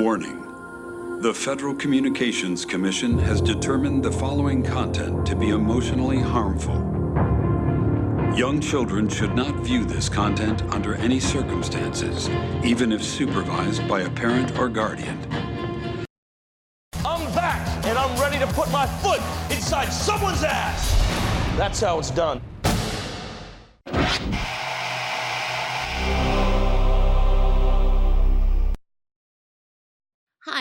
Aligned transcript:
Warning. 0.00 1.20
The 1.20 1.32
Federal 1.32 1.72
Communications 1.76 2.64
Commission 2.64 3.16
has 3.16 3.40
determined 3.40 4.02
the 4.02 4.10
following 4.10 4.60
content 4.60 5.24
to 5.24 5.36
be 5.36 5.50
emotionally 5.50 6.18
harmful. 6.18 6.74
Young 8.36 8.58
children 8.60 9.08
should 9.08 9.36
not 9.36 9.54
view 9.60 9.84
this 9.84 10.08
content 10.08 10.62
under 10.74 10.96
any 10.96 11.20
circumstances, 11.20 12.28
even 12.64 12.90
if 12.90 13.04
supervised 13.04 13.86
by 13.86 14.00
a 14.00 14.10
parent 14.10 14.58
or 14.58 14.68
guardian. 14.68 15.16
I'm 17.04 17.32
back, 17.32 17.86
and 17.86 17.96
I'm 17.96 18.20
ready 18.20 18.40
to 18.40 18.48
put 18.48 18.68
my 18.72 18.86
foot 19.00 19.20
inside 19.54 19.90
someone's 19.90 20.42
ass. 20.42 20.90
That's 21.56 21.80
how 21.80 22.00
it's 22.00 22.10
done. 22.10 22.40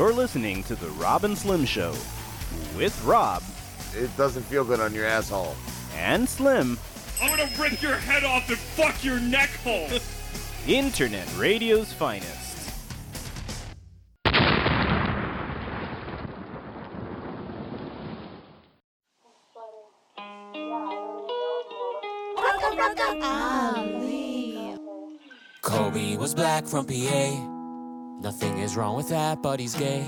You're 0.00 0.14
listening 0.14 0.62
to 0.62 0.74
The 0.76 0.88
Rob 0.92 1.24
and 1.24 1.36
Slim 1.36 1.66
Show 1.66 1.90
with 2.74 2.98
Rob 3.04 3.42
It 3.94 4.08
doesn't 4.16 4.44
feel 4.44 4.64
good 4.64 4.80
on 4.80 4.94
your 4.94 5.04
asshole. 5.04 5.54
and 5.94 6.26
Slim, 6.26 6.78
I'm 7.20 7.28
gonna 7.28 7.50
rip 7.58 7.82
your 7.82 7.96
head 7.96 8.24
off 8.24 8.48
and 8.48 8.56
fuck 8.56 9.04
your 9.04 9.20
neck 9.20 9.50
hole. 9.62 9.90
Internet 10.66 11.28
Radio's 11.36 11.92
finest. 11.92 12.72
Kobe 25.60 26.16
was 26.16 26.34
black 26.34 26.64
from 26.64 26.86
PA. 26.86 27.59
Nothing 28.20 28.58
is 28.58 28.76
wrong 28.76 28.96
with 28.96 29.08
that, 29.08 29.42
but 29.42 29.58
he's 29.58 29.74
gay. 29.74 30.04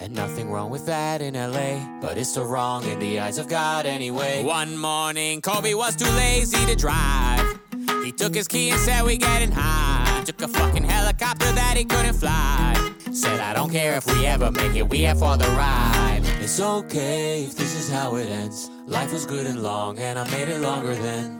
And 0.00 0.14
nothing 0.14 0.50
wrong 0.50 0.70
with 0.70 0.86
that 0.86 1.20
in 1.20 1.34
LA. 1.34 2.00
But 2.00 2.16
it's 2.16 2.32
so 2.32 2.42
wrong 2.42 2.84
in 2.84 2.98
the 2.98 3.20
eyes 3.20 3.36
of 3.36 3.48
God 3.48 3.84
anyway. 3.84 4.42
One 4.44 4.78
morning, 4.78 5.42
Kobe 5.42 5.74
was 5.74 5.94
too 5.94 6.10
lazy 6.12 6.64
to 6.64 6.74
drive. 6.74 7.60
He 8.02 8.12
took 8.12 8.34
his 8.34 8.48
key 8.48 8.70
and 8.70 8.80
said, 8.80 9.02
We 9.02 9.18
getting 9.18 9.52
high. 9.52 10.22
Took 10.24 10.40
a 10.40 10.48
fucking 10.48 10.84
helicopter 10.84 11.52
that 11.52 11.76
he 11.76 11.84
couldn't 11.84 12.14
fly. 12.14 12.94
Said, 13.12 13.40
I 13.40 13.52
don't 13.52 13.70
care 13.70 13.96
if 13.96 14.06
we 14.06 14.24
ever 14.24 14.50
make 14.50 14.74
it, 14.74 14.88
we 14.88 15.02
have 15.02 15.18
for 15.18 15.36
the 15.36 15.48
ride. 15.48 16.20
It's 16.40 16.60
okay 16.60 17.44
if 17.44 17.56
this 17.56 17.74
is 17.74 17.90
how 17.90 18.16
it 18.16 18.28
ends. 18.28 18.70
Life 18.86 19.12
was 19.12 19.26
good 19.26 19.46
and 19.46 19.62
long, 19.62 19.98
and 19.98 20.18
I 20.18 20.30
made 20.30 20.48
it 20.48 20.60
longer 20.60 20.94
than. 20.94 21.38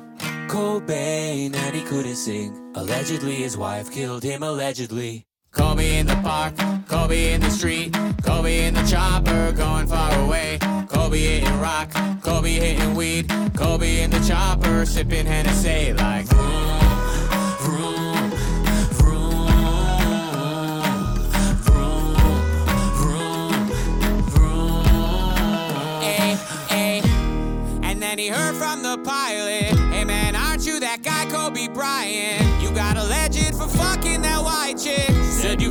Cobain 0.49 1.55
and 1.55 1.75
he 1.75 1.83
couldn't 1.83 2.17
sing. 2.17 2.73
Allegedly, 2.75 3.37
his 3.37 3.57
wife 3.57 3.91
killed 3.91 4.23
him, 4.23 4.43
allegedly. 4.43 5.28
Kobe 5.59 5.99
in 5.99 6.07
the 6.07 6.15
park, 6.23 6.55
Kobe 6.87 7.33
in 7.33 7.41
the 7.41 7.51
street, 7.51 7.93
Kobe 8.23 8.65
in 8.67 8.75
the 8.75 8.83
chopper 8.85 9.53
going 9.53 9.89
far 9.89 10.13
away. 10.21 10.59
Kobe 10.89 11.19
hitting 11.19 11.61
rock, 11.61 11.91
Kobe 12.23 12.53
hitting 12.53 12.95
weed, 12.95 13.29
Kobe 13.57 14.03
in 14.03 14.11
the 14.11 14.21
chopper 14.21 14.87
sipping 14.87 15.27
Hennessy 15.27 15.93
like 15.95 16.27
vroom, 16.27 16.79
vroom, 17.59 18.31
vroom, 18.93 19.51
vroom, 21.67 22.15
vroom, 22.95 23.67
vroom. 24.31 24.85
Ay, 26.03 26.39
ay. 26.71 27.03
And 27.83 28.01
then 28.01 28.19
he 28.19 28.29
heard 28.29 28.55
from 28.55 28.85
the 28.85 28.97
pilot, 28.99 29.77
Hey 29.93 30.05
man, 30.05 30.37
aren't 30.37 30.65
you 30.65 30.79
that 30.79 31.03
guy 31.03 31.27
Kobe 31.27 31.67
Bryant? 31.67 32.38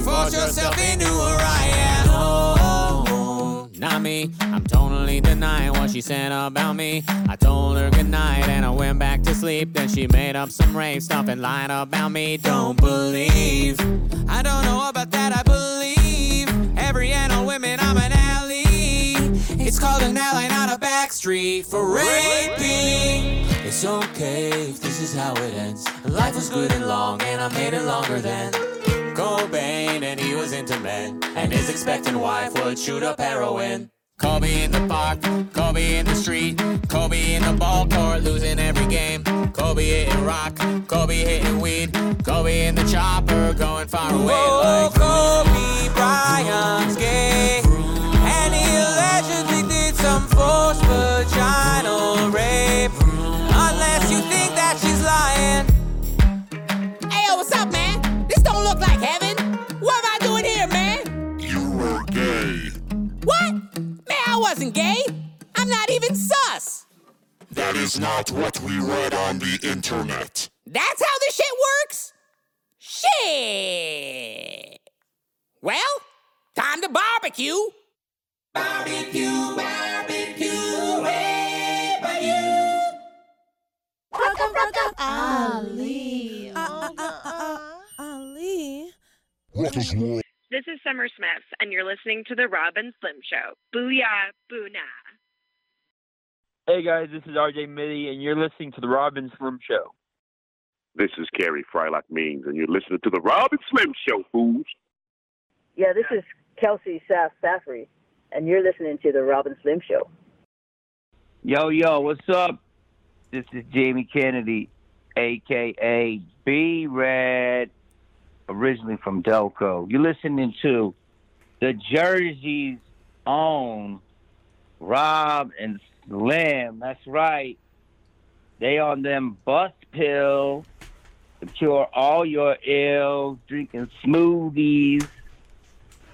Forced 0.07 0.35
yourself 0.35 0.77
into 0.79 1.05
a 1.05 1.35
riot. 1.35 2.05
No, 2.05 3.69
not 3.77 4.01
me. 4.01 4.31
I'm 4.39 4.63
totally 4.63 5.19
denying 5.19 5.73
what 5.73 5.89
she 5.89 5.99
said 5.99 6.31
about 6.31 6.77
me. 6.77 7.03
I 7.27 7.35
told 7.35 7.75
her 7.77 7.89
goodnight 7.89 8.47
and 8.47 8.65
I 8.65 8.69
went 8.69 8.99
back 8.99 9.21
to 9.23 9.35
sleep. 9.35 9.73
Then 9.73 9.89
she 9.89 10.07
made 10.07 10.37
up 10.37 10.49
some 10.49 10.77
rave 10.77 11.03
stuff 11.03 11.27
and 11.27 11.41
lied 11.41 11.71
about 11.71 12.13
me. 12.13 12.37
Don't 12.37 12.79
believe. 12.79 13.77
I 14.29 14.41
don't 14.41 14.63
know 14.63 14.87
about 14.87 15.11
that, 15.11 15.35
I 15.35 15.43
believe. 15.43 16.77
Every 16.77 17.11
and 17.11 17.33
all 17.33 17.45
women, 17.45 17.77
I'm 17.81 17.97
an 17.97 18.13
alley. 18.13 18.63
It's 19.59 19.77
called 19.77 20.03
an 20.03 20.15
alley, 20.15 20.47
not 20.47 20.73
a 20.73 20.79
back 20.79 21.11
street 21.11 21.65
for 21.65 21.85
raping. 21.85 23.45
It's 23.67 23.83
okay 23.83 24.69
if 24.69 24.79
this 24.79 25.01
is 25.01 25.13
how 25.13 25.33
it 25.33 25.53
ends. 25.55 25.85
Life 26.05 26.35
was 26.35 26.49
good 26.49 26.71
and 26.71 26.87
long, 26.87 27.21
and 27.23 27.41
I 27.41 27.49
made 27.49 27.73
it 27.73 27.83
longer 27.83 28.21
than 28.21 28.53
Cobain, 29.17 30.03
and 30.03 30.19
he 30.19 30.35
was 30.35 30.53
into 30.53 30.79
men. 30.79 31.19
And 31.35 31.51
his 31.51 31.69
expectant 31.69 32.19
wife 32.19 32.53
would 32.63 32.77
shoot 32.77 33.01
up 33.01 33.19
heroin. 33.19 33.89
Kobe 34.21 34.63
in 34.63 34.71
the 34.71 34.85
park, 34.87 35.19
Kobe 35.53 35.97
in 35.97 36.05
the 36.05 36.13
street, 36.13 36.59
Kobe 36.87 37.33
in 37.33 37.41
the 37.41 37.53
ball 37.53 37.87
court, 37.87 38.21
losing 38.21 38.59
every 38.59 38.85
game. 38.85 39.23
Kobe 39.53 39.83
hitting 39.83 40.23
rock, 40.23 40.55
Kobe 40.87 41.15
hitting 41.15 41.59
weed, 41.59 41.93
Kobe 42.23 42.67
in 42.67 42.75
the 42.75 42.83
chopper, 42.83 43.55
going 43.55 43.87
far 43.87 44.13
away. 44.13 44.33
like 44.63 44.93
Kobe 44.93 45.93
Bryant's 45.95 46.95
gay, 46.95 47.61
and 47.65 48.53
he 48.53 48.69
allegedly 48.77 49.67
did 49.67 49.95
some 49.95 50.27
forced 50.27 50.83
vaginal 50.83 52.29
rape. 52.29 52.91
Unless 53.01 54.11
you 54.11 54.19
think 54.29 54.53
that 54.53 54.77
she's 54.79 55.03
lying. 55.03 55.76
Wasn't 64.49 64.73
gay. 64.73 65.03
I'm 65.55 65.67
not 65.67 65.91
even 65.91 66.15
sus. 66.15 66.85
That 67.51 67.75
is 67.75 67.99
not 67.99 68.31
what 68.31 68.57
we 68.61 68.79
read 68.79 69.13
on 69.13 69.39
the 69.39 69.59
internet. 69.61 70.47
That's 70.65 71.01
how 71.05 71.15
this 71.19 71.35
shit 71.35 71.53
works? 71.67 72.13
Shit. 72.77 73.19
Well, 75.61 75.93
time 76.55 76.81
to 76.81 76.87
barbecue. 76.87 77.57
Barbecue, 78.53 79.55
barbecue, 79.57 81.03
hey, 81.03 81.97
but 82.01 82.23
you. 82.23 82.93
Ali. 84.97 86.51
Uh, 86.55 86.89
uh, 86.97 87.19
uh, 87.25 87.59
Ali. 87.99 88.91
What 89.51 89.75
is 89.75 89.93
war? 89.93 90.21
This 90.49 90.63
is 90.65 90.79
Summer 90.81 91.09
Smith, 91.17 91.43
and 91.59 91.73
you're 91.73 91.83
listening 91.83 92.23
to 92.29 92.35
The 92.35 92.47
Rob 92.47 92.75
and 92.77 92.93
Slim 93.01 93.17
Show. 93.29 93.55
Booyah, 93.75 94.31
boona. 94.49 94.87
Hey 96.65 96.81
guys, 96.81 97.09
this 97.11 97.21
is 97.23 97.35
RJ 97.35 97.67
Mitte, 97.67 98.09
and 98.09 98.23
you're 98.23 98.37
listening 98.37 98.71
to 98.71 98.79
the 98.79 98.87
Rob 98.87 99.17
and 99.17 99.29
Slim 99.37 99.59
Show. 99.69 99.91
This 100.95 101.11
is 101.17 101.27
Carey 101.37 101.65
Frylock 101.73 102.03
Means, 102.09 102.45
and 102.45 102.55
you're 102.55 102.67
listening 102.67 102.99
to 103.03 103.09
the 103.09 103.19
Rob 103.19 103.49
and 103.51 103.59
Slim 103.69 103.91
Show, 104.07 104.23
fools. 104.31 104.65
Yeah, 105.75 105.91
this 105.91 106.05
is 106.11 106.23
Kelsey 106.55 107.03
Saff 107.11 107.31
Saffrey, 107.41 107.89
and 108.31 108.47
you're 108.47 108.63
listening 108.63 108.99
to 108.99 109.11
the 109.11 109.23
Rob 109.23 109.47
and 109.47 109.57
Slim 109.61 109.81
Show. 109.85 110.09
Yo, 111.43 111.67
yo, 111.67 111.99
what's 111.99 112.29
up? 112.29 112.63
This 113.31 113.43
is 113.51 113.65
Jamie 113.73 114.07
Kennedy, 114.11 114.69
aka 115.17 116.21
B-Rad, 116.45 117.69
originally 118.49 118.97
from 118.97 119.23
Delco. 119.23 119.89
You're 119.89 120.01
listening 120.01 120.53
to 120.61 120.93
the 121.59 121.73
Jersey's 121.73 122.79
own 123.25 123.99
Rob 124.79 125.51
and 125.59 125.79
Slim. 126.07 126.79
That's 126.79 127.05
right. 127.07 127.57
They 128.59 128.79
on 128.79 129.01
them 129.01 129.37
bus 129.45 129.71
pills 129.91 130.65
to 131.41 131.45
cure 131.47 131.87
all 131.93 132.25
your 132.25 132.57
ills, 132.65 133.37
drinking 133.47 133.89
smoothies, 134.03 135.07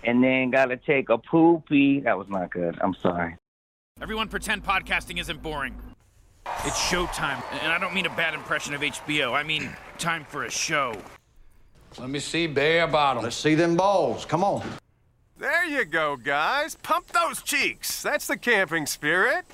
and 0.04 0.24
then 0.24 0.52
gotta 0.52 0.78
take 0.78 1.10
a 1.10 1.18
poopy. 1.18 2.02
That 2.02 2.18
was 2.18 2.28
not 2.28 2.52
good. 2.52 2.78
I'm 2.82 2.94
sorry. 2.96 3.38
Everyone 4.02 4.28
pretend 4.28 4.66
podcasting 4.66 5.20
isn't 5.20 5.42
boring. 5.42 5.76
It's 6.66 6.78
showtime, 6.78 7.42
and 7.62 7.72
I 7.72 7.78
don't 7.80 7.94
mean 7.94 8.06
a 8.06 8.16
bad 8.16 8.34
impression 8.34 8.74
of 8.74 8.82
HBO. 8.82 9.34
I 9.34 9.44
mean 9.44 9.70
time 9.98 10.26
for 10.26 10.44
a 10.44 10.52
show. 10.52 10.94
Let 12.00 12.10
me 12.10 12.20
see 12.20 12.48
bare 12.48 12.88
bottom. 12.88 13.24
Let's 13.24 13.36
see 13.36 13.56
them 13.56 13.76
balls. 13.76 14.26
Come 14.26 14.44
on. 14.44 14.64
There 15.38 15.66
you 15.66 15.86
go, 15.86 16.16
guys. 16.16 16.76
Pump 16.76 17.08
those 17.08 17.42
cheeks. 17.42 18.02
That's 18.02 18.28
the 18.28 18.38
camping 18.38 18.86
spirit. 18.86 19.46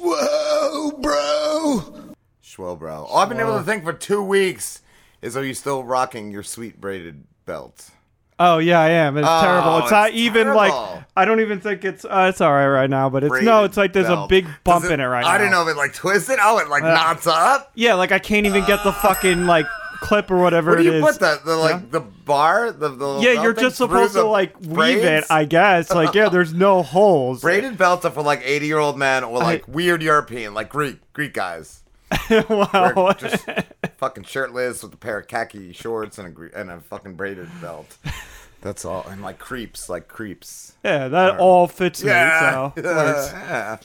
Whoa, 0.00 0.92
bro. 0.92 2.14
Swell, 2.42 2.76
bro. 2.76 3.04
All 3.04 3.18
I've 3.18 3.28
been 3.28 3.40
able 3.40 3.58
to 3.58 3.64
think 3.64 3.84
for 3.84 3.92
two 3.92 4.22
weeks 4.22 4.82
is 5.22 5.36
are 5.36 5.44
you 5.44 5.54
still 5.54 5.82
rocking 5.84 6.30
your 6.30 6.42
sweet 6.42 6.80
braided 6.80 7.24
belt? 7.46 7.90
Oh 8.38 8.58
yeah, 8.58 8.80
I 8.80 8.88
am. 8.90 9.16
It's 9.16 9.26
Oh, 9.30 9.42
terrible. 9.42 9.78
It's, 9.78 9.90
not 9.90 10.10
even 10.12 10.44
terrible. 10.46 10.56
like 10.56 11.04
I 11.16 11.24
don't 11.24 11.40
even 11.40 11.60
think 11.60 11.84
it's. 11.84 12.04
Uh, 12.04 12.26
it's 12.30 12.40
all 12.40 12.52
right 12.52 12.66
right 12.66 12.90
now, 12.90 13.08
but 13.08 13.22
it's 13.24 13.42
no. 13.42 13.64
It's 13.64 13.76
like 13.76 13.92
there's 13.92 14.06
belt. 14.08 14.26
a 14.26 14.28
big 14.28 14.46
bump 14.64 14.84
it- 14.84 14.90
in 14.92 15.00
it 15.00 15.04
right 15.04 15.22
now. 15.22 15.28
I 15.30 15.38
didn't 15.38 15.52
know 15.52 15.62
if 15.62 15.68
it 15.68 15.76
like 15.76 15.94
twisted. 15.94 16.38
Oh, 16.40 16.58
it 16.58 16.68
like 16.68 16.82
Uh, 16.82 16.94
knots 16.94 17.26
up. 17.28 17.70
Yeah, 17.74 17.94
like 17.94 18.10
I 18.12 18.18
can't 18.18 18.46
even 18.46 18.64
get 18.64 18.82
the 18.84 18.92
fucking 18.92 19.46
like 19.46 19.66
clip 20.04 20.30
or 20.30 20.38
whatever 20.38 20.72
Where 20.72 20.78
do 20.78 20.84
you 20.84 20.92
is. 20.94 21.02
put 21.04 21.20
that? 21.20 21.44
The 21.44 21.56
like 21.56 21.90
the 21.90 22.00
bar, 22.00 22.70
the, 22.72 22.88
the 22.88 23.18
yeah, 23.20 23.42
you're 23.42 23.52
just 23.52 23.76
supposed 23.76 24.14
to 24.14 24.22
like 24.24 24.54
weave 24.60 25.04
it, 25.04 25.24
I 25.30 25.44
guess. 25.44 25.90
Like 25.92 26.14
yeah, 26.14 26.28
there's 26.28 26.52
no 26.54 26.82
holes. 26.94 27.40
Braided 27.42 27.76
belts 27.78 28.04
are 28.04 28.10
for 28.10 28.22
like 28.22 28.40
80 28.44 28.66
year 28.66 28.78
old 28.78 28.98
men 28.98 29.24
or 29.24 29.38
like 29.38 29.68
I- 29.68 29.72
weird 29.72 30.02
European, 30.02 30.54
like 30.54 30.68
Greek 30.68 30.98
Greek 31.12 31.32
guys. 31.34 31.82
wow. 32.48 33.12
Just 33.18 33.44
fucking 33.96 34.24
shirtless 34.24 34.82
with 34.82 34.94
a 34.94 34.96
pair 34.96 35.18
of 35.18 35.26
khaki 35.26 35.72
shorts 35.72 36.18
and 36.18 36.36
a 36.36 36.60
and 36.60 36.70
a 36.70 36.80
fucking 36.80 37.14
braided 37.14 37.48
belt. 37.60 37.96
That's 38.60 38.84
all, 38.86 39.04
and 39.08 39.20
like 39.20 39.38
creeps, 39.38 39.88
like 39.90 40.08
creeps. 40.08 40.72
Yeah, 40.84 41.08
that 41.08 41.38
all 41.38 41.66
fits 41.66 42.02
me. 42.02 42.08
So 42.10 42.72
it 42.76 42.84
works. 42.84 43.30
yeah, 43.32 43.76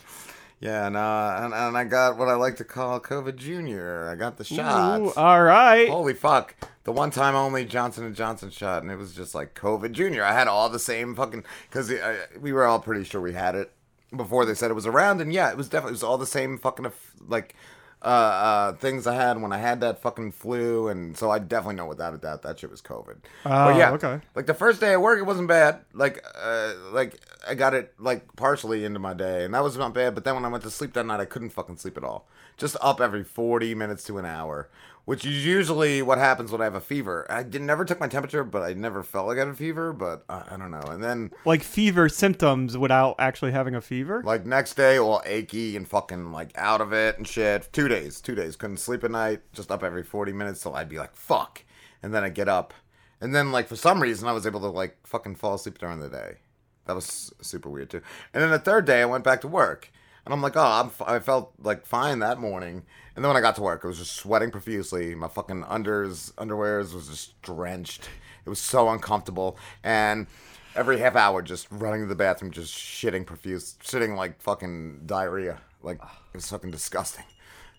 yeah. 0.59 0.87
And, 0.87 0.97
uh, 0.97 1.39
and 1.41 1.53
and 1.53 1.77
I 1.77 1.83
got 1.83 2.17
what 2.17 2.27
I 2.27 2.35
like 2.35 2.57
to 2.57 2.63
call 2.63 2.99
COVID 2.99 3.35
Junior. 3.35 4.09
I 4.09 4.15
got 4.15 4.37
the 4.37 4.43
shot. 4.43 5.01
Ooh, 5.01 5.13
all 5.13 5.41
right. 5.41 5.89
Holy 5.89 6.13
fuck! 6.13 6.55
The 6.83 6.91
one 6.91 7.11
time 7.11 7.35
only 7.35 7.65
Johnson 7.65 8.05
and 8.05 8.15
Johnson 8.15 8.49
shot, 8.49 8.81
and 8.81 8.91
it 8.91 8.97
was 8.97 9.13
just 9.13 9.35
like 9.35 9.53
COVID 9.55 9.91
Junior. 9.91 10.23
I 10.23 10.33
had 10.33 10.47
all 10.47 10.69
the 10.69 10.79
same 10.79 11.15
fucking 11.15 11.43
because 11.69 11.91
we 12.39 12.51
were 12.51 12.65
all 12.65 12.79
pretty 12.79 13.03
sure 13.03 13.21
we 13.21 13.33
had 13.33 13.55
it 13.55 13.71
before 14.15 14.45
they 14.45 14.53
said 14.53 14.71
it 14.71 14.75
was 14.75 14.87
around, 14.87 15.21
and 15.21 15.31
yeah, 15.31 15.49
it 15.51 15.57
was 15.57 15.69
definitely 15.69 15.91
it 15.91 16.01
was 16.01 16.03
all 16.03 16.17
the 16.17 16.25
same 16.25 16.57
fucking 16.57 16.85
uh, 16.85 16.91
like 17.27 17.55
uh, 18.01 18.05
uh 18.05 18.73
things 18.73 19.07
I 19.07 19.15
had 19.15 19.41
when 19.41 19.51
I 19.51 19.57
had 19.57 19.81
that 19.81 20.01
fucking 20.01 20.31
flu, 20.31 20.87
and 20.87 21.17
so 21.17 21.29
I 21.29 21.39
definitely 21.39 21.75
know 21.75 21.85
without 21.85 22.13
a 22.13 22.17
doubt 22.17 22.43
that 22.43 22.59
shit 22.59 22.71
was 22.71 22.81
COVID. 22.81 23.17
but 23.43 23.51
Oh, 23.51 23.77
yeah, 23.77 23.91
okay. 23.91 24.21
like 24.35 24.45
the 24.45 24.53
first 24.53 24.79
day 24.79 24.93
at 24.93 25.01
work, 25.01 25.19
it 25.19 25.23
wasn't 25.23 25.47
bad. 25.47 25.81
Like, 25.93 26.23
uh, 26.41 26.73
like 26.91 27.19
I 27.47 27.55
got 27.55 27.73
it 27.73 27.93
like 27.99 28.35
partially 28.35 28.85
into 28.85 28.99
my 28.99 29.13
day, 29.13 29.43
and 29.43 29.53
that 29.53 29.63
was 29.63 29.77
not 29.77 29.93
bad. 29.93 30.15
But 30.15 30.23
then 30.23 30.35
when 30.35 30.45
I 30.45 30.49
went 30.49 30.63
to 30.63 30.71
sleep 30.71 30.93
that 30.93 31.05
night, 31.05 31.19
I 31.19 31.25
couldn't 31.25 31.49
fucking 31.49 31.77
sleep 31.77 31.97
at 31.97 32.03
all. 32.03 32.27
Just 32.59 32.77
up 32.81 33.01
every 33.01 33.23
forty 33.23 33.73
minutes 33.73 34.03
to 34.03 34.17
an 34.19 34.25
hour, 34.25 34.69
which 35.05 35.25
is 35.25 35.45
usually 35.45 36.01
what 36.01 36.17
happens 36.17 36.51
when 36.51 36.61
I 36.61 36.65
have 36.65 36.75
a 36.75 36.81
fever. 36.81 37.25
I 37.29 37.41
did 37.41 37.61
never 37.61 37.85
took 37.85 37.99
my 37.99 38.07
temperature, 38.07 38.43
but 38.43 38.61
I 38.61 38.73
never 38.73 39.01
felt 39.01 39.27
like 39.27 39.37
I 39.37 39.39
had 39.39 39.47
a 39.47 39.53
fever. 39.53 39.93
But 39.93 40.25
I, 40.29 40.43
I 40.51 40.57
don't 40.57 40.69
know. 40.71 40.81
And 40.81 41.03
then 41.03 41.31
Like 41.45 41.63
fever 41.63 42.09
symptoms 42.09 42.77
without 42.77 43.15
actually 43.17 43.51
having 43.53 43.75
a 43.75 43.81
fever. 43.81 44.21
like 44.25 44.45
next 44.45 44.73
day, 44.75 44.97
all 44.99 45.21
achy 45.25 45.75
and 45.77 45.87
fucking 45.87 46.31
like 46.31 46.51
out 46.55 46.81
of 46.81 46.93
it 46.93 47.17
and 47.17 47.27
shit. 47.27 47.69
Two 47.71 47.87
days, 47.87 48.19
two 48.21 48.35
days, 48.35 48.55
couldn't 48.55 48.77
sleep 48.77 49.03
at 49.03 49.11
night. 49.11 49.39
Just 49.53 49.71
up 49.71 49.83
every 49.83 50.03
forty 50.03 50.33
minutes 50.33 50.61
till 50.61 50.75
I'd 50.75 50.89
be 50.89 50.99
like 50.99 51.15
fuck, 51.15 51.63
and 52.03 52.13
then 52.13 52.23
I'd 52.23 52.35
get 52.35 52.49
up, 52.49 52.73
and 53.21 53.33
then 53.33 53.51
like 53.53 53.67
for 53.67 53.77
some 53.77 54.01
reason 54.01 54.27
I 54.27 54.33
was 54.33 54.45
able 54.45 54.59
to 54.59 54.67
like 54.69 54.97
fucking 55.07 55.35
fall 55.35 55.53
asleep 55.55 55.77
during 55.77 55.99
the 56.01 56.09
day. 56.09 56.39
That 56.87 56.95
was 56.95 57.31
super 57.41 57.69
weird 57.69 57.89
too. 57.89 58.01
And 58.33 58.43
then 58.43 58.49
the 58.51 58.59
third 58.59 58.85
day 58.85 59.01
I 59.01 59.05
went 59.05 59.23
back 59.23 59.41
to 59.41 59.47
work, 59.47 59.91
and 60.29 60.33
I'm 60.35 60.43
like, 60.43 60.55
oh, 60.55 60.61
I'm 60.61 60.85
f- 60.85 61.01
I 61.07 61.17
felt 61.17 61.53
like 61.59 61.87
fine 61.87 62.19
that 62.19 62.37
morning. 62.37 62.83
And 63.15 63.25
then 63.25 63.29
when 63.29 63.35
I 63.35 63.41
got 63.41 63.55
to 63.55 63.63
work, 63.63 63.81
I 63.83 63.87
was 63.87 63.97
just 63.97 64.13
sweating 64.13 64.51
profusely. 64.51 65.15
My 65.15 65.27
fucking 65.27 65.63
unders, 65.63 66.31
underwears 66.33 66.93
was 66.93 67.07
just 67.07 67.41
drenched. 67.41 68.07
It 68.45 68.49
was 68.49 68.59
so 68.59 68.89
uncomfortable, 68.89 69.57
and 69.83 70.27
every 70.75 70.99
half 70.99 71.15
hour 71.15 71.41
just 71.41 71.65
running 71.71 72.01
to 72.01 72.07
the 72.07 72.13
bathroom, 72.13 72.51
just 72.51 72.75
shitting 72.75 73.25
profuse, 73.25 73.75
shitting 73.83 74.15
like 74.15 74.39
fucking 74.39 75.01
diarrhea. 75.07 75.61
Like 75.81 75.97
it 75.97 76.35
was 76.35 76.47
fucking 76.47 76.69
disgusting, 76.69 77.25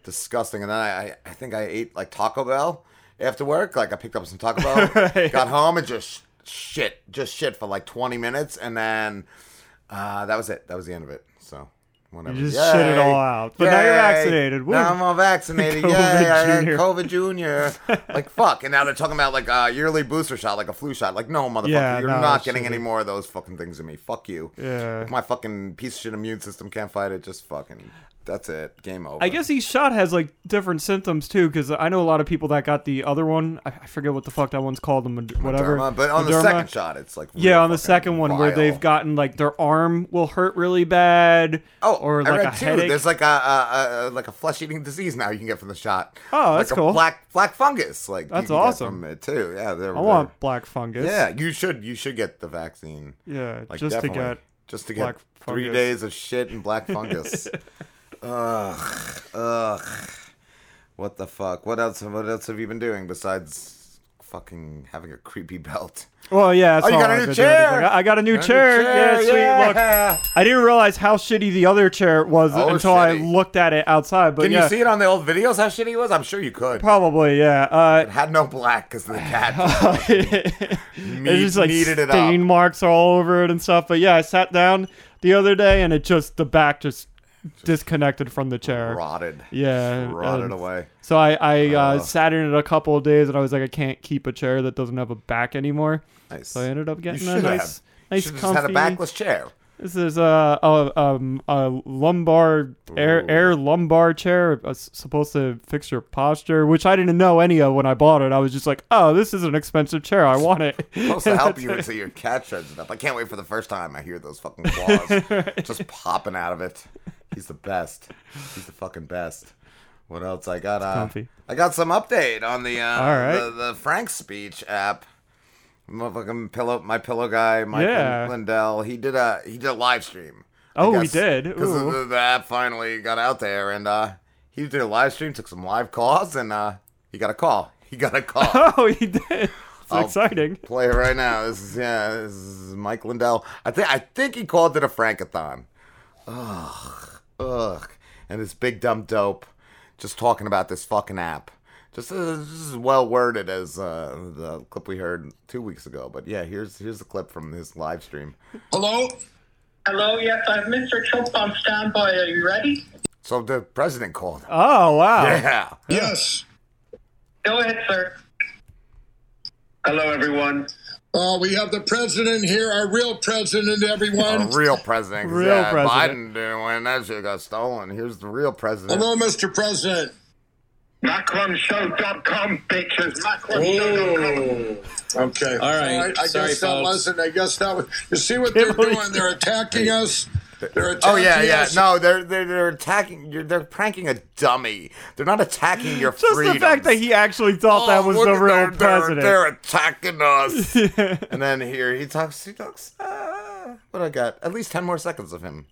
disgusting. 0.03 0.63
And 0.65 0.71
then 0.73 0.79
I, 0.79 0.91
I, 0.91 1.17
I 1.27 1.31
think 1.31 1.55
I 1.55 1.67
ate 1.67 1.95
like 1.95 2.11
Taco 2.11 2.45
Bell 2.45 2.85
after 3.21 3.45
work. 3.45 3.77
Like 3.77 3.93
I 3.93 3.97
picked 3.97 4.17
up 4.17 4.27
some 4.27 4.39
Taco 4.39 4.61
Bell, 4.61 5.29
got 5.29 5.47
home 5.47 5.77
and 5.77 5.87
just 5.87 6.25
shit, 6.43 7.01
just 7.13 7.33
shit 7.33 7.57
for 7.57 7.69
like 7.69 7.87
20 7.87 8.19
minutes, 8.19 8.57
and 8.57 8.77
then 8.77 9.25
uh, 9.89 10.27
that 10.27 10.37
was 10.37 10.51
it. 10.51 10.67
That 10.67 10.77
was 10.77 10.87
the 10.87 10.95
end 10.95 11.05
of 11.05 11.11
it. 11.11 11.25
Whatever. 12.11 12.37
You 12.37 12.51
just 12.51 12.73
shit 12.73 12.87
it 12.87 12.99
all 12.99 13.15
out. 13.15 13.55
But 13.57 13.67
now 13.67 13.83
you're 13.83 13.95
vaccinated. 13.95 14.63
Woo. 14.65 14.73
Now 14.73 14.93
I'm 14.93 15.01
all 15.01 15.15
vaccinated. 15.15 15.85
Yay! 15.85 15.91
COVID 15.91 15.95
I 15.95 16.45
had 16.45 16.61
Junior. 16.61 16.77
COVID 16.77 17.07
Junior. 17.07 17.73
like 18.09 18.31
fuck. 18.31 18.65
And 18.65 18.73
now 18.73 18.85
they're 18.85 18.95
talking 18.95 19.15
about 19.15 19.33
like 19.33 19.49
a 19.49 19.71
yearly 19.73 20.03
booster 20.03 20.37
shot, 20.37 20.57
like 20.57 20.69
a 20.69 20.73
flu 20.73 20.93
shot. 20.93 21.15
Like 21.15 21.29
no, 21.29 21.49
motherfucker, 21.49 21.69
Yeah, 21.69 22.01
you're 22.01 22.09
no, 22.09 22.21
not 22.21 22.43
getting 22.43 22.67
any 22.67 22.79
more 22.79 23.01
of 23.01 23.07
those 23.07 23.27
fucking 23.27 23.57
things 23.57 23.79
in 23.79 23.87
me. 23.87 23.95
Fuck 23.95 24.29
you. 24.29 24.51
Yeah. 24.57 25.03
If 25.03 25.11
my 25.11 25.21
fucking 25.21 25.77
piece 25.77 25.95
of 25.97 26.01
shit 26.01 26.15
immune 26.15 26.41
system 26.41 26.69
can't 26.69 26.91
fight 26.91 27.13
it, 27.13 27.23
just 27.23 27.47
fucking. 27.49 27.91
That's 28.31 28.49
it. 28.49 28.81
Game 28.83 29.09
over. 29.09 29.19
I 29.21 29.29
guess 29.29 29.51
each 29.51 29.65
shot 29.65 29.93
has 29.93 30.13
like 30.13 30.33
different 30.47 30.83
symptoms 30.83 31.27
too, 31.27 31.49
because 31.49 31.71
I 31.73 31.89
know 31.89 32.01
a 32.01 32.05
lot 32.07 32.21
of 32.21 32.27
people 32.29 32.47
that 32.49 32.65
got 32.65 32.85
the 32.85 33.03
other 33.03 33.27
one. 33.27 33.59
I, 33.67 33.71
I 33.83 33.87
forget 33.87 34.15
what 34.15 34.25
the 34.25 34.31
fuck 34.31 34.53
that 34.53 34.63
one's 34.63 34.79
called, 34.79 35.05
the 35.05 35.35
whatever. 35.41 35.77
But 35.91 36.11
on 36.11 36.27
the 36.27 36.41
second 36.41 36.71
shot, 36.71 36.97
it's 36.97 37.17
like 37.17 37.29
yeah, 37.35 37.59
on 37.61 37.71
the 37.71 37.77
fucking 37.77 37.87
second 37.87 38.19
one 38.19 38.39
where 38.39 38.51
vile. 38.51 38.57
they've 38.57 38.79
gotten 38.79 39.17
like 39.17 39.37
their 39.37 39.61
arm 39.61 40.07
will 40.13 40.29
hurt 40.29 40.55
really 40.55 40.85
bad. 40.85 41.61
Oh, 41.83 41.95
or 41.97 42.21
I 42.23 42.31
like 42.31 42.45
read 42.45 42.55
a 42.55 42.57
too. 42.57 42.65
headache. 42.67 42.89
There's 42.89 43.05
like 43.07 43.21
a, 43.21 43.25
a, 43.25 44.09
a 44.09 44.11
like 44.11 44.29
a 44.29 44.33
flesh 44.33 44.63
eating 44.63 44.85
disease 44.85 45.17
now 45.17 45.31
you 45.31 45.39
can 45.39 45.49
get 45.49 45.59
from 45.59 45.69
the 45.69 45.75
shot. 45.75 46.17
Oh, 46.33 46.57
that's 46.57 46.71
like 46.71 46.79
a 46.79 46.81
cool. 46.83 46.93
Black 46.93 47.33
black 47.33 47.55
fungus. 47.55 48.09
Like 48.09 48.27
you 48.27 48.31
That's 48.31 48.47
can 48.47 48.57
get 48.57 48.63
awesome. 48.63 49.01
from 49.01 49.05
it 49.11 49.23
too. 49.23 49.55
Yeah, 49.57 49.75
they're, 49.75 49.97
I 49.97 50.01
want 50.01 50.39
black 50.39 50.67
fungus. 50.67 51.05
Yeah, 51.05 51.29
you 51.37 51.51
should 51.51 51.83
you 51.85 51.97
should 51.97 52.15
get 52.15 52.39
the 52.41 52.47
vaccine. 52.49 53.15
Yeah, 53.27 53.65
Like, 53.69 53.81
just 53.81 54.01
to 54.01 54.09
get 54.09 54.39
just 54.69 54.87
to 54.87 54.95
black 54.95 55.17
get 55.17 55.25
three 55.47 55.65
fungus. 55.65 55.73
days 55.77 56.03
of 56.05 56.13
shit 56.13 56.51
and 56.51 56.63
black 56.63 56.87
fungus. 56.87 57.49
ugh, 58.23 59.23
ugh. 59.35 59.83
What 60.97 61.17
the 61.17 61.27
fuck? 61.27 61.65
What 61.67 61.79
else? 61.81 62.03
What 62.03 62.29
else 62.29 62.47
have 62.49 62.61
you 62.61 62.67
been 62.67 62.79
doing 62.79 63.07
besides 63.07 64.01
fucking 64.23 64.89
having 64.93 65.11
a 65.13 65.17
creepy 65.17 65.57
belt? 65.59 66.07
Well, 66.31 66.55
yeah. 66.55 66.75
That's 66.81 66.87
Oh, 66.87 66.91
you 66.91 66.99
got 67.03 67.11
a 67.11 67.27
new 67.27 67.35
chair? 67.35 67.69
I 67.73 67.81
got- 67.81 67.93
I 67.93 68.03
got 68.03 68.19
a 68.19 68.23
new 68.23 68.35
Got 68.37 68.45
a 68.45 68.47
new 68.49 68.55
chair. 68.55 68.83
Yeah, 68.83 69.17
sweet. 69.21 69.33
yeah. 69.35 69.67
Look, 70.21 70.37
I 70.37 70.45
didn't 70.45 70.63
realize 70.63 70.97
how 70.99 71.17
shitty 71.17 71.51
the 71.53 71.67
other 71.67 71.89
chair 71.91 72.25
was 72.25 72.53
Oh, 72.55 72.69
until 72.69 72.93
I 72.95 73.13
looked 73.13 73.57
at 73.57 73.73
it 73.73 73.89
outside. 73.89 74.37
But 74.37 74.43
Can 74.43 74.53
yeah, 74.53 74.65
you 74.65 74.69
see 74.69 74.81
it 74.81 74.87
on 74.87 74.99
the 75.01 75.07
old 75.07 75.27
videos? 75.27 75.57
How 75.57 75.67
shitty 75.67 75.89
it 75.93 75.97
was? 75.97 76.11
I'm 76.13 76.23
sure 76.23 76.41
you 76.41 76.53
could. 76.53 76.81
Probably, 76.81 77.39
yeah. 77.39 77.63
Uh, 77.65 78.05
It 78.07 78.11
had 78.11 78.31
no 78.31 78.47
black 78.47 78.91
because 78.91 79.05
the 79.07 79.15
cat 79.15 79.55
it's 80.09 81.43
just 81.43 81.57
like 81.57 81.71
it 81.71 81.87
stain 82.09 82.41
up. 82.43 82.47
marks 82.47 82.83
all 82.83 83.19
over 83.19 83.43
it 83.43 83.51
and 83.51 83.61
stuff. 83.61 83.89
But 83.89 83.99
yeah, 83.99 84.15
I 84.15 84.21
sat 84.21 84.53
down 84.53 84.87
the 85.23 85.33
other 85.35 85.55
day 85.57 85.83
and 85.83 85.93
it 85.93 86.05
just 86.05 86.37
the 86.37 86.45
back 86.47 86.81
just 86.81 87.09
disconnected 87.65 88.33
from 88.33 88.51
the 88.51 88.59
chair. 88.59 88.95
Rotted. 88.95 89.43
Yeah, 89.51 90.11
Rotted 90.11 90.45
and 90.45 90.53
away. 90.53 90.87
So 91.01 91.17
I 91.17 91.35
I 91.35 91.75
uh, 91.75 91.81
Ugh. 91.97 92.03
sat 92.03 92.33
in 92.33 92.53
it 92.53 92.57
a 92.57 92.63
couple 92.63 92.97
of 92.97 93.05
days 93.05 93.29
and 93.29 93.37
I 93.37 93.41
was 93.41 93.53
like, 93.53 93.63
I 93.63 93.69
can't 93.69 94.01
keep 94.03 94.27
a 94.27 94.33
chair 94.33 94.63
that 94.63 94.75
doesn't 94.75 94.97
have 94.97 95.11
a 95.11 95.17
back 95.17 95.57
anymore. 95.57 96.03
Nice. 96.31 96.49
So 96.49 96.61
I 96.61 96.67
ended 96.67 96.89
up 96.89 97.01
getting 97.01 97.27
a 97.29 97.41
nice, 97.41 97.61
have. 97.61 97.81
Nice, 98.11 98.31
comfy. 98.31 98.61
had 98.61 98.71
a 98.71 98.73
backless 98.73 99.13
chair. 99.13 99.49
This 99.81 99.97
is 99.97 100.19
a 100.19 100.59
a, 100.63 100.93
um, 101.01 101.41
a 101.49 101.71
lumbar 101.87 102.73
air 102.99 103.29
air 103.31 103.57
lumbar 103.57 104.13
chair, 104.13 104.61
uh, 104.63 104.75
supposed 104.75 105.33
to 105.33 105.59
fix 105.67 105.91
your 105.91 106.03
posture, 106.03 106.67
which 106.67 106.85
I 106.85 106.97
didn't 106.97 107.17
know 107.17 107.41
any 107.41 107.63
of 107.63 107.73
when 107.73 107.87
I 107.87 107.95
bought 107.95 108.21
it. 108.21 108.31
I 108.31 108.39
was 108.41 108.53
just 108.53 108.67
like, 108.67 108.85
oh, 108.91 109.15
this 109.15 109.33
is 109.33 109.43
an 109.43 109.55
expensive 109.55 110.03
chair. 110.03 110.27
I 110.27 110.37
want 110.37 110.63
it. 110.63 110.87
supposed 110.93 111.25
to 111.25 111.37
help 111.37 111.59
you 111.59 111.73
until 111.73 111.95
your 111.95 112.11
cat 112.11 112.45
shreds 112.45 112.71
it 112.73 112.79
up. 112.79 112.91
I 112.91 112.97
can't 112.97 113.17
wait 113.17 113.29
for 113.29 113.37
the 113.37 113.45
first 113.45 113.71
time 113.71 113.97
I 113.97 114.03
hear 114.03 114.19
those 114.19 114.39
fucking 114.39 114.67
claws 114.67 115.09
just 115.65 115.87
popping 115.87 116.37
out 116.37 116.53
of 116.53 116.61
it. 116.61 116.85
He's 117.35 117.47
the 117.47 117.55
best. 117.55 118.09
He's 118.55 118.67
the 118.67 118.73
fucking 118.73 119.07
best. 119.07 119.53
What 120.09 120.23
else? 120.23 120.49
I 120.49 120.59
got 120.59 120.83
uh. 120.83 121.09
I 121.49 121.55
got 121.55 121.75
some 121.75 121.91
update 121.91 122.43
on 122.43 122.63
the 122.65 122.81
uh, 122.81 123.01
right. 123.01 123.39
the, 123.39 123.51
the 123.51 123.75
Frank 123.75 124.11
speech 124.11 124.65
app. 124.69 125.05
Motherfucking 125.89 126.53
pillow, 126.53 126.81
my 126.81 126.99
pillow 126.99 127.29
guy, 127.29 127.65
Mike 127.65 127.87
Yeah. 127.87 128.27
Lindell. 128.29 128.83
He 128.83 128.97
did 128.97 129.15
a 129.15 129.41
he 129.45 129.53
did 129.59 129.67
a 129.69 129.73
live 129.73 130.05
stream. 130.05 130.45
Oh, 130.77 130.99
he 131.01 131.09
did? 131.09 131.45
because 131.45 131.73
the, 131.73 132.05
the 132.05 132.17
app 132.19 132.47
finally 132.47 133.01
got 133.03 133.19
out 133.19 133.41
there, 133.41 133.73
and 133.73 133.89
uh, 133.89 134.13
he 134.51 134.69
did 134.69 134.81
a 134.81 134.87
live 134.87 135.13
stream, 135.13 135.33
took 135.33 135.49
some 135.49 135.65
live 135.65 135.91
calls, 135.91 136.37
and 136.37 136.53
uh, 136.53 136.75
he 137.11 137.19
got 137.19 137.31
a 137.31 137.35
call. 137.35 137.73
He 137.91 137.97
got 137.97 138.15
a 138.15 138.23
call. 138.23 138.45
Oh, 138.79 138.87
he 138.87 139.07
did. 139.07 139.23
It's 139.31 139.51
I'll 139.91 140.05
exciting. 140.05 140.55
Play 140.57 140.87
it 140.87 140.95
right 140.95 141.17
now. 141.17 141.47
This 141.47 141.61
is 141.61 141.77
yeah. 141.77 142.11
This 142.23 142.33
is 142.33 142.75
Mike 142.77 143.05
Lindell. 143.05 143.45
I 143.65 143.73
think 143.73 143.93
I 143.93 143.99
think 143.99 144.37
he 144.37 144.45
called 144.45 144.77
it 144.77 144.85
a 144.85 144.89
Frankathon. 144.89 145.65
Ugh, 146.29 147.00
ugh, 147.41 147.91
and 148.29 148.41
this 148.41 148.55
big 148.55 148.81
dumb 148.81 149.03
dope, 149.03 149.47
just 149.99 150.19
talking 150.19 150.47
about 150.47 150.69
this 150.69 150.85
fucking 150.85 151.19
app. 151.19 151.51
Just, 151.93 152.13
uh, 152.13 152.37
just 152.37 152.69
as 152.71 152.77
well 152.77 153.09
worded 153.09 153.49
as 153.51 153.77
uh, 153.77 154.17
the 154.37 154.61
clip 154.71 154.87
we 154.87 154.99
heard 154.99 155.33
two 155.49 155.61
weeks 155.61 155.87
ago. 155.87 156.09
But 156.13 156.29
yeah, 156.29 156.45
here's 156.45 156.79
here's 156.79 156.99
the 157.01 157.05
clip 157.05 157.31
from 157.31 157.51
his 157.53 157.75
live 157.77 158.05
stream. 158.05 158.37
Hello? 158.73 159.09
Hello, 159.89 160.19
yes, 160.19 160.45
I 160.49 160.57
have 160.59 160.67
Mr. 160.67 161.05
Trump 161.07 161.35
on 161.35 161.53
standby. 161.59 162.13
Are 162.13 162.25
you 162.27 162.47
ready? 162.47 162.85
So 163.23 163.43
the 163.43 163.61
president 163.63 164.15
called. 164.15 164.43
him. 164.43 164.49
Oh 164.51 164.97
wow. 164.97 165.25
Yeah. 165.25 165.75
Yes. 165.89 166.45
Go 167.43 167.59
ahead, 167.59 167.79
sir. 167.89 168.15
Hello, 169.85 170.13
everyone. 170.13 170.69
Uh, 171.13 171.37
we 171.41 171.55
have 171.55 171.73
the 171.73 171.81
president 171.81 172.45
here, 172.45 172.71
our 172.71 172.89
real 172.93 173.17
president, 173.17 173.83
everyone. 173.83 174.43
A 174.43 174.47
real 174.47 174.77
president. 174.77 175.29
'cause, 175.29 175.39
Real 175.39 175.49
yeah, 175.57 175.71
president. 175.71 176.31
Biden 176.31 176.35
didn't 176.35 176.65
win. 176.65 176.85
That 176.85 177.05
shit 177.05 177.23
got 177.25 177.41
stolen. 177.41 177.91
Here's 177.91 178.19
the 178.19 178.29
real 178.29 178.53
president. 178.53 179.01
Hello, 179.01 179.17
Mr. 179.17 179.53
President. 179.53 180.13
MacronShow.com, 181.05 182.63
bitches. 182.69 183.15
MacronShow.com. 183.23 185.29
Okay. 185.29 185.57
All 185.57 185.79
right. 185.79 186.17
I 186.19 186.27
Sorry, 186.27 186.49
guess 186.49 186.61
that 186.61 186.67
folks. 186.67 186.85
wasn't. 186.85 187.21
I 187.21 187.31
guess 187.31 187.57
that 187.57 187.77
was. 187.77 187.87
You 188.11 188.17
see 188.17 188.39
what 188.39 188.55
they're 188.55 188.73
doing? 188.73 189.13
They're 189.13 189.31
attacking 189.33 189.89
us. 189.91 190.29
They're 190.61 190.91
attacking 190.91 191.01
Oh 191.05 191.17
yeah, 191.17 191.43
yeah. 191.43 191.63
us. 191.63 191.75
No, 191.75 191.99
they're 191.99 192.23
they're 192.23 192.45
they're 192.45 192.69
attacking. 192.69 193.33
You're, 193.33 193.43
they're 193.45 193.65
pranking 193.65 194.09
a 194.09 194.15
dummy. 194.37 194.91
They're 195.17 195.27
not 195.27 195.41
attacking 195.41 195.99
your 195.99 196.13
Just 196.13 196.27
freedom. 196.35 196.55
the 196.55 196.61
fact 196.61 196.85
that 196.85 196.95
he 196.95 197.13
actually 197.13 197.57
thought 197.57 197.87
that 197.87 198.05
was 198.05 198.17
Oh, 198.17 198.25
the 198.27 198.33
real 198.33 198.47
they're, 198.55 198.71
they're- 198.71 198.77
president. 198.77 199.21
They're, 199.23 199.47
attacking 199.47 200.21
us. 200.23 200.77
and 201.31 201.41
then 201.43 201.61
here 201.61 201.95
he 201.95 202.07
talks. 202.07 202.45
He 202.45 202.53
talks. 202.53 202.95
Uh, 203.01 203.77
what 203.91 204.03
I 204.03 204.09
got? 204.11 204.39
At 204.43 204.53
least 204.53 204.71
ten 204.73 204.85
more 204.85 204.99
seconds 204.99 205.33
of 205.33 205.43
him. 205.43 205.67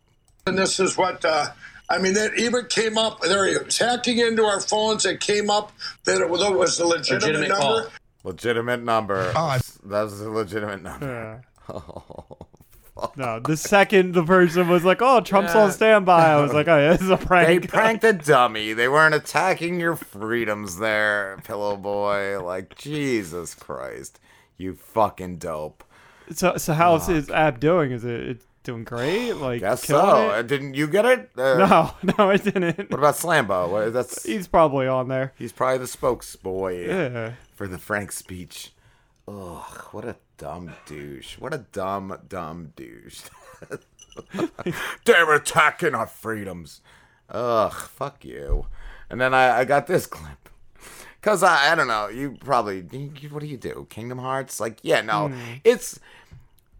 And 0.46 0.56
this 0.56 0.80
is 0.80 0.96
what. 0.96 1.24
Uh, 1.24 1.48
I 1.90 1.96
mean, 1.98 2.12
that 2.14 2.34
even 2.38 2.66
came 2.66 2.98
up. 2.98 3.20
They're 3.20 3.64
hacking 3.70 4.18
into 4.18 4.44
our 4.44 4.60
phones. 4.60 5.06
It 5.06 5.20
came 5.20 5.48
up 5.50 5.72
that 6.04 6.20
it 6.20 6.28
was, 6.28 6.42
it 6.42 6.54
was 6.54 6.78
a 6.80 6.86
legitimate, 6.86 7.22
Legitimate 7.40 7.48
number. 7.48 7.82
call. 7.82 7.92
Legitimate 8.24 8.82
number. 8.82 9.32
that 9.32 10.02
was 10.02 10.20
a 10.20 10.28
legitimate 10.30 10.82
number. 10.82 11.42
no, 13.16 13.40
the 13.40 13.56
second 13.56 14.12
the 14.14 14.24
person 14.24 14.68
was 14.68 14.84
like, 14.84 15.00
"Oh, 15.02 15.20
Trump's 15.20 15.54
on 15.54 15.72
standby," 15.72 16.32
I 16.32 16.40
was 16.40 16.52
like, 16.54 16.68
"Oh, 16.68 16.76
yeah, 16.78 16.92
this 16.92 17.02
is 17.02 17.10
a 17.10 17.16
prank." 17.16 17.62
They 17.62 17.66
pranked 17.68 18.04
a 18.04 18.12
dummy. 18.12 18.72
They 18.72 18.88
weren't 18.88 19.14
attacking 19.14 19.80
your 19.80 19.96
freedoms 19.96 20.78
there, 20.78 21.38
pillow 21.44 21.76
boy. 21.76 22.42
Like 22.42 22.76
Jesus 22.76 23.54
Christ, 23.54 24.18
you 24.56 24.74
fucking 24.74 25.38
dope. 25.38 25.84
So, 26.30 26.56
so 26.56 26.74
how's 26.74 27.06
his 27.06 27.30
app 27.30 27.58
doing? 27.60 27.90
Is 27.92 28.04
it 28.04 28.20
it's 28.28 28.44
doing 28.64 28.84
great? 28.84 29.32
Like, 29.36 29.60
Guess 29.60 29.84
so. 29.86 30.30
it? 30.30 30.46
Didn't 30.46 30.74
you 30.74 30.86
get 30.86 31.06
it? 31.06 31.30
Uh, 31.38 31.54
No, 31.56 31.90
no, 32.18 32.30
I 32.30 32.36
didn't. 32.36 32.90
What 32.90 32.98
about 32.98 33.14
Slambo? 33.14 33.70
What, 33.70 33.92
that's 33.94 34.24
He's 34.24 34.46
probably 34.48 34.86
on 34.86 35.08
there. 35.08 35.32
He's 35.38 35.52
probably 35.52 35.78
the 35.78 35.84
spokesboy 35.84 36.86
Yeah. 36.86 37.32
for 37.54 37.66
the 37.66 37.78
Frank 37.78 38.12
speech. 38.12 38.72
Ugh, 39.26 39.62
what 39.92 40.04
a 40.04 40.16
dumb 40.38 40.72
douche. 40.86 41.38
What 41.38 41.52
a 41.52 41.58
dumb, 41.72 42.18
dumb 42.28 42.72
douche. 42.76 43.22
They're 45.04 45.34
attacking 45.34 45.94
our 45.94 46.06
freedoms. 46.06 46.80
Ugh, 47.28 47.72
fuck 47.72 48.24
you. 48.24 48.66
And 49.10 49.20
then 49.20 49.34
I, 49.34 49.58
I 49.60 49.64
got 49.64 49.86
this 49.86 50.06
clip. 50.06 50.48
Because 51.20 51.42
I, 51.42 51.72
I 51.72 51.74
don't 51.74 51.88
know, 51.88 52.08
you 52.08 52.36
probably, 52.40 52.84
you, 52.92 53.10
what 53.30 53.40
do 53.40 53.46
you 53.46 53.56
do? 53.56 53.86
Kingdom 53.90 54.18
Hearts? 54.18 54.60
Like, 54.60 54.78
yeah, 54.82 55.00
no. 55.00 55.28
Hmm. 55.28 55.54
It's, 55.64 55.98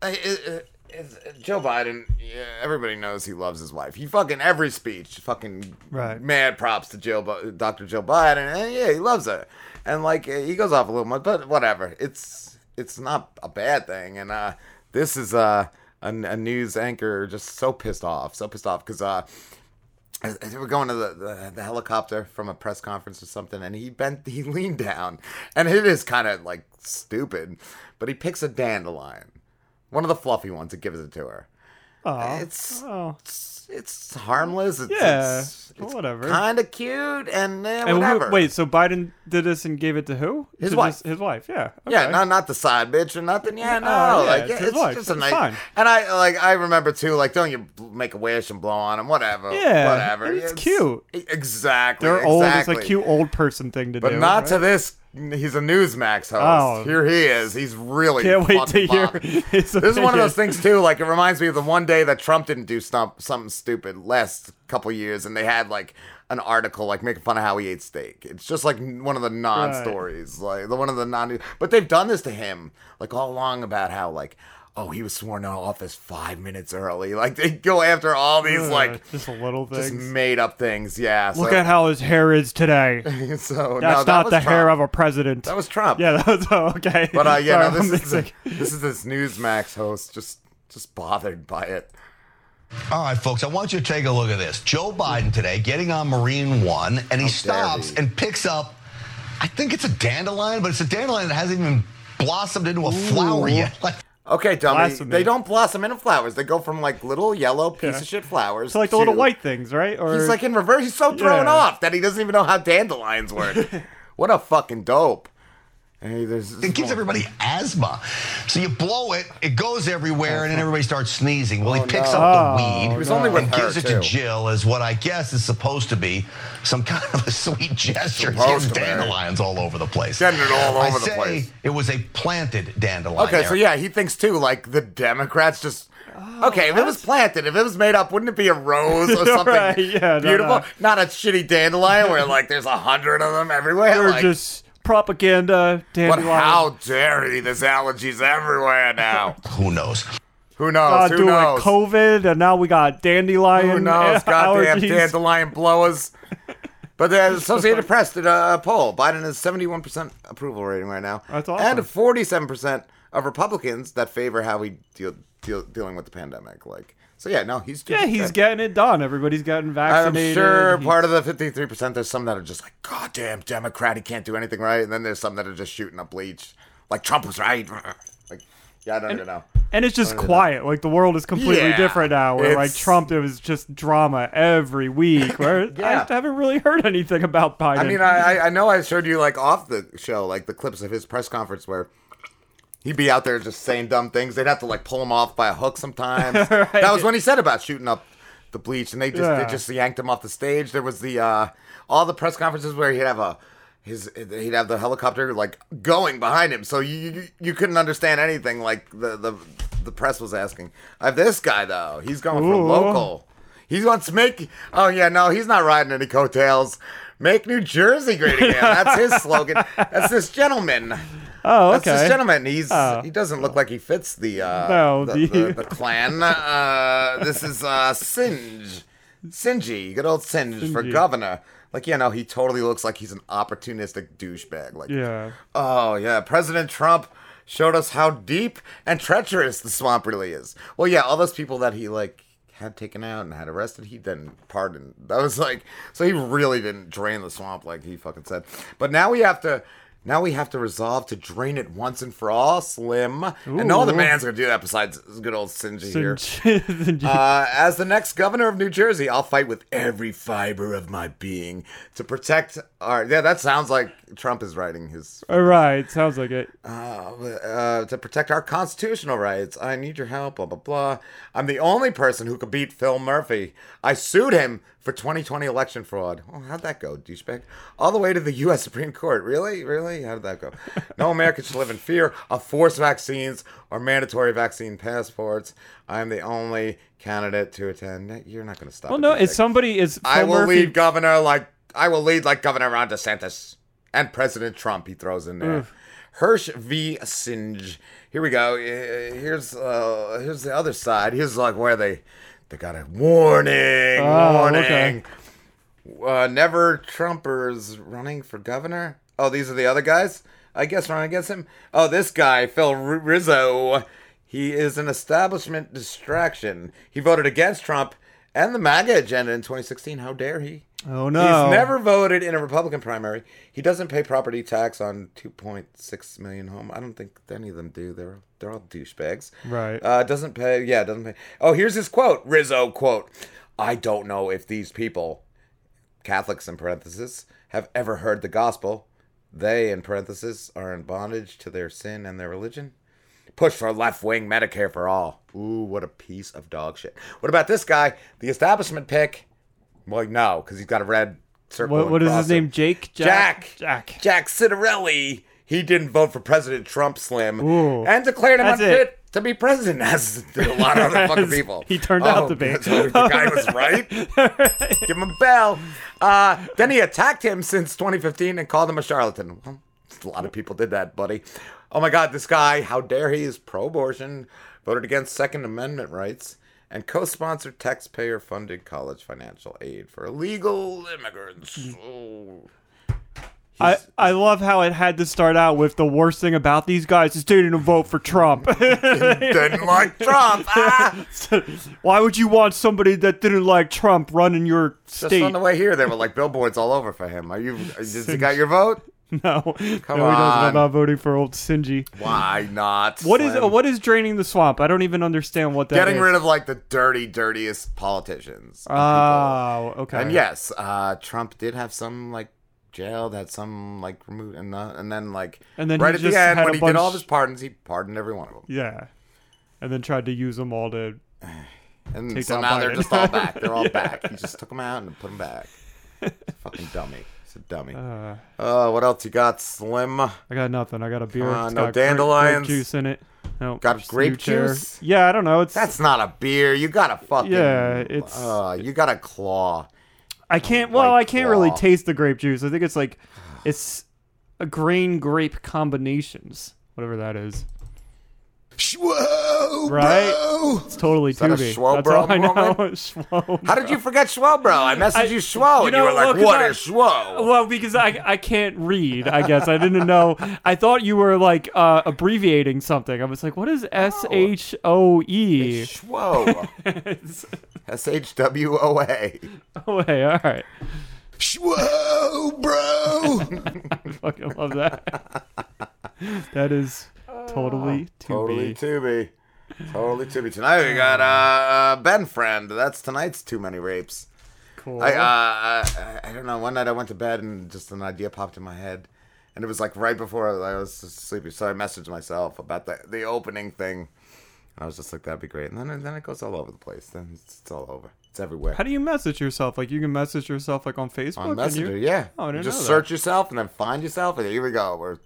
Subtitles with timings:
[0.03, 3.97] it, it, it's, Joe Biden, yeah, everybody knows he loves his wife.
[3.97, 6.21] He fucking, every speech, fucking Right.
[6.21, 7.23] mad props to Jill,
[7.57, 7.85] Dr.
[7.87, 8.55] Jill Biden.
[8.55, 9.47] And yeah, he loves her.
[9.85, 11.97] And like, he goes off a little much, but whatever.
[11.99, 12.48] It's,
[12.79, 14.19] it's not a bad thing.
[14.19, 14.55] And uh,
[14.93, 15.69] this is uh,
[16.03, 19.23] a, a news anchor just so pissed off, so pissed off because uh,
[20.23, 23.75] they were going to the, the, the helicopter from a press conference or something, and
[23.75, 25.19] he bent, he leaned down,
[25.55, 27.57] and it is kind of like stupid,
[27.99, 29.31] but he picks a dandelion,
[29.91, 31.49] one of the fluffy ones, and gives it to her.
[32.05, 32.39] Aw.
[32.39, 33.17] It's Oh.
[33.21, 34.81] it's, it's harmless.
[34.81, 36.29] It's, Yeah, it's, it's whatever.
[36.29, 38.31] Kind of cute, and eh, And who- whatever.
[38.31, 40.47] wait, so Biden did this and gave it to who?
[40.59, 40.95] His To wife.
[40.95, 41.47] just- his wife.
[41.49, 41.71] Yeah.
[41.89, 43.59] Yeah, not not the side bitch or nothing.
[43.59, 45.31] Yeah, no, Oh, yeah, like it's yeah, it's just a nice.
[45.31, 45.55] fine.
[45.77, 47.15] And I like I remember too.
[47.15, 49.09] Like, don't you make a wish and blow on him?
[49.09, 49.53] Whatever.
[49.53, 50.33] Yeah, whatever.
[50.33, 51.05] it's cute.
[51.13, 52.09] Exactly.
[52.09, 52.45] They're old.
[52.45, 54.15] It's a cute old person thing to But do.
[54.17, 54.95] But not to this.
[55.15, 56.35] He's a Newsmax host.
[56.35, 56.85] Oh.
[56.85, 57.55] Here he is.
[57.55, 58.23] He's really.
[58.25, 59.07] Can't wait to hear
[59.50, 60.81] This is one of those things too.
[60.81, 63.97] Like it reminds me of the one day that Trump didn't do stump, something stupid
[63.97, 65.95] last couple years, and they had like
[66.29, 68.27] an article like making fun of how he ate steak.
[68.29, 71.38] It's just like one of the non-stories, like the one of the non.
[71.59, 74.37] But they've done this to him like all along about how like.
[74.81, 77.13] Oh, he was sworn in office five minutes early.
[77.13, 80.05] Like they go after all these Ugh, like just little things, just things.
[80.05, 80.97] made up things.
[81.01, 81.33] Yeah.
[81.37, 83.03] Look so- at how his hair is today.
[83.39, 85.45] so no, That's that not was the hair of a president.
[85.45, 85.99] That was Trump.
[85.99, 87.11] Yeah, that was oh, okay.
[87.13, 88.33] But uh, yeah, Sorry, no, this I'm is mixing.
[88.59, 91.91] this is this Newsmax host just just bothered by it.
[92.93, 94.61] All right, folks, I want you to take a look at this.
[94.61, 98.75] Joe Biden today getting on Marine One, and he stops and picks up,
[99.41, 101.83] I think it's a dandelion, but it's a dandelion that hasn't even
[102.19, 103.77] blossomed into a flower yet.
[103.83, 103.95] Like,
[104.31, 104.93] Okay, dummy.
[104.95, 106.35] They don't blossom into flowers.
[106.35, 107.99] They go from like little yellow piece Yeah.
[108.01, 108.73] of shit flowers.
[108.73, 109.99] So like the to- little white things, right?
[109.99, 110.85] Or He's like in reverse.
[110.85, 111.53] He's so thrown Yeah.
[111.53, 113.57] off that he doesn't even know how dandelions work.
[114.17, 115.29] what a fucking dope.
[116.00, 118.00] Hey, there's it gives everybody asthma.
[118.47, 121.64] So you blow it, it goes everywhere, and then everybody starts sneezing.
[121.64, 122.19] Well, he Oh, picks no.
[122.21, 123.95] up the Oh, weed He was only with and her, gives it too.
[123.95, 126.25] to Jill as what I guess is supposed to be
[126.62, 128.31] some kind of a sweet gesture.
[128.31, 128.81] It's Supposed be.
[128.81, 130.21] dandelions all over the place.
[130.21, 131.52] Getting it all I over the say place.
[131.64, 133.26] It was a planted dandelion.
[133.26, 133.49] Okay, there.
[133.49, 134.38] so yeah, he thinks too.
[134.38, 135.90] Like the Democrats just.
[136.45, 138.55] okay, if it was oh, planted, if it was made up, wouldn't it be a
[138.55, 140.59] rose or something Right, yeah, beautiful?
[140.61, 140.64] no.
[140.78, 144.07] Not a shitty dandelion where like there's a hundred of them everywhere.
[144.07, 145.85] Or like, just propaganda.
[145.92, 146.26] but Dandelion.
[146.40, 147.40] how dare he?
[147.40, 149.37] There's allergies everywhere now.
[149.50, 150.04] Who knows?
[150.57, 150.92] Who knows?
[150.92, 151.61] uh, Who doing knows?
[151.61, 153.68] COVID, and now we got dandelion.
[153.68, 154.23] Who knows?
[154.25, 154.88] Goddamn allergies.
[154.88, 156.11] dandelion blowers.
[156.97, 158.97] But the Associated Press did a poll.
[158.97, 161.23] Biden has 71% approval rating right now.
[161.28, 161.78] That's awesome.
[161.78, 166.66] And 47% of Republicans that favor how we deal, deal dealing with the pandemic.
[166.66, 169.02] Like, so yeah, no, he's Yeah, he's getting it done.
[169.02, 170.38] Everybody's getting vaccinated.
[170.38, 173.97] I'm sure He's- part of the 53%, there's some that are just like, goddamn Democrat,
[173.97, 174.83] he can't do anything right.
[174.83, 176.54] And then there's some that are just shooting up bleach.
[176.90, 177.68] Like, Trump was right.
[178.30, 178.42] Like,
[178.85, 179.42] yeah, I don't even know.
[179.73, 180.64] And it's just quiet.
[180.64, 182.37] Like the world is completely Yeah, different now.
[182.38, 185.38] Where like Trump, it was just drama every week.
[185.38, 186.07] Where Yeah.
[186.09, 187.78] I haven't really heard anything about Biden.
[187.78, 190.54] I mean, I, I- I know I showed you like off the show, like the
[190.54, 191.88] clips of his press conference where
[192.85, 194.35] he'd be out there just saying dumb things.
[194.35, 196.49] They'd have to like pull him off by a hook sometimes.
[196.49, 198.05] That was when he said about shooting up
[198.53, 199.43] the bleach, and they just Yeah.
[199.45, 200.73] they just yanked him off the stage.
[200.73, 201.49] There was the uh,
[201.89, 203.37] all the press conferences where he'd have a
[203.83, 208.21] his he'd have the helicopter like going behind him, so you you, you couldn't understand
[208.21, 209.35] anything like the the
[209.85, 210.73] the press was asking.
[211.01, 212.01] I have this guy though.
[212.05, 213.27] He's going for local.
[213.69, 214.49] He wants to make.
[214.73, 216.79] Oh yeah, no, he's not riding any coattails.
[217.19, 218.61] Make New Jersey great again.
[218.63, 219.57] That's his slogan.
[219.77, 220.95] That's this gentleman.
[221.45, 222.45] Oh, That's this gentleman.
[222.47, 223.00] He's Oh.
[223.02, 226.23] he doesn't look like he fits the uh, No, the, the- the, the clan.
[226.23, 228.83] Uh, this is uh, Singe,
[229.28, 231.40] Singy, good old Singe for governor.
[231.73, 234.75] Like you know, he totally looks like he's an opportunistic douchebag.
[234.75, 235.33] Like Yeah.
[235.54, 237.07] Oh yeah, President Trump
[237.45, 240.54] showed us how deep and treacherous the swamp really is.
[240.76, 243.99] Well, yeah, all those people that he like had taken out and had arrested, he
[243.99, 244.95] then pardoned.
[245.07, 248.45] That was like, so he really didn't drain the swamp like he fucking said.
[248.78, 249.62] But now we have to.
[250.09, 253.23] Now we have to resolve to drain it once and for all, Slim.
[253.45, 256.15] And no other man's gonna do that besides good old Sinji here.
[256.17, 257.05] Sinji.
[257.05, 261.09] Uh, as the next governor of New Jersey, I'll fight with every fiber of my
[261.09, 261.62] being
[261.95, 263.05] to protect our.
[263.05, 266.49] Yeah, that sounds like Trump is writing his All right, sounds like it.
[266.65, 266.69] uh,
[267.12, 269.59] uh, to protect our constitutional rights.
[269.61, 270.99] I need your help, blah, blah, blah.
[271.35, 273.53] I'm the only person who could beat Phil Murphy.
[273.85, 276.23] I sued him for 2020 election fraud.
[276.33, 277.43] Oh, how'd that go, douchebag?
[277.79, 278.63] All the way to the U.S.
[278.63, 279.23] Supreme Court.
[279.25, 279.65] Really?
[279.65, 280.03] Really?
[280.03, 280.53] How did that go?
[280.97, 285.55] No American should live in fear of forced vaccines or mandatory vaccine passports.
[285.89, 288.25] I am the only candidate to attend.
[288.27, 288.91] You're not going to stop.
[288.91, 290.01] Well, no, it's somebody is.
[290.05, 293.57] I will Murphy- lead governor like I will lead like Governor Ron DeSantis
[293.93, 294.87] and President Trump.
[294.89, 295.59] He throws in there.
[295.59, 295.75] Oof.
[296.13, 296.99] Hirsch v.
[297.05, 297.79] Singe.
[298.11, 298.57] Here we go.
[298.57, 301.13] Here's uh, here's the other side.
[301.13, 302.01] Here's like where they
[302.49, 304.64] they got a warning, Oh, warning.
[304.64, 305.02] okay.
[306.05, 308.99] Uh, never Trumpers running for governor.
[309.19, 310.23] Oh, these are the other guys.
[310.55, 311.47] I guess running against him.
[311.73, 313.85] Oh, this guy Phil Rizzo.
[314.26, 316.73] He is an establishment distraction.
[316.90, 317.95] He voted against Trump
[318.35, 319.99] and the MAGA agenda in 2016.
[319.99, 320.64] How dare he?
[320.87, 321.21] Oh no.
[321.21, 323.25] He's never voted in a Republican primary.
[323.53, 326.71] He doesn't pay property tax on 2.6 million home.
[326.73, 327.93] I don't think any of them do.
[327.93, 329.33] They're they're all douchebags.
[329.45, 329.83] Right.
[329.83, 330.62] Uh, doesn't pay.
[330.62, 331.14] Yeah, doesn't pay.
[331.41, 332.23] Oh, here's his quote.
[332.25, 333.11] Rizzo quote.
[333.59, 335.25] I don't know if these people,
[336.05, 338.87] Catholics in parenthesis, have ever heard the gospel.
[339.33, 342.73] They in parenthesis are in bondage to their sin and their religion.
[343.35, 345.23] Push for left wing Medicare for all.
[345.35, 346.95] Ooh, what a piece of dog shit.
[347.21, 347.95] What about this guy?
[348.21, 349.28] The establishment pick.
[349.88, 351.16] Well, no, because he's got a red
[351.51, 351.77] circle.
[351.77, 352.51] What, what is his name?
[352.51, 352.90] Jake.
[352.94, 353.53] Jack.
[353.57, 353.98] Jack.
[354.01, 355.22] Jack Ciattarelli.
[355.44, 357.85] He didn't vote for President Trump, Slim, Ooh.
[357.87, 359.12] and declared him That's unfit it.
[359.12, 361.64] to be president, as did a lot of other fucking people.
[361.66, 362.53] he turned out to be.
[362.61, 363.88] so the guy was right.
[364.87, 365.59] Give him a bell.
[366.03, 369.40] Uh, then he attacked him since 2015 and called him a charlatan.
[369.44, 369.59] Well,
[370.05, 371.22] a lot of people did that, buddy.
[371.72, 374.27] Oh my God, this guy, how dare he, is pro-abortion,
[374.66, 376.37] voted against Second Amendment rights,
[376.70, 381.59] and co sponsor taxpayer-funded college financial aid for illegal immigrants.
[381.83, 382.48] Oh.
[383.61, 386.87] I, I love how it had to start out with the worst thing about these
[386.87, 388.46] guys is they didn't vote for Trump.
[388.59, 390.46] didn't like Trump.
[390.57, 391.07] Ah!
[391.83, 395.11] Why would you want somebody that didn't like Trump running your state?
[395.11, 397.33] Just on the way here, there were like billboards all over for him.
[397.33, 397.57] Are you?
[397.57, 398.83] Has he got your vote?
[399.25, 399.97] No, Come no, he doesn't.
[399.97, 400.44] on.
[400.49, 401.88] I'm not voting for old Sinji.
[401.99, 403.01] Why not?
[403.03, 403.51] What is Slim?
[403.51, 404.61] what is draining the swamp?
[404.61, 406.03] I don't even understand what that Getting is.
[406.03, 408.66] rid of like the dirty, dirtiest politicians.
[408.68, 409.83] and Oh, people.
[409.85, 410.03] okay.
[410.03, 412.29] And yes, uh, Trump did have some like
[412.71, 416.12] jailed, had some like removed, and uh, and then like And then right he at
[416.12, 418.29] the end had when a he did all of his pardons, he pardoned every one
[418.29, 418.44] of them.
[418.47, 418.88] Yeah,
[419.62, 420.97] and then tried to use them all to.
[421.94, 422.75] And take so down now they're Biden.
[422.77, 423.35] just all back.
[423.40, 424.07] They're all back.
[424.11, 425.47] He just took them out and put them back.
[426.42, 426.99] Fucking dummy.
[427.29, 427.75] He's a dummy.
[427.75, 430.01] Uh, Uh, what else you got, Slim?
[430.01, 430.83] I got nothing.
[430.83, 431.29] I got a beer.
[431.29, 432.47] Uh, It's no got dandelions?
[432.47, 433.03] grape juice in it.
[433.38, 434.81] No, Got grape juice?
[434.83, 435.43] Yeah, I don't know.
[435.43, 436.55] It's That's not a beer.
[436.55, 439.69] You got a fucking Yeah, it's- Uh, you got a claw.
[440.31, 440.71] I can't.
[440.71, 442.43] Well, I can't really taste the grape juice.
[442.43, 442.99] I think it's like
[443.45, 443.85] it's
[444.41, 447.45] a grain grape combinations, whatever that is.
[448.59, 450.11] Schwo, Right?
[450.12, 450.61] bro.
[450.66, 451.55] It's totally Is that a Tubi.
[451.55, 452.35] Schwo That's bro all I know.
[452.35, 452.59] moment?
[452.75, 454.53] Schwo How did you forget Schwo, bro?
[454.53, 456.57] I messaged I- you Schwo, and you know, were like, well, 'cause "What I- is
[456.59, 459.07] Schwo?" Well, because I I can't read.
[459.07, 460.16] I guess I didn't know.
[460.44, 463.01] I thought you were like uh, abbreviating something.
[463.01, 465.62] I was like, what is S H O E?
[465.62, 466.49] Schwo.
[467.68, 469.21] S H W O A.
[469.68, 470.44] Oh, hey, all right.
[471.18, 473.21] Schwo, bro.
[473.71, 475.25] I fucking love that.
[476.33, 476.88] that is
[477.26, 478.54] totally to Totally be.
[478.54, 479.09] Tubi.
[479.72, 480.33] Totally Tubi.
[480.33, 482.50] Tonight we got uh, uh, Ben Friend.
[482.50, 484.07] That's tonight's Too Many Rapes.
[484.57, 484.83] Cool.
[484.83, 486.38] I, uh, I I don't know.
[486.38, 488.88] One night I went to bed and just an idea popped in my head,
[489.35, 491.31] and it was like right before I was sleepy.
[491.31, 493.88] So I messaged myself about the the opening thing, and
[494.59, 496.59] I was just like, "That'd be great." And then then it goes all over the
[496.59, 496.87] place.
[496.88, 497.90] Then it's, it's all over.
[498.11, 498.54] It's everywhere.
[498.54, 499.57] How do you message yourself?
[499.57, 501.18] Like you can message yourself like on Facebook.
[501.18, 502.09] on Messenger, you- yeah.
[502.18, 504.76] Oh, I didn't just know search yourself and then find yourself, and here we go.
[504.76, 504.98] We're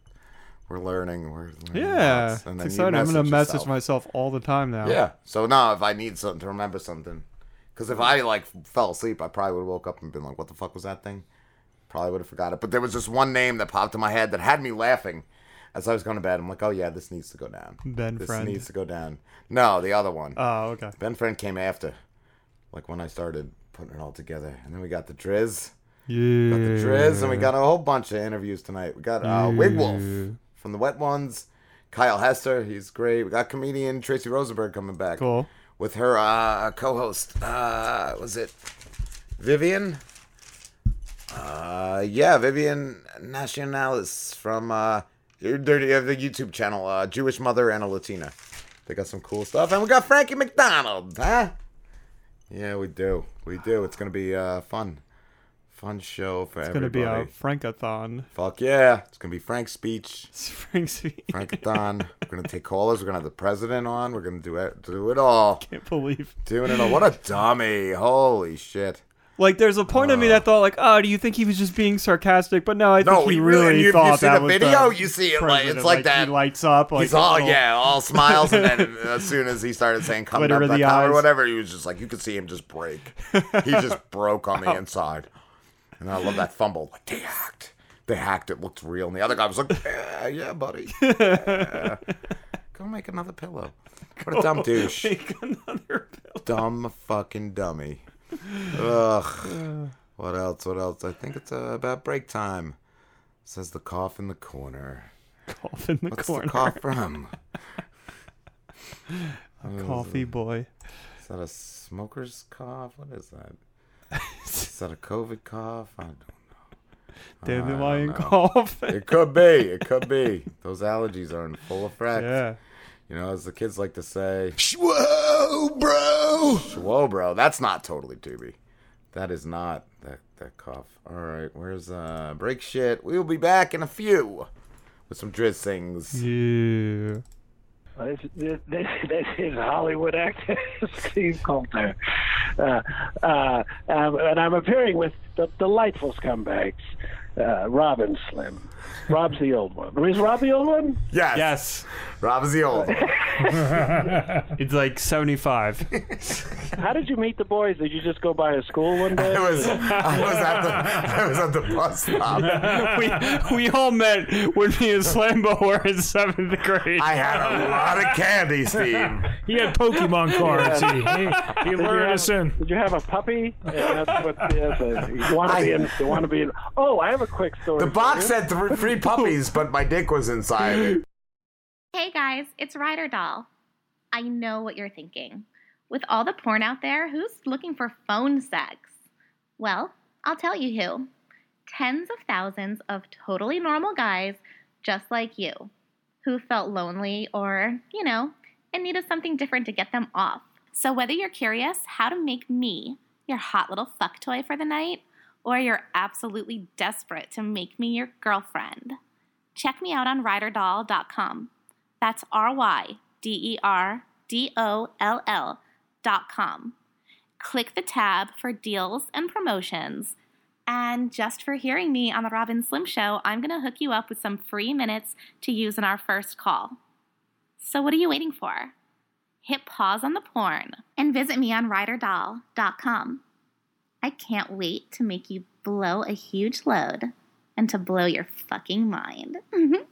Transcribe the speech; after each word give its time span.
we're 0.73 0.81
learning. 0.81 1.31
We're 1.31 1.51
learning 1.67 1.75
Yeah, 1.75 2.31
lots. 2.31 2.47
And 2.47 2.61
it's 2.61 2.75
exciting. 2.75 2.99
I'm 2.99 3.07
gonna 3.07 3.23
message 3.25 3.55
yourself. 3.55 3.69
myself 3.69 4.07
all 4.15 4.31
the 4.31 4.41
time 4.41 4.71
now. 4.71 4.89
Yeah. 4.89 5.11
So 5.25 5.47
now, 5.47 5.73
if 5.75 5.83
I 5.83 5.93
need 5.93 6.19
something 6.19 6.41
to 6.41 6.47
remember 6.47 6.79
something, 6.79 7.23
because 7.75 7.91
if 7.91 8.01
I 8.01 8.23
like 8.23 8.47
fell 8.67 8.91
asleep, 8.91 9.21
I 9.23 9.29
probably 9.29 9.53
would 9.55 9.61
have 9.61 9.69
woke 9.69 9.87
up 9.87 10.03
and 10.03 10.11
been 10.13 10.25
like, 10.25 10.39
"What 10.39 10.49
the 10.49 10.55
fuck 10.55 10.75
was 10.75 10.83
that 10.85 11.05
thing?" 11.05 11.25
Probably 11.89 12.11
would 12.11 12.21
have 12.23 12.29
forgot 12.29 12.53
it. 12.55 12.61
But 12.61 12.71
there 12.71 12.81
was 12.81 12.93
just 12.95 13.09
one 13.09 13.33
name 13.33 13.59
that 13.59 13.69
popped 13.69 13.95
in 13.95 14.01
my 14.01 14.11
head 14.11 14.31
that 14.31 14.41
had 14.41 14.63
me 14.63 14.73
laughing 14.73 15.25
as 15.75 15.87
I 15.87 15.93
was 15.93 16.03
going 16.03 16.17
to 16.17 16.21
bed. 16.23 16.41
I'm 16.41 16.49
like, 16.49 16.63
"Oh 16.63 16.71
yeah, 16.71 16.89
this 16.91 17.11
needs 17.11 17.31
to 17.31 17.37
go 17.37 17.49
down. 17.49 17.77
Ben 17.85 18.17
this 18.17 18.27
Friend. 18.27 18.47
needs 18.47 18.67
to 18.67 18.73
go 18.73 18.85
down." 18.85 19.19
No, 19.51 19.81
the 19.83 19.93
other 19.93 20.11
one. 20.11 20.35
Oh, 20.37 20.71
okay. 20.71 20.91
Ben 20.99 21.15
Friend 21.15 21.37
came 21.37 21.59
after, 21.59 21.95
like 22.73 22.89
when 22.89 23.01
I 23.01 23.07
started 23.09 23.51
putting 23.75 23.95
it 23.95 24.01
all 24.01 24.13
together, 24.13 24.59
and 24.65 24.73
then 24.73 24.81
we 24.81 24.89
got 24.89 25.07
the 25.07 25.15
Driz. 25.15 25.71
Yeah. 26.07 26.51
Got 26.51 26.57
the 26.57 26.83
Driz, 26.85 27.21
and 27.21 27.31
we 27.31 27.37
got 27.37 27.55
a 27.55 27.59
whole 27.59 27.79
bunch 27.79 28.11
of 28.13 28.19
interviews 28.19 28.61
tonight. 28.63 28.97
We 28.97 29.03
got 29.03 29.25
uh, 29.25 29.51
Wig 29.55 29.77
Wolf 29.77 30.01
Yeah. 30.01 30.27
From 30.63 30.71
the 30.73 30.79
Wet 30.79 30.99
Ones, 30.99 31.47
Kyle 31.91 32.19
Hester, 32.19 32.63
he's 32.65 32.89
great. 32.89 33.25
We 33.25 33.31
got 33.31 33.51
comedian 33.51 34.01
Tracy 34.01 34.31
Rosenberg 34.31 34.73
coming 34.73 34.95
back. 34.95 35.19
Cool. 35.19 35.49
With 35.79 35.95
her 35.95 36.17
uh, 36.17 36.71
co-host, 36.71 37.43
uh, 37.43 38.15
was 38.21 38.37
it 38.37 38.55
Vivian? 39.41 39.99
Uh, 41.35 42.05
yeah, 42.07 42.39
Vivian 42.39 43.03
Nationalis 43.21 44.35
from 44.37 44.71
uh, 44.71 45.01
you 45.41 45.59
the 45.59 46.17
YouTube 46.17 46.53
channel, 46.53 46.87
uh, 46.87 47.07
Jewish 47.09 47.41
Mother 47.41 47.71
and 47.71 47.83
a 47.83 47.87
Latina. 47.89 48.33
They 48.87 48.95
got 48.95 49.09
some 49.09 49.21
cool 49.21 49.45
stuff, 49.45 49.73
and 49.73 49.83
we 49.83 49.89
got 49.89 50.05
Frankie 50.05 50.37
McDonald, 50.37 51.17
huh? 51.17 51.51
Yeah, 52.49 52.77
we 52.77 52.87
do, 52.87 53.25
we 53.45 53.59
do. 53.59 53.83
It's 53.83 53.97
gonna 53.97 54.11
be 54.11 54.37
uh, 54.37 54.61
fun, 54.61 54.99
fun 55.83 55.99
show 55.99 56.47
for 56.47 56.61
It's 56.61 56.69
gonna 56.71 56.89
be 56.89 57.03
a 57.03 57.27
Frankathon. 57.27 58.25
Fuck 58.35 58.61
yeah. 58.61 59.01
It's 59.09 59.19
going 59.19 59.31
to 59.31 59.35
be 59.35 59.41
Frank's 59.41 59.73
speech. 59.73 60.27
It's 60.33 60.49
Frank's 60.49 60.93
speech. 60.93 61.21
Frankathon. 61.33 62.07
We're 62.23 62.29
going 62.29 62.43
to 62.43 62.49
take 62.49 62.63
callers. 62.63 63.01
We're 63.01 63.07
going 63.07 63.15
to 63.15 63.19
have 63.19 63.25
the 63.25 63.31
president 63.31 63.87
on. 63.89 64.13
We're 64.13 64.21
going 64.21 64.37
to 64.41 64.43
do 64.43 64.57
it, 64.57 64.81
do 64.83 65.11
it 65.11 65.19
all. 65.19 65.57
Can't 65.57 65.85
believe. 65.89 66.35
Doing 66.45 66.71
it 66.71 66.81
all. 66.81 66.89
What 66.89 67.03
a 67.03 67.19
dummy. 67.25 67.93
Holy 67.93 68.57
shit. 68.57 69.03
Like, 69.39 69.59
there's 69.59 69.77
a 69.79 69.85
point 69.85 70.11
of 70.13 70.19
me 70.21 70.27
uh. 70.27 70.31
that 70.31 70.45
thought, 70.45 70.61
like, 70.61 70.75
oh, 70.79 71.01
do 71.03 71.09
you 71.09 71.19
think 71.19 71.35
he 71.37 71.45
was 71.45 71.59
just 71.59 71.75
being 71.75 71.99
sarcastic? 71.99 72.65
But 72.65 72.77
no, 72.77 72.93
I 72.93 73.03
think 73.03 73.07
No, 73.19 73.27
he 73.27 73.41
really, 73.41 73.81
you- 73.81 73.87
you 73.87 73.93
thought 73.93 74.21
see 74.21 74.27
that 74.27 74.39
the 74.39 74.45
was 74.45 74.53
video? 74.53 74.91
the 74.91 74.97
You 74.97 75.07
see 75.09 75.29
it, 75.31 75.43
like, 75.43 75.65
it's 75.65 75.73
president. 75.83 75.85
like 75.85 76.05
that. 76.05 76.29
He 76.29 76.33
lights 76.33 76.63
up. 76.65 76.93
Like 76.93 77.03
He's 77.03 77.15
all, 77.15 77.33
little- 77.35 77.49
yeah, 77.49 77.75
all 77.75 78.01
smiles. 78.13 78.53
And 78.53 78.65
then 78.65 78.97
as 79.05 79.25
soon 79.25 79.49
as 79.49 79.63
he 79.63 79.73
started 79.73 80.05
saying 80.05 80.27
come 80.27 80.43
up 80.45 80.51
in 80.51 80.69
the 80.69 80.85
or 81.05 81.13
whatever, 81.13 81.45
he 81.47 81.55
was 81.55 81.71
just 81.73 81.87
like, 81.87 81.99
you 81.99 82.07
could 82.07 82.21
see 82.21 82.37
him 82.37 82.47
just 82.47 82.69
break. 82.69 83.01
he 83.65 83.71
just 83.73 83.99
broke 84.11 84.47
on 84.49 84.61
the 84.61 84.77
inside. 84.77 85.27
And 86.03 86.11
I 86.11 86.17
love 86.17 86.35
that 86.35 86.53
fumble. 86.53 86.89
Like, 86.91 87.07
they 87.07 87.21
hacked. 87.21 87.75
They 88.07 88.17
hacked. 88.17 88.51
It 88.51 88.61
looked 88.61 88.83
real. 88.83 89.07
And 89.07 89.15
the 89.15 89.21
other 89.21 89.37
guy 89.37 89.47
was 89.47 89.57
like, 89.57 89.71
yeah, 89.85 90.27
yeah 90.27 90.53
buddy. 90.53 90.93
Yeah. 91.01 91.97
Go 92.73 92.87
make 92.87 93.07
another 93.07 93.33
pillow. 93.33 93.71
What 94.25 94.39
a 94.39 94.43
dumb 94.43 94.63
douche. 94.63 95.05
make 95.05 95.33
another 95.41 96.09
pillow. 96.11 96.45
Dumb 96.45 96.93
fucking 97.07 97.53
dummy. 97.53 98.01
Ugh. 98.79 99.91
What 100.17 100.35
else? 100.35 100.67
What 100.67 100.79
else? 100.79 101.05
I 101.05 101.13
think 101.13 101.37
it's 101.37 101.53
uh, 101.53 101.75
about 101.75 102.03
break 102.03 102.27
time. 102.27 102.75
Says 103.45 103.71
the 103.71 103.79
cough 103.79 104.19
in 104.19 104.27
the 104.27 104.35
corner. 104.35 105.13
Cough 105.47 105.89
in 105.89 106.01
the 106.03 106.09
What's 106.09 106.27
corner. 106.27 106.49
What's 106.53 106.75
the 106.75 106.81
cough 106.81 106.81
from? 106.81 107.29
A 109.65 109.83
coffee 109.85 110.25
boy. 110.25 110.67
Is 111.21 111.29
that 111.29 111.39
a 111.39 111.47
smoker's 111.47 112.47
cough? 112.51 112.95
What 112.97 113.17
is 113.17 113.29
that? 113.29 113.53
Is 114.47 114.79
that 114.79 114.93
a 114.93 114.97
COVID 114.97 115.45
cough? 115.45 115.93
I 115.99 116.05
don't 116.05 116.19
know. 116.19 117.15
Dandelion 117.45 118.11
I 118.11 118.13
don't 118.13 118.23
know. 118.33 118.49
cough. 118.49 118.83
it 118.83 119.07
could 119.07 119.33
be. 119.35 119.41
It 119.41 119.85
could 119.87 120.09
be. 120.09 120.45
Those 120.63 120.81
allergies 120.81 121.33
are 121.33 121.45
in 121.45 121.57
full 121.57 121.87
effect. 121.87 122.23
Yeah. 122.25 122.55
You 123.09 123.17
know, 123.17 123.33
as 123.33 123.45
the 123.45 123.53
kids 123.53 123.79
like 123.79 123.95
to 123.95 124.03
say, 124.03 124.55
"Whoa, 124.79 125.69
bro!" 125.79 126.57
Whoa, 126.77 127.09
bro. 127.09 127.35
That's 127.35 127.61
not 127.61 127.85
totally 127.85 128.17
tubby. 128.17 128.55
That 129.13 129.31
is 129.31 129.45
not 129.45 129.85
that 130.01 130.21
that 130.39 130.57
cough. 130.57 130.87
All 131.07 131.17
right, 131.17 131.51
where's 131.55 131.91
uh 131.91 132.33
break 132.39 132.63
shit? 132.63 133.05
We'll 133.05 133.25
be 133.25 133.37
back 133.37 133.75
in 133.75 133.83
a 133.83 133.87
few 133.87 134.47
with 135.11 135.19
some 135.19 135.31
Driz 135.31 135.61
things. 135.63 136.25
Yeah. 136.25 137.19
This, 137.99 138.19
this, 138.35 138.61
this, 138.69 138.87
this 139.09 139.27
is 139.39 139.55
Hollywood 139.55 140.15
actor 140.15 140.57
Steve 140.99 141.41
Coulter. 141.45 141.95
Uh, 142.59 142.83
uh, 143.23 143.63
um, 143.89 144.19
and 144.19 144.41
I'm 144.41 144.55
appearing 144.55 144.97
with 144.97 145.13
the 145.37 145.49
delightful 145.59 146.15
scumbags, 146.15 146.75
uh, 147.37 147.69
Rob 147.69 148.01
and 148.01 148.19
Slim. 148.31 148.69
Rob's 149.09 149.39
the 149.39 149.53
old 149.53 149.75
one. 149.75 150.09
Is 150.09 150.19
Rob 150.19 150.41
the 150.41 150.53
old 150.53 150.67
one? 150.67 150.99
Yes. 151.13 151.37
Yes. 151.37 151.85
Rob's 152.21 152.53
the 152.53 152.63
old. 152.65 152.89
one. 152.89 152.97
it's 154.59 154.73
like 154.73 154.99
75. 154.99 155.87
How 156.79 156.93
did 156.93 157.09
you 157.09 157.17
meet 157.17 157.37
the 157.37 157.45
boys? 157.45 157.77
Did 157.79 157.93
you 157.93 158.01
just 158.01 158.21
go 158.21 158.33
by 158.33 158.55
a 158.55 158.63
school 158.63 158.99
one 158.99 159.17
day? 159.17 159.35
I 159.37 159.51
was 159.51 159.67
I 159.67 160.21
was 160.21 160.37
at 160.37 160.63
the 160.63 161.23
I 161.23 161.29
was 161.29 161.39
at 161.39 161.53
the 161.53 161.61
bus 161.61 162.03
stop. 162.03 163.51
we, 163.51 163.57
we 163.57 163.69
all 163.71 163.91
met 163.91 164.31
when 164.57 164.71
me 164.81 164.93
and 164.93 165.03
Slambo 165.03 165.61
were 165.61 165.87
in 165.87 166.01
seventh 166.01 166.59
grade. 166.63 167.01
I 167.01 167.15
had 167.15 167.41
a 167.41 167.69
lot 167.69 167.99
of 167.99 168.17
candy, 168.17 168.65
Steve. 168.65 169.11
He 169.47 169.55
had 169.55 169.75
Pokemon 169.77 170.37
cards. 170.39 170.81
He, 170.81 170.89
he, 170.89 171.71
he 171.71 171.77
Did 171.77 171.79
you 171.81 171.85
have- 171.85 172.11
us 172.11 172.29
in. 172.29 172.53
Did 172.59 172.71
you 172.71 172.77
have 172.77 172.95
a 172.95 173.01
puppy? 173.01 173.55
Yeah, 173.67 174.05
that's 174.05 174.25
what 174.25 174.37
yeah, 174.55 174.77
the, 174.79 175.29
you 175.29 175.37
want 175.37 175.53
to 175.53 175.61
be 175.65 175.73
in. 175.73 175.91
You 175.99 176.07
want 176.07 176.23
to 176.23 176.29
be 176.29 176.43
in. 176.43 176.53
Oh, 176.77 177.01
I 177.01 177.11
have 177.11 177.23
a 177.23 177.27
quick 177.27 177.55
story. 177.63 177.81
The 177.81 177.91
box 177.91 178.27
for 178.27 178.35
you. 178.35 178.41
said 178.41 178.49
three, 178.49 178.77
three 178.77 178.97
puppies, 179.01 179.51
but 179.51 179.71
my 179.71 179.85
dick 179.85 180.11
was 180.11 180.29
inside 180.29 180.79
it. 180.79 181.05
Hey 181.93 182.11
guys, 182.11 182.47
it's 182.59 182.75
Ryder 182.75 183.09
Doll. 183.09 183.47
I 184.13 184.23
know 184.23 184.63
what 184.63 184.77
you're 184.77 184.89
thinking. 184.91 185.45
With 185.93 186.05
all 186.09 186.25
the 186.25 186.33
porn 186.33 186.63
out 186.63 186.81
there, 186.81 187.11
who's 187.11 187.33
looking 187.45 187.75
for 187.75 187.93
phone 188.09 188.41
sex? 188.41 188.77
Well, 189.59 189.93
I'll 190.25 190.37
tell 190.37 190.57
you 190.57 190.81
who. 190.81 191.09
Tens 191.69 192.09
of 192.09 192.17
thousands 192.27 192.81
of 192.89 193.03
totally 193.11 193.61
normal 193.61 193.93
guys 193.93 194.37
just 194.83 195.11
like 195.11 195.37
you 195.37 195.53
who 196.25 196.39
felt 196.39 196.71
lonely 196.71 197.29
or, 197.35 197.79
you 197.93 198.03
know, 198.03 198.31
in 198.73 198.83
needed 198.83 199.05
something 199.07 199.37
different 199.37 199.67
to 199.67 199.73
get 199.73 199.93
them 199.93 200.07
off. 200.15 200.41
So 200.73 200.95
whether 200.95 201.13
you're 201.13 201.29
curious 201.29 201.81
how 201.85 202.09
to 202.09 202.17
make 202.19 202.49
me 202.49 202.97
your 203.29 203.37
hot 203.37 203.69
little 203.69 203.91
fuck 203.99 204.19
toy 204.19 204.43
for 204.43 204.57
the 204.57 204.65
night, 204.65 205.03
or 205.45 205.59
you're 205.59 205.83
absolutely 205.95 206.69
desperate 206.79 207.31
to 207.33 207.43
make 207.43 207.79
me 207.79 207.89
your 207.89 208.09
girlfriend, 208.23 208.95
check 209.55 209.83
me 209.83 209.93
out 209.93 210.07
on 210.07 210.25
ryderdoll.com. 210.25 211.51
That's 212.01 212.25
R 212.33 212.55
Y 212.55 212.97
D 213.21 213.31
E 213.31 213.59
R 213.63 214.07
D 214.27 214.53
O 214.57 214.89
L 214.99 215.21
L 215.27 215.61
dot 216.03 216.29
com. 216.29 216.75
Click 217.39 217.75
the 217.75 217.83
tab 217.83 218.29
for 218.39 218.53
deals 218.53 219.05
and 219.13 219.33
promotions. 219.33 220.17
And 220.67 221.13
just 221.13 221.43
for 221.43 221.55
hearing 221.55 221.93
me 221.93 222.13
on 222.13 222.23
the 222.23 222.31
Rob 222.31 222.49
and 222.49 222.65
Slim 222.65 222.87
Show, 222.87 223.21
I'm 223.25 223.41
going 223.41 223.51
to 223.51 223.61
hook 223.61 223.81
you 223.81 223.93
up 223.93 224.09
with 224.09 224.21
some 224.21 224.39
free 224.39 224.73
minutes 224.73 225.17
to 225.41 225.53
use 225.53 225.77
in 225.77 225.85
our 225.85 225.99
first 225.99 226.39
call. 226.39 226.79
So, 227.59 227.83
what 227.83 227.93
are 227.93 227.99
you 227.99 228.09
waiting 228.09 228.33
for? 228.33 228.73
Hit 229.41 229.67
pause 229.67 230.05
on 230.05 230.15
the 230.15 230.21
porn 230.21 230.71
and 230.97 231.13
visit 231.13 231.39
me 231.39 231.53
on 231.53 231.69
ryderdoll.com. 231.69 233.21
I 234.03 234.11
can't 234.11 234.53
wait 234.53 234.93
to 234.93 235.03
make 235.03 235.31
you 235.31 235.45
blow 235.65 236.03
a 236.03 236.13
huge 236.13 236.65
load 236.65 237.13
and 237.57 237.69
to 237.69 237.79
blow 237.79 238.07
your 238.07 238.27
fucking 238.49 238.89
mind. 238.89 239.39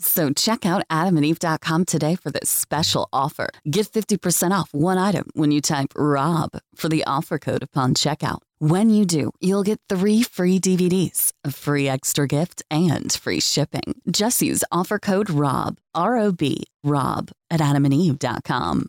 So 0.00 0.30
check 0.32 0.64
out 0.64 0.88
adamandeve.com 0.88 1.84
today 1.84 2.16
for 2.16 2.30
this 2.30 2.48
special 2.48 3.08
offer. 3.12 3.50
Get 3.70 3.86
50% 3.86 4.50
off 4.52 4.70
one 4.72 4.96
item 4.96 5.28
when 5.34 5.52
you 5.52 5.60
type 5.60 5.92
ROB 5.94 6.58
for 6.74 6.88
the 6.88 7.04
offer 7.06 7.38
code 7.38 7.62
upon 7.62 7.94
checkout. 7.94 8.38
When 8.58 8.88
you 8.90 9.04
do, 9.04 9.30
you'll 9.40 9.62
get 9.62 9.80
three 9.88 10.22
free 10.22 10.58
DVDs, 10.58 11.32
a 11.44 11.50
free 11.50 11.86
extra 11.88 12.26
gift, 12.26 12.62
and 12.70 13.12
free 13.12 13.40
shipping. 13.40 14.00
Just 14.10 14.40
use 14.42 14.64
offer 14.72 14.98
code 14.98 15.28
ROB, 15.30 15.78
R 15.94 16.18
O 16.18 16.32
B, 16.32 16.64
ROB 16.82 17.30
at 17.50 17.60
adamandeve.com. 17.60 18.88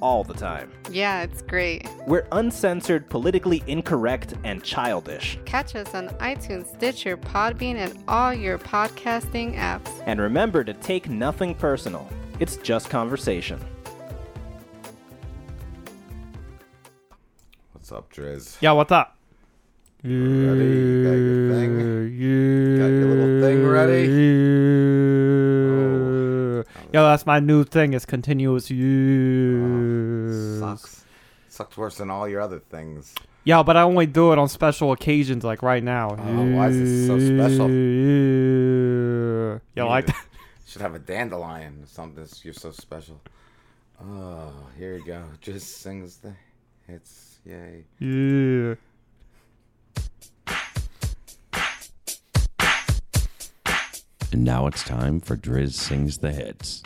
all 0.00 0.24
the 0.24 0.34
time. 0.34 0.72
Yeah, 0.90 1.22
it's 1.22 1.42
great. 1.42 1.88
We're 2.06 2.26
uncensored, 2.32 3.08
politically 3.08 3.62
incorrect, 3.66 4.34
and 4.44 4.62
childish. 4.62 5.38
Catch 5.44 5.74
us 5.76 5.94
on 5.94 6.08
iTunes, 6.18 6.66
Stitcher, 6.76 7.16
Podbean, 7.16 7.76
and 7.76 8.02
all 8.08 8.32
your 8.32 8.58
podcasting 8.58 9.56
apps. 9.56 9.90
And 10.06 10.20
remember 10.20 10.64
to 10.64 10.74
take 10.74 11.08
nothing 11.08 11.54
personal. 11.54 12.08
It's 12.40 12.56
just 12.58 12.90
conversation. 12.90 13.60
What's 17.72 17.90
up, 17.90 18.12
Driz? 18.12 18.56
Yeah, 18.60 18.72
what's 18.72 18.92
up? 18.92 19.16
Ready? 20.04 20.14
You 20.14 21.04
got 21.04 21.10
your 21.10 21.52
thing? 21.52 21.76
Got 22.78 22.86
your 22.86 23.06
little 23.14 23.40
thing 23.40 23.66
ready? 23.66 24.06
Oh. 26.14 26.17
Yo, 26.92 27.04
that's 27.04 27.26
my 27.26 27.40
new 27.40 27.64
thing. 27.64 27.92
It's 27.92 28.04
continuous. 28.04 28.70
use. 28.70 30.62
Oh, 30.62 30.76
sucks. 30.76 31.04
Sucks 31.48 31.76
worse 31.76 31.96
than 31.96 32.10
all 32.10 32.28
your 32.28 32.40
other 32.40 32.60
things. 32.60 33.14
Yeah, 33.44 33.62
but 33.62 33.76
I 33.76 33.82
only 33.82 34.06
do 34.06 34.32
it 34.32 34.38
on 34.38 34.48
special 34.48 34.92
occasions, 34.92 35.44
like 35.44 35.62
right 35.62 35.82
now. 35.82 36.10
Oh, 36.18 36.56
why 36.56 36.68
is 36.68 36.78
this 36.78 37.06
so 37.06 37.18
special? 37.18 37.70
You 37.70 39.60
like 39.76 40.06
that? 40.06 40.24
Should 40.66 40.82
have 40.82 40.94
a 40.94 40.98
dandelion 40.98 41.82
or 41.82 41.86
something. 41.86 42.26
You're 42.42 42.52
so 42.52 42.72
special. 42.72 43.20
Oh, 44.02 44.52
here 44.76 44.96
you 44.96 45.04
go. 45.04 45.24
Just 45.40 45.78
sings 45.78 46.18
the 46.18 46.34
hits. 46.86 47.38
Yay. 47.44 47.84
Yeah. 47.98 48.74
And 54.38 54.44
now 54.44 54.68
it's 54.68 54.84
time 54.84 55.18
for 55.18 55.36
Driz 55.36 55.72
Sings 55.72 56.18
the 56.18 56.30
Hits. 56.30 56.84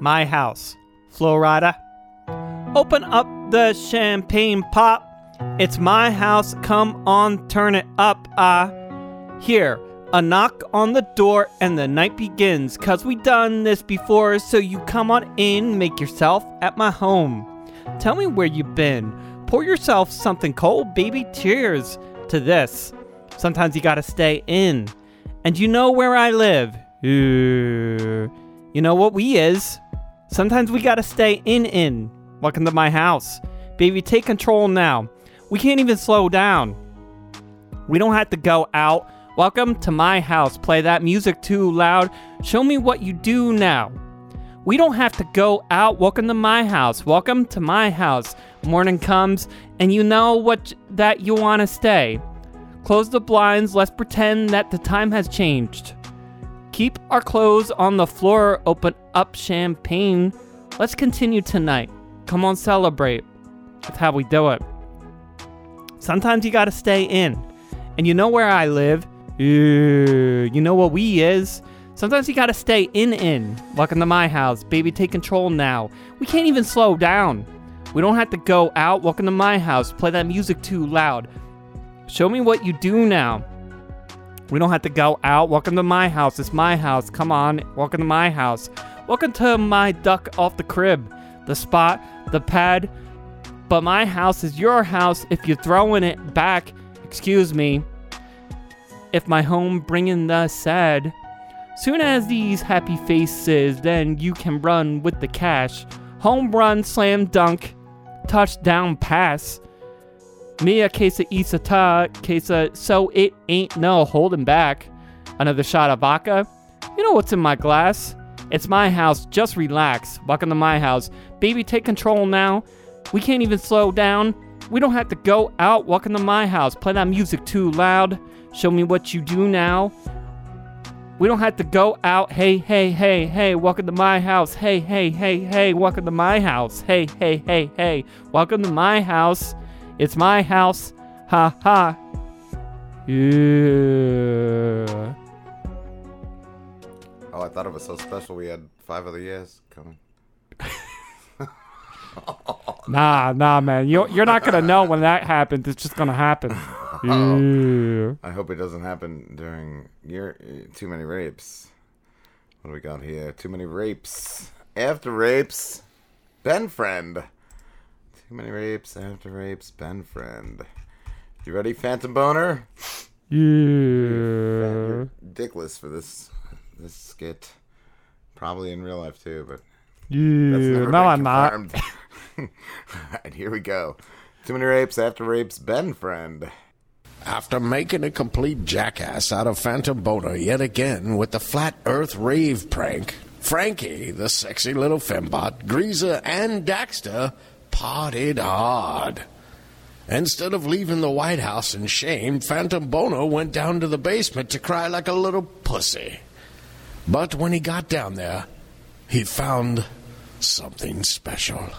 My 0.00 0.24
house, 0.24 0.74
Flo 1.10 1.34
Rida. 1.34 1.74
Open 2.74 3.04
up 3.04 3.26
the 3.50 3.74
champagne 3.74 4.62
pop. 4.72 5.06
It's 5.58 5.78
my 5.78 6.10
house. 6.10 6.54
Come 6.62 7.06
on, 7.06 7.46
turn 7.48 7.74
it 7.74 7.86
up. 7.98 8.26
Ah, 8.38 8.72
here. 9.42 9.78
A 10.14 10.22
knock 10.22 10.62
on 10.72 10.94
the 10.94 11.06
door 11.16 11.50
and 11.60 11.78
the 11.78 11.86
night 11.86 12.16
begins. 12.16 12.78
Cause 12.78 13.04
we 13.04 13.14
done 13.14 13.64
this 13.64 13.82
before, 13.82 14.38
so 14.38 14.56
you 14.56 14.78
come 14.80 15.10
on 15.10 15.30
in, 15.36 15.76
make 15.76 16.00
yourself 16.00 16.42
at 16.62 16.78
my 16.78 16.90
home. 16.90 17.46
Tell 18.00 18.16
me 18.16 18.26
where 18.26 18.46
you 18.46 18.64
been. 18.64 19.12
Pour 19.46 19.62
yourself 19.62 20.10
something 20.10 20.54
cold, 20.54 20.94
baby. 20.94 21.26
Cheers 21.34 21.98
to 22.28 22.40
this. 22.40 22.94
Sometimes 23.36 23.76
you 23.76 23.82
gotta 23.82 24.02
stay 24.02 24.42
in. 24.46 24.88
And 25.44 25.58
you 25.58 25.68
know 25.68 25.90
where 25.90 26.16
I 26.16 26.30
live. 26.30 26.74
You 27.02 28.30
know 28.74 28.94
what 28.94 29.12
we 29.12 29.36
is. 29.36 29.78
Sometimes 30.28 30.70
we 30.70 30.80
gotta 30.80 31.02
stay 31.02 31.42
in 31.44 31.66
in. 31.66 32.10
Welcome 32.40 32.64
to 32.64 32.72
my 32.72 32.88
house. 32.88 33.40
Baby, 33.76 34.00
take 34.00 34.24
control 34.24 34.68
now. 34.68 35.10
We 35.50 35.58
can't 35.58 35.80
even 35.80 35.98
slow 35.98 36.30
down. 36.30 36.74
We 37.88 37.98
don't 37.98 38.14
have 38.14 38.30
to 38.30 38.38
go 38.38 38.68
out. 38.72 39.10
Welcome 39.38 39.76
to 39.82 39.92
my 39.92 40.18
house. 40.18 40.58
Play 40.58 40.80
that 40.80 41.04
music 41.04 41.40
too 41.42 41.70
loud. 41.70 42.10
Show 42.42 42.64
me 42.64 42.76
what 42.76 43.04
you 43.04 43.12
do 43.12 43.52
now. 43.52 43.92
We 44.64 44.76
don't 44.76 44.94
have 44.94 45.12
to 45.12 45.28
go 45.32 45.64
out. 45.70 46.00
Welcome 46.00 46.26
to 46.26 46.34
my 46.34 46.64
house. 46.64 47.06
Welcome 47.06 47.46
to 47.46 47.60
my 47.60 47.88
house. 47.88 48.34
Morning 48.64 48.98
comes 48.98 49.46
and 49.78 49.94
you 49.94 50.02
know 50.02 50.34
what 50.34 50.72
that 50.90 51.20
you 51.20 51.36
want 51.36 51.60
to 51.60 51.68
stay. 51.68 52.20
Close 52.82 53.10
the 53.10 53.20
blinds. 53.20 53.76
Let's 53.76 53.92
pretend 53.92 54.50
that 54.50 54.72
the 54.72 54.78
time 54.78 55.12
has 55.12 55.28
changed. 55.28 55.94
Keep 56.72 56.98
our 57.08 57.20
clothes 57.20 57.70
on 57.70 57.96
the 57.96 58.08
floor. 58.08 58.60
Open 58.66 58.92
up 59.14 59.36
champagne. 59.36 60.32
Let's 60.80 60.96
continue 60.96 61.42
tonight. 61.42 61.90
Come 62.26 62.44
on, 62.44 62.56
celebrate. 62.56 63.22
That's 63.82 63.98
how 63.98 64.10
we 64.10 64.24
do 64.24 64.48
it. 64.48 64.60
Sometimes 66.00 66.44
you 66.44 66.50
gotta 66.50 66.72
stay 66.72 67.04
in. 67.04 67.40
And 67.98 68.04
you 68.04 68.14
know 68.14 68.28
where 68.28 68.48
I 68.48 68.66
live. 68.66 69.06
You 69.38 70.50
know 70.52 70.74
what 70.74 70.90
we 70.90 71.22
is. 71.22 71.62
Sometimes 71.94 72.28
you 72.28 72.34
gotta 72.34 72.52
stay 72.52 72.88
in 72.92 73.12
in. 73.12 73.56
Welcome 73.76 74.00
to 74.00 74.06
my 74.06 74.26
house. 74.26 74.64
Baby, 74.64 74.90
take 74.90 75.12
control 75.12 75.48
now. 75.48 75.90
We 76.18 76.26
can't 76.26 76.48
even 76.48 76.64
slow 76.64 76.96
down. 76.96 77.46
We 77.94 78.02
don't 78.02 78.16
have 78.16 78.30
to 78.30 78.36
go 78.36 78.72
out. 78.74 79.02
Welcome 79.02 79.26
to 79.26 79.30
my 79.30 79.56
house. 79.56 79.92
Play 79.92 80.10
that 80.10 80.26
music 80.26 80.60
too 80.62 80.84
loud. 80.84 81.28
Show 82.08 82.28
me 82.28 82.40
what 82.40 82.66
you 82.66 82.72
do 82.72 83.06
now. 83.06 83.44
We 84.50 84.58
don't 84.58 84.70
have 84.70 84.82
to 84.82 84.88
go 84.88 85.20
out. 85.22 85.50
Welcome 85.50 85.76
to 85.76 85.84
my 85.84 86.08
house. 86.08 86.40
It's 86.40 86.52
my 86.52 86.76
house. 86.76 87.08
Come 87.08 87.30
on. 87.30 87.62
Welcome 87.76 88.00
to 88.00 88.06
my 88.06 88.30
house. 88.30 88.70
Welcome 89.06 89.32
to 89.34 89.56
my 89.56 89.92
duck 89.92 90.36
off 90.36 90.56
the 90.56 90.64
crib. 90.64 91.14
The 91.46 91.54
spot, 91.54 92.02
the 92.32 92.40
pad. 92.40 92.90
But 93.68 93.82
my 93.82 94.04
house 94.04 94.42
is 94.42 94.58
your 94.58 94.82
house 94.82 95.26
if 95.30 95.46
you're 95.46 95.56
throwing 95.56 96.02
it 96.02 96.34
back. 96.34 96.72
Excuse 97.04 97.54
me. 97.54 97.84
If 99.12 99.26
my 99.26 99.42
home 99.42 99.80
bringing 99.80 100.26
the 100.26 100.48
sad. 100.48 101.12
Soon 101.76 102.00
as 102.00 102.26
these 102.26 102.60
happy 102.60 102.96
faces, 102.98 103.80
then 103.80 104.18
you 104.18 104.34
can 104.34 104.60
run 104.60 105.02
with 105.02 105.20
the 105.20 105.28
cash. 105.28 105.86
Home 106.18 106.50
run, 106.50 106.82
slam 106.82 107.26
dunk, 107.26 107.74
touchdown 108.26 108.96
pass. 108.96 109.60
Mia 110.62 110.88
Kesa 110.88 111.24
Isata 111.30 112.12
Kesa, 112.22 112.76
so 112.76 113.08
it 113.10 113.32
ain't 113.48 113.76
no 113.76 114.04
holding 114.04 114.44
back. 114.44 114.90
Another 115.38 115.62
shot 115.62 115.88
of 115.88 116.00
vodka. 116.00 116.46
You 116.96 117.04
know 117.04 117.12
what's 117.12 117.32
in 117.32 117.38
my 117.38 117.54
glass? 117.54 118.16
It's 118.50 118.68
my 118.68 118.90
house, 118.90 119.24
just 119.26 119.56
relax. 119.56 120.18
Welcome 120.26 120.48
to 120.48 120.54
my 120.54 120.80
house. 120.80 121.10
Baby, 121.38 121.62
take 121.62 121.84
control 121.84 122.26
now. 122.26 122.64
We 123.12 123.20
can't 123.20 123.42
even 123.42 123.58
slow 123.58 123.92
down. 123.92 124.34
We 124.70 124.80
don't 124.80 124.92
have 124.92 125.08
to 125.08 125.16
go 125.16 125.52
out. 125.60 125.86
Welcome 125.86 126.12
to 126.14 126.22
my 126.22 126.46
house. 126.46 126.74
Play 126.74 126.92
that 126.94 127.08
music 127.08 127.46
too 127.46 127.70
loud. 127.70 128.18
Show 128.52 128.70
me 128.70 128.82
what 128.82 129.12
you 129.14 129.20
do 129.20 129.46
now. 129.46 129.92
We 131.18 131.28
don't 131.28 131.38
have 131.40 131.56
to 131.56 131.64
go 131.64 131.98
out. 132.04 132.32
Hey, 132.32 132.58
hey, 132.58 132.90
hey, 132.90 133.26
hey, 133.26 133.54
welcome 133.54 133.86
to 133.86 133.92
my 133.92 134.20
house. 134.20 134.54
Hey, 134.54 134.80
hey, 134.80 135.10
hey, 135.10 135.38
hey, 135.38 135.74
welcome 135.74 136.04
to 136.04 136.10
my 136.10 136.40
house. 136.40 136.80
Hey, 136.82 137.06
hey, 137.18 137.42
hey, 137.46 137.70
hey, 137.76 138.04
welcome 138.32 138.62
to 138.62 138.70
my 138.70 139.00
house. 139.00 139.54
It's 139.98 140.16
my 140.16 140.42
house. 140.42 140.92
Ha 141.28 141.54
ha. 141.62 141.96
Yeah. 143.06 143.16
Oh, 147.32 147.42
I 147.42 147.48
thought 147.48 147.66
it 147.66 147.72
was 147.72 147.84
so 147.84 147.96
special. 147.96 148.36
We 148.36 148.46
had 148.46 148.62
five 148.78 149.06
other 149.06 149.20
years 149.20 149.60
coming. 149.70 149.98
Nah, 152.88 153.32
nah, 153.32 153.60
man. 153.60 153.86
You're, 153.86 154.08
you're 154.08 154.24
not 154.24 154.42
going 154.42 154.54
to 154.54 154.62
know 154.62 154.82
when 154.84 155.02
that 155.02 155.22
happens. 155.22 155.68
It's 155.68 155.82
just 155.82 155.94
going 155.94 156.08
to 156.08 156.14
happen. 156.14 156.56
Yeah. 157.04 157.10
Mm. 157.10 158.18
I 158.22 158.30
hope 158.30 158.50
it 158.50 158.56
doesn't 158.56 158.82
happen 158.82 159.34
during 159.36 159.88
your 160.04 160.36
too 160.74 160.88
many 160.88 161.04
rapes. 161.04 161.68
What 162.62 162.70
do 162.70 162.74
we 162.74 162.80
got 162.80 163.02
here? 163.02 163.32
Too 163.32 163.48
many 163.48 163.66
rapes. 163.66 164.50
After 164.76 165.10
rapes, 165.12 165.82
Ben 166.42 166.68
friend. 166.68 167.14
Too 168.28 168.34
many 168.34 168.50
rapes. 168.50 168.96
After 168.96 169.30
rapes, 169.30 169.70
Ben 169.70 170.02
friend. 170.02 170.62
You 171.44 171.52
ready, 171.52 171.72
Phantom 171.72 172.12
Boner? 172.12 172.66
Yeah. 173.30 173.38
You're 173.38 175.10
dickless 175.32 175.78
for 175.78 175.88
this 175.88 176.30
this 176.78 176.94
skit. 176.94 177.52
Probably 178.34 178.70
in 178.72 178.82
real 178.82 178.98
life 178.98 179.22
too, 179.22 179.46
but 179.48 179.60
Yeah. 180.08 180.86
No, 180.86 181.04
I'm 181.04 181.22
not. 181.22 181.52
confirmed. 181.52 181.82
Alright, 182.94 183.34
here 183.34 183.50
we 183.50 183.60
go. 183.60 183.96
Too 184.46 184.52
many 184.52 184.64
rapes 184.64 184.96
after 184.98 185.24
rapes, 185.24 185.58
Ben 185.58 185.92
friend. 185.92 186.50
After 187.24 187.60
making 187.60 188.04
a 188.04 188.10
complete 188.10 188.64
jackass 188.64 189.32
out 189.32 189.46
of 189.46 189.58
Phantom 189.58 190.00
Boner 190.00 190.36
yet 190.36 190.60
again 190.60 191.16
with 191.16 191.32
the 191.32 191.40
flat 191.40 191.74
earth 191.84 192.16
rave 192.16 192.70
prank, 192.70 193.14
Frankie, 193.40 194.10
the 194.10 194.28
sexy 194.28 194.74
little 194.74 194.98
fembot, 194.98 195.66
Greaser, 195.66 196.20
and 196.24 196.66
Daxter 196.66 197.32
partied 197.70 198.38
hard. 198.38 199.22
Instead 200.08 200.54
of 200.54 200.66
leaving 200.66 201.02
the 201.02 201.10
White 201.10 201.38
House 201.38 201.74
in 201.74 201.86
shame, 201.86 202.40
Phantom 202.40 202.88
Boner 202.88 203.26
went 203.26 203.52
down 203.52 203.80
to 203.80 203.86
the 203.86 203.98
basement 203.98 204.50
to 204.50 204.58
cry 204.58 204.86
like 204.86 205.06
a 205.06 205.12
little 205.12 205.42
pussy. 205.42 206.20
But 207.06 207.34
when 207.34 207.52
he 207.52 207.60
got 207.60 207.88
down 207.88 208.14
there, 208.14 208.46
he 209.08 209.24
found 209.24 209.84
something 210.40 211.02
special. 211.02 211.70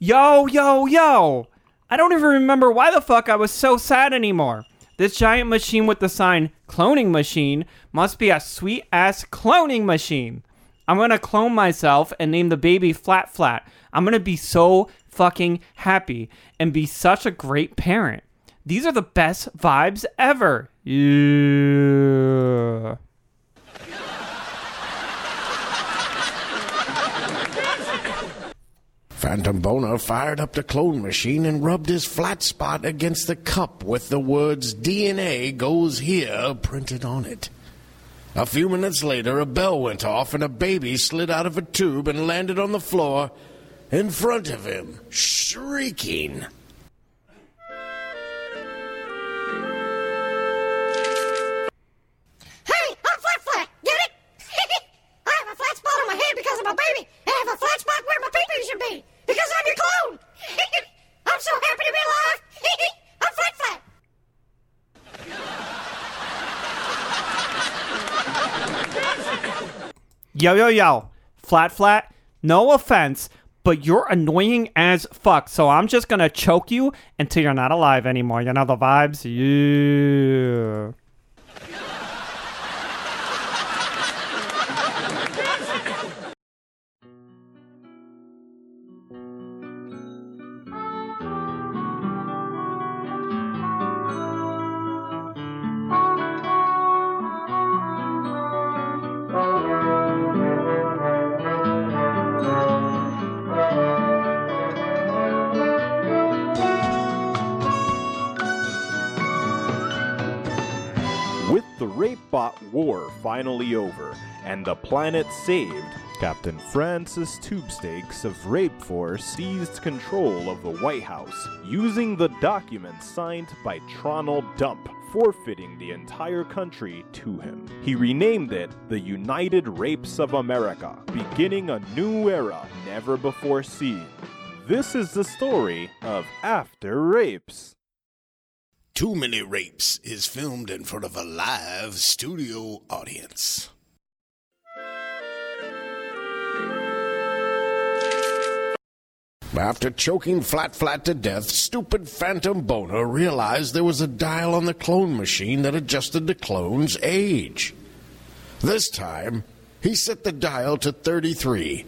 Yo, 0.00 0.46
yo, 0.46 0.86
yo! 0.86 1.48
I 1.90 1.96
don't 1.96 2.12
even 2.12 2.22
remember 2.22 2.70
why 2.70 2.92
the 2.92 3.00
fuck 3.00 3.28
I 3.28 3.34
was 3.34 3.50
so 3.50 3.76
sad 3.76 4.14
anymore. 4.14 4.64
This 4.96 5.16
giant 5.16 5.50
machine 5.50 5.88
with 5.88 5.98
the 5.98 6.08
sign 6.08 6.52
cloning 6.68 7.10
machine 7.10 7.64
must 7.90 8.16
be 8.16 8.30
a 8.30 8.38
sweet 8.38 8.84
ass 8.92 9.24
cloning 9.24 9.86
machine. 9.86 10.44
I'm 10.86 10.98
gonna 10.98 11.18
clone 11.18 11.52
myself 11.52 12.12
and 12.20 12.30
name 12.30 12.48
the 12.48 12.56
baby 12.56 12.92
Flat 12.92 13.28
Flat. 13.28 13.66
I'm 13.92 14.04
gonna 14.04 14.20
be 14.20 14.36
so 14.36 14.88
fucking 15.08 15.58
happy 15.74 16.30
and 16.60 16.72
be 16.72 16.86
such 16.86 17.26
a 17.26 17.32
great 17.32 17.74
parent. 17.74 18.22
These 18.64 18.86
are 18.86 18.92
the 18.92 19.02
best 19.02 19.56
vibes 19.56 20.04
ever. 20.16 20.70
Yeah. 20.84 22.18
Phantom 29.18 29.58
Boner 29.58 29.98
fired 29.98 30.38
up 30.38 30.52
the 30.52 30.62
clone 30.62 31.02
machine 31.02 31.44
and 31.44 31.64
rubbed 31.64 31.88
his 31.88 32.04
flat 32.04 32.40
spot 32.40 32.84
against 32.84 33.26
the 33.26 33.34
cup 33.34 33.82
with 33.82 34.10
the 34.10 34.20
words 34.20 34.72
DNA 34.72 35.56
goes 35.56 35.98
here 35.98 36.54
printed 36.62 37.04
on 37.04 37.24
it. 37.24 37.50
A 38.36 38.46
few 38.46 38.68
minutes 38.68 39.02
later, 39.02 39.40
a 39.40 39.44
bell 39.44 39.80
went 39.80 40.04
off 40.04 40.34
and 40.34 40.44
a 40.44 40.48
baby 40.48 40.96
slid 40.96 41.30
out 41.30 41.46
of 41.46 41.58
a 41.58 41.62
tube 41.62 42.06
and 42.06 42.28
landed 42.28 42.60
on 42.60 42.70
the 42.70 42.78
floor 42.78 43.32
in 43.90 44.10
front 44.10 44.50
of 44.50 44.64
him, 44.64 45.00
shrieking. 45.08 46.46
Yo, 70.40 70.54
yo, 70.54 70.68
yo. 70.68 71.08
Flat, 71.36 71.72
flat. 71.72 72.14
No 72.44 72.70
offense, 72.70 73.28
but 73.64 73.84
you're 73.84 74.06
annoying 74.08 74.68
as 74.76 75.04
fuck. 75.12 75.48
So 75.48 75.68
I'm 75.68 75.88
just 75.88 76.06
gonna 76.08 76.30
choke 76.30 76.70
you 76.70 76.92
until 77.18 77.42
you're 77.42 77.54
not 77.54 77.72
alive 77.72 78.06
anymore. 78.06 78.42
You 78.42 78.52
know 78.52 78.64
the 78.64 78.76
vibes? 78.76 79.24
Yeah. 79.24 80.92
Finally 113.38 113.76
over 113.76 114.16
and 114.44 114.64
the 114.64 114.74
planet 114.74 115.24
saved, 115.44 115.86
Captain 116.18 116.58
Francis 116.58 117.38
Tubestakes 117.38 118.24
of 118.24 118.46
Rape 118.46 118.82
Force 118.82 119.24
seized 119.24 119.80
control 119.80 120.50
of 120.50 120.60
the 120.64 120.76
White 120.82 121.04
House, 121.04 121.46
using 121.64 122.16
the 122.16 122.30
documents 122.40 123.08
signed 123.08 123.46
by 123.64 123.78
Tronald 123.88 124.44
Dump, 124.56 124.88
forfeiting 125.12 125.78
the 125.78 125.92
entire 125.92 126.42
country 126.42 127.04
to 127.12 127.38
him. 127.38 127.64
He 127.84 127.94
renamed 127.94 128.52
it 128.52 128.72
the 128.88 128.98
United 128.98 129.68
Rapes 129.68 130.18
of 130.18 130.34
America, 130.34 130.98
beginning 131.06 131.70
a 131.70 131.78
new 131.94 132.28
era 132.28 132.66
never 132.86 133.16
before 133.16 133.62
seen. 133.62 134.04
This 134.66 134.96
is 134.96 135.12
the 135.12 135.22
story 135.22 135.88
of 136.02 136.26
After 136.42 137.00
Rapes. 137.04 137.77
Too 138.98 139.14
Many 139.14 139.42
Rapes 139.42 140.00
is 140.02 140.26
filmed 140.26 140.70
in 140.70 140.82
front 140.82 141.04
of 141.04 141.14
a 141.16 141.22
live 141.22 141.94
studio 141.94 142.82
audience. 142.90 143.70
After 149.56 149.92
choking 149.92 150.40
Flat 150.40 150.74
Flat 150.74 151.04
to 151.04 151.14
death, 151.14 151.44
stupid 151.44 152.08
Phantom 152.08 152.62
Boner 152.62 153.06
realized 153.06 153.72
there 153.72 153.84
was 153.84 154.00
a 154.00 154.08
dial 154.08 154.52
on 154.52 154.64
the 154.64 154.74
clone 154.74 155.16
machine 155.16 155.62
that 155.62 155.76
adjusted 155.76 156.26
the 156.26 156.34
clone's 156.34 156.98
age. 157.00 157.76
This 158.62 158.90
time, 158.90 159.44
he 159.80 159.94
set 159.94 160.24
the 160.24 160.32
dial 160.32 160.76
to 160.78 160.90
33 160.90 161.86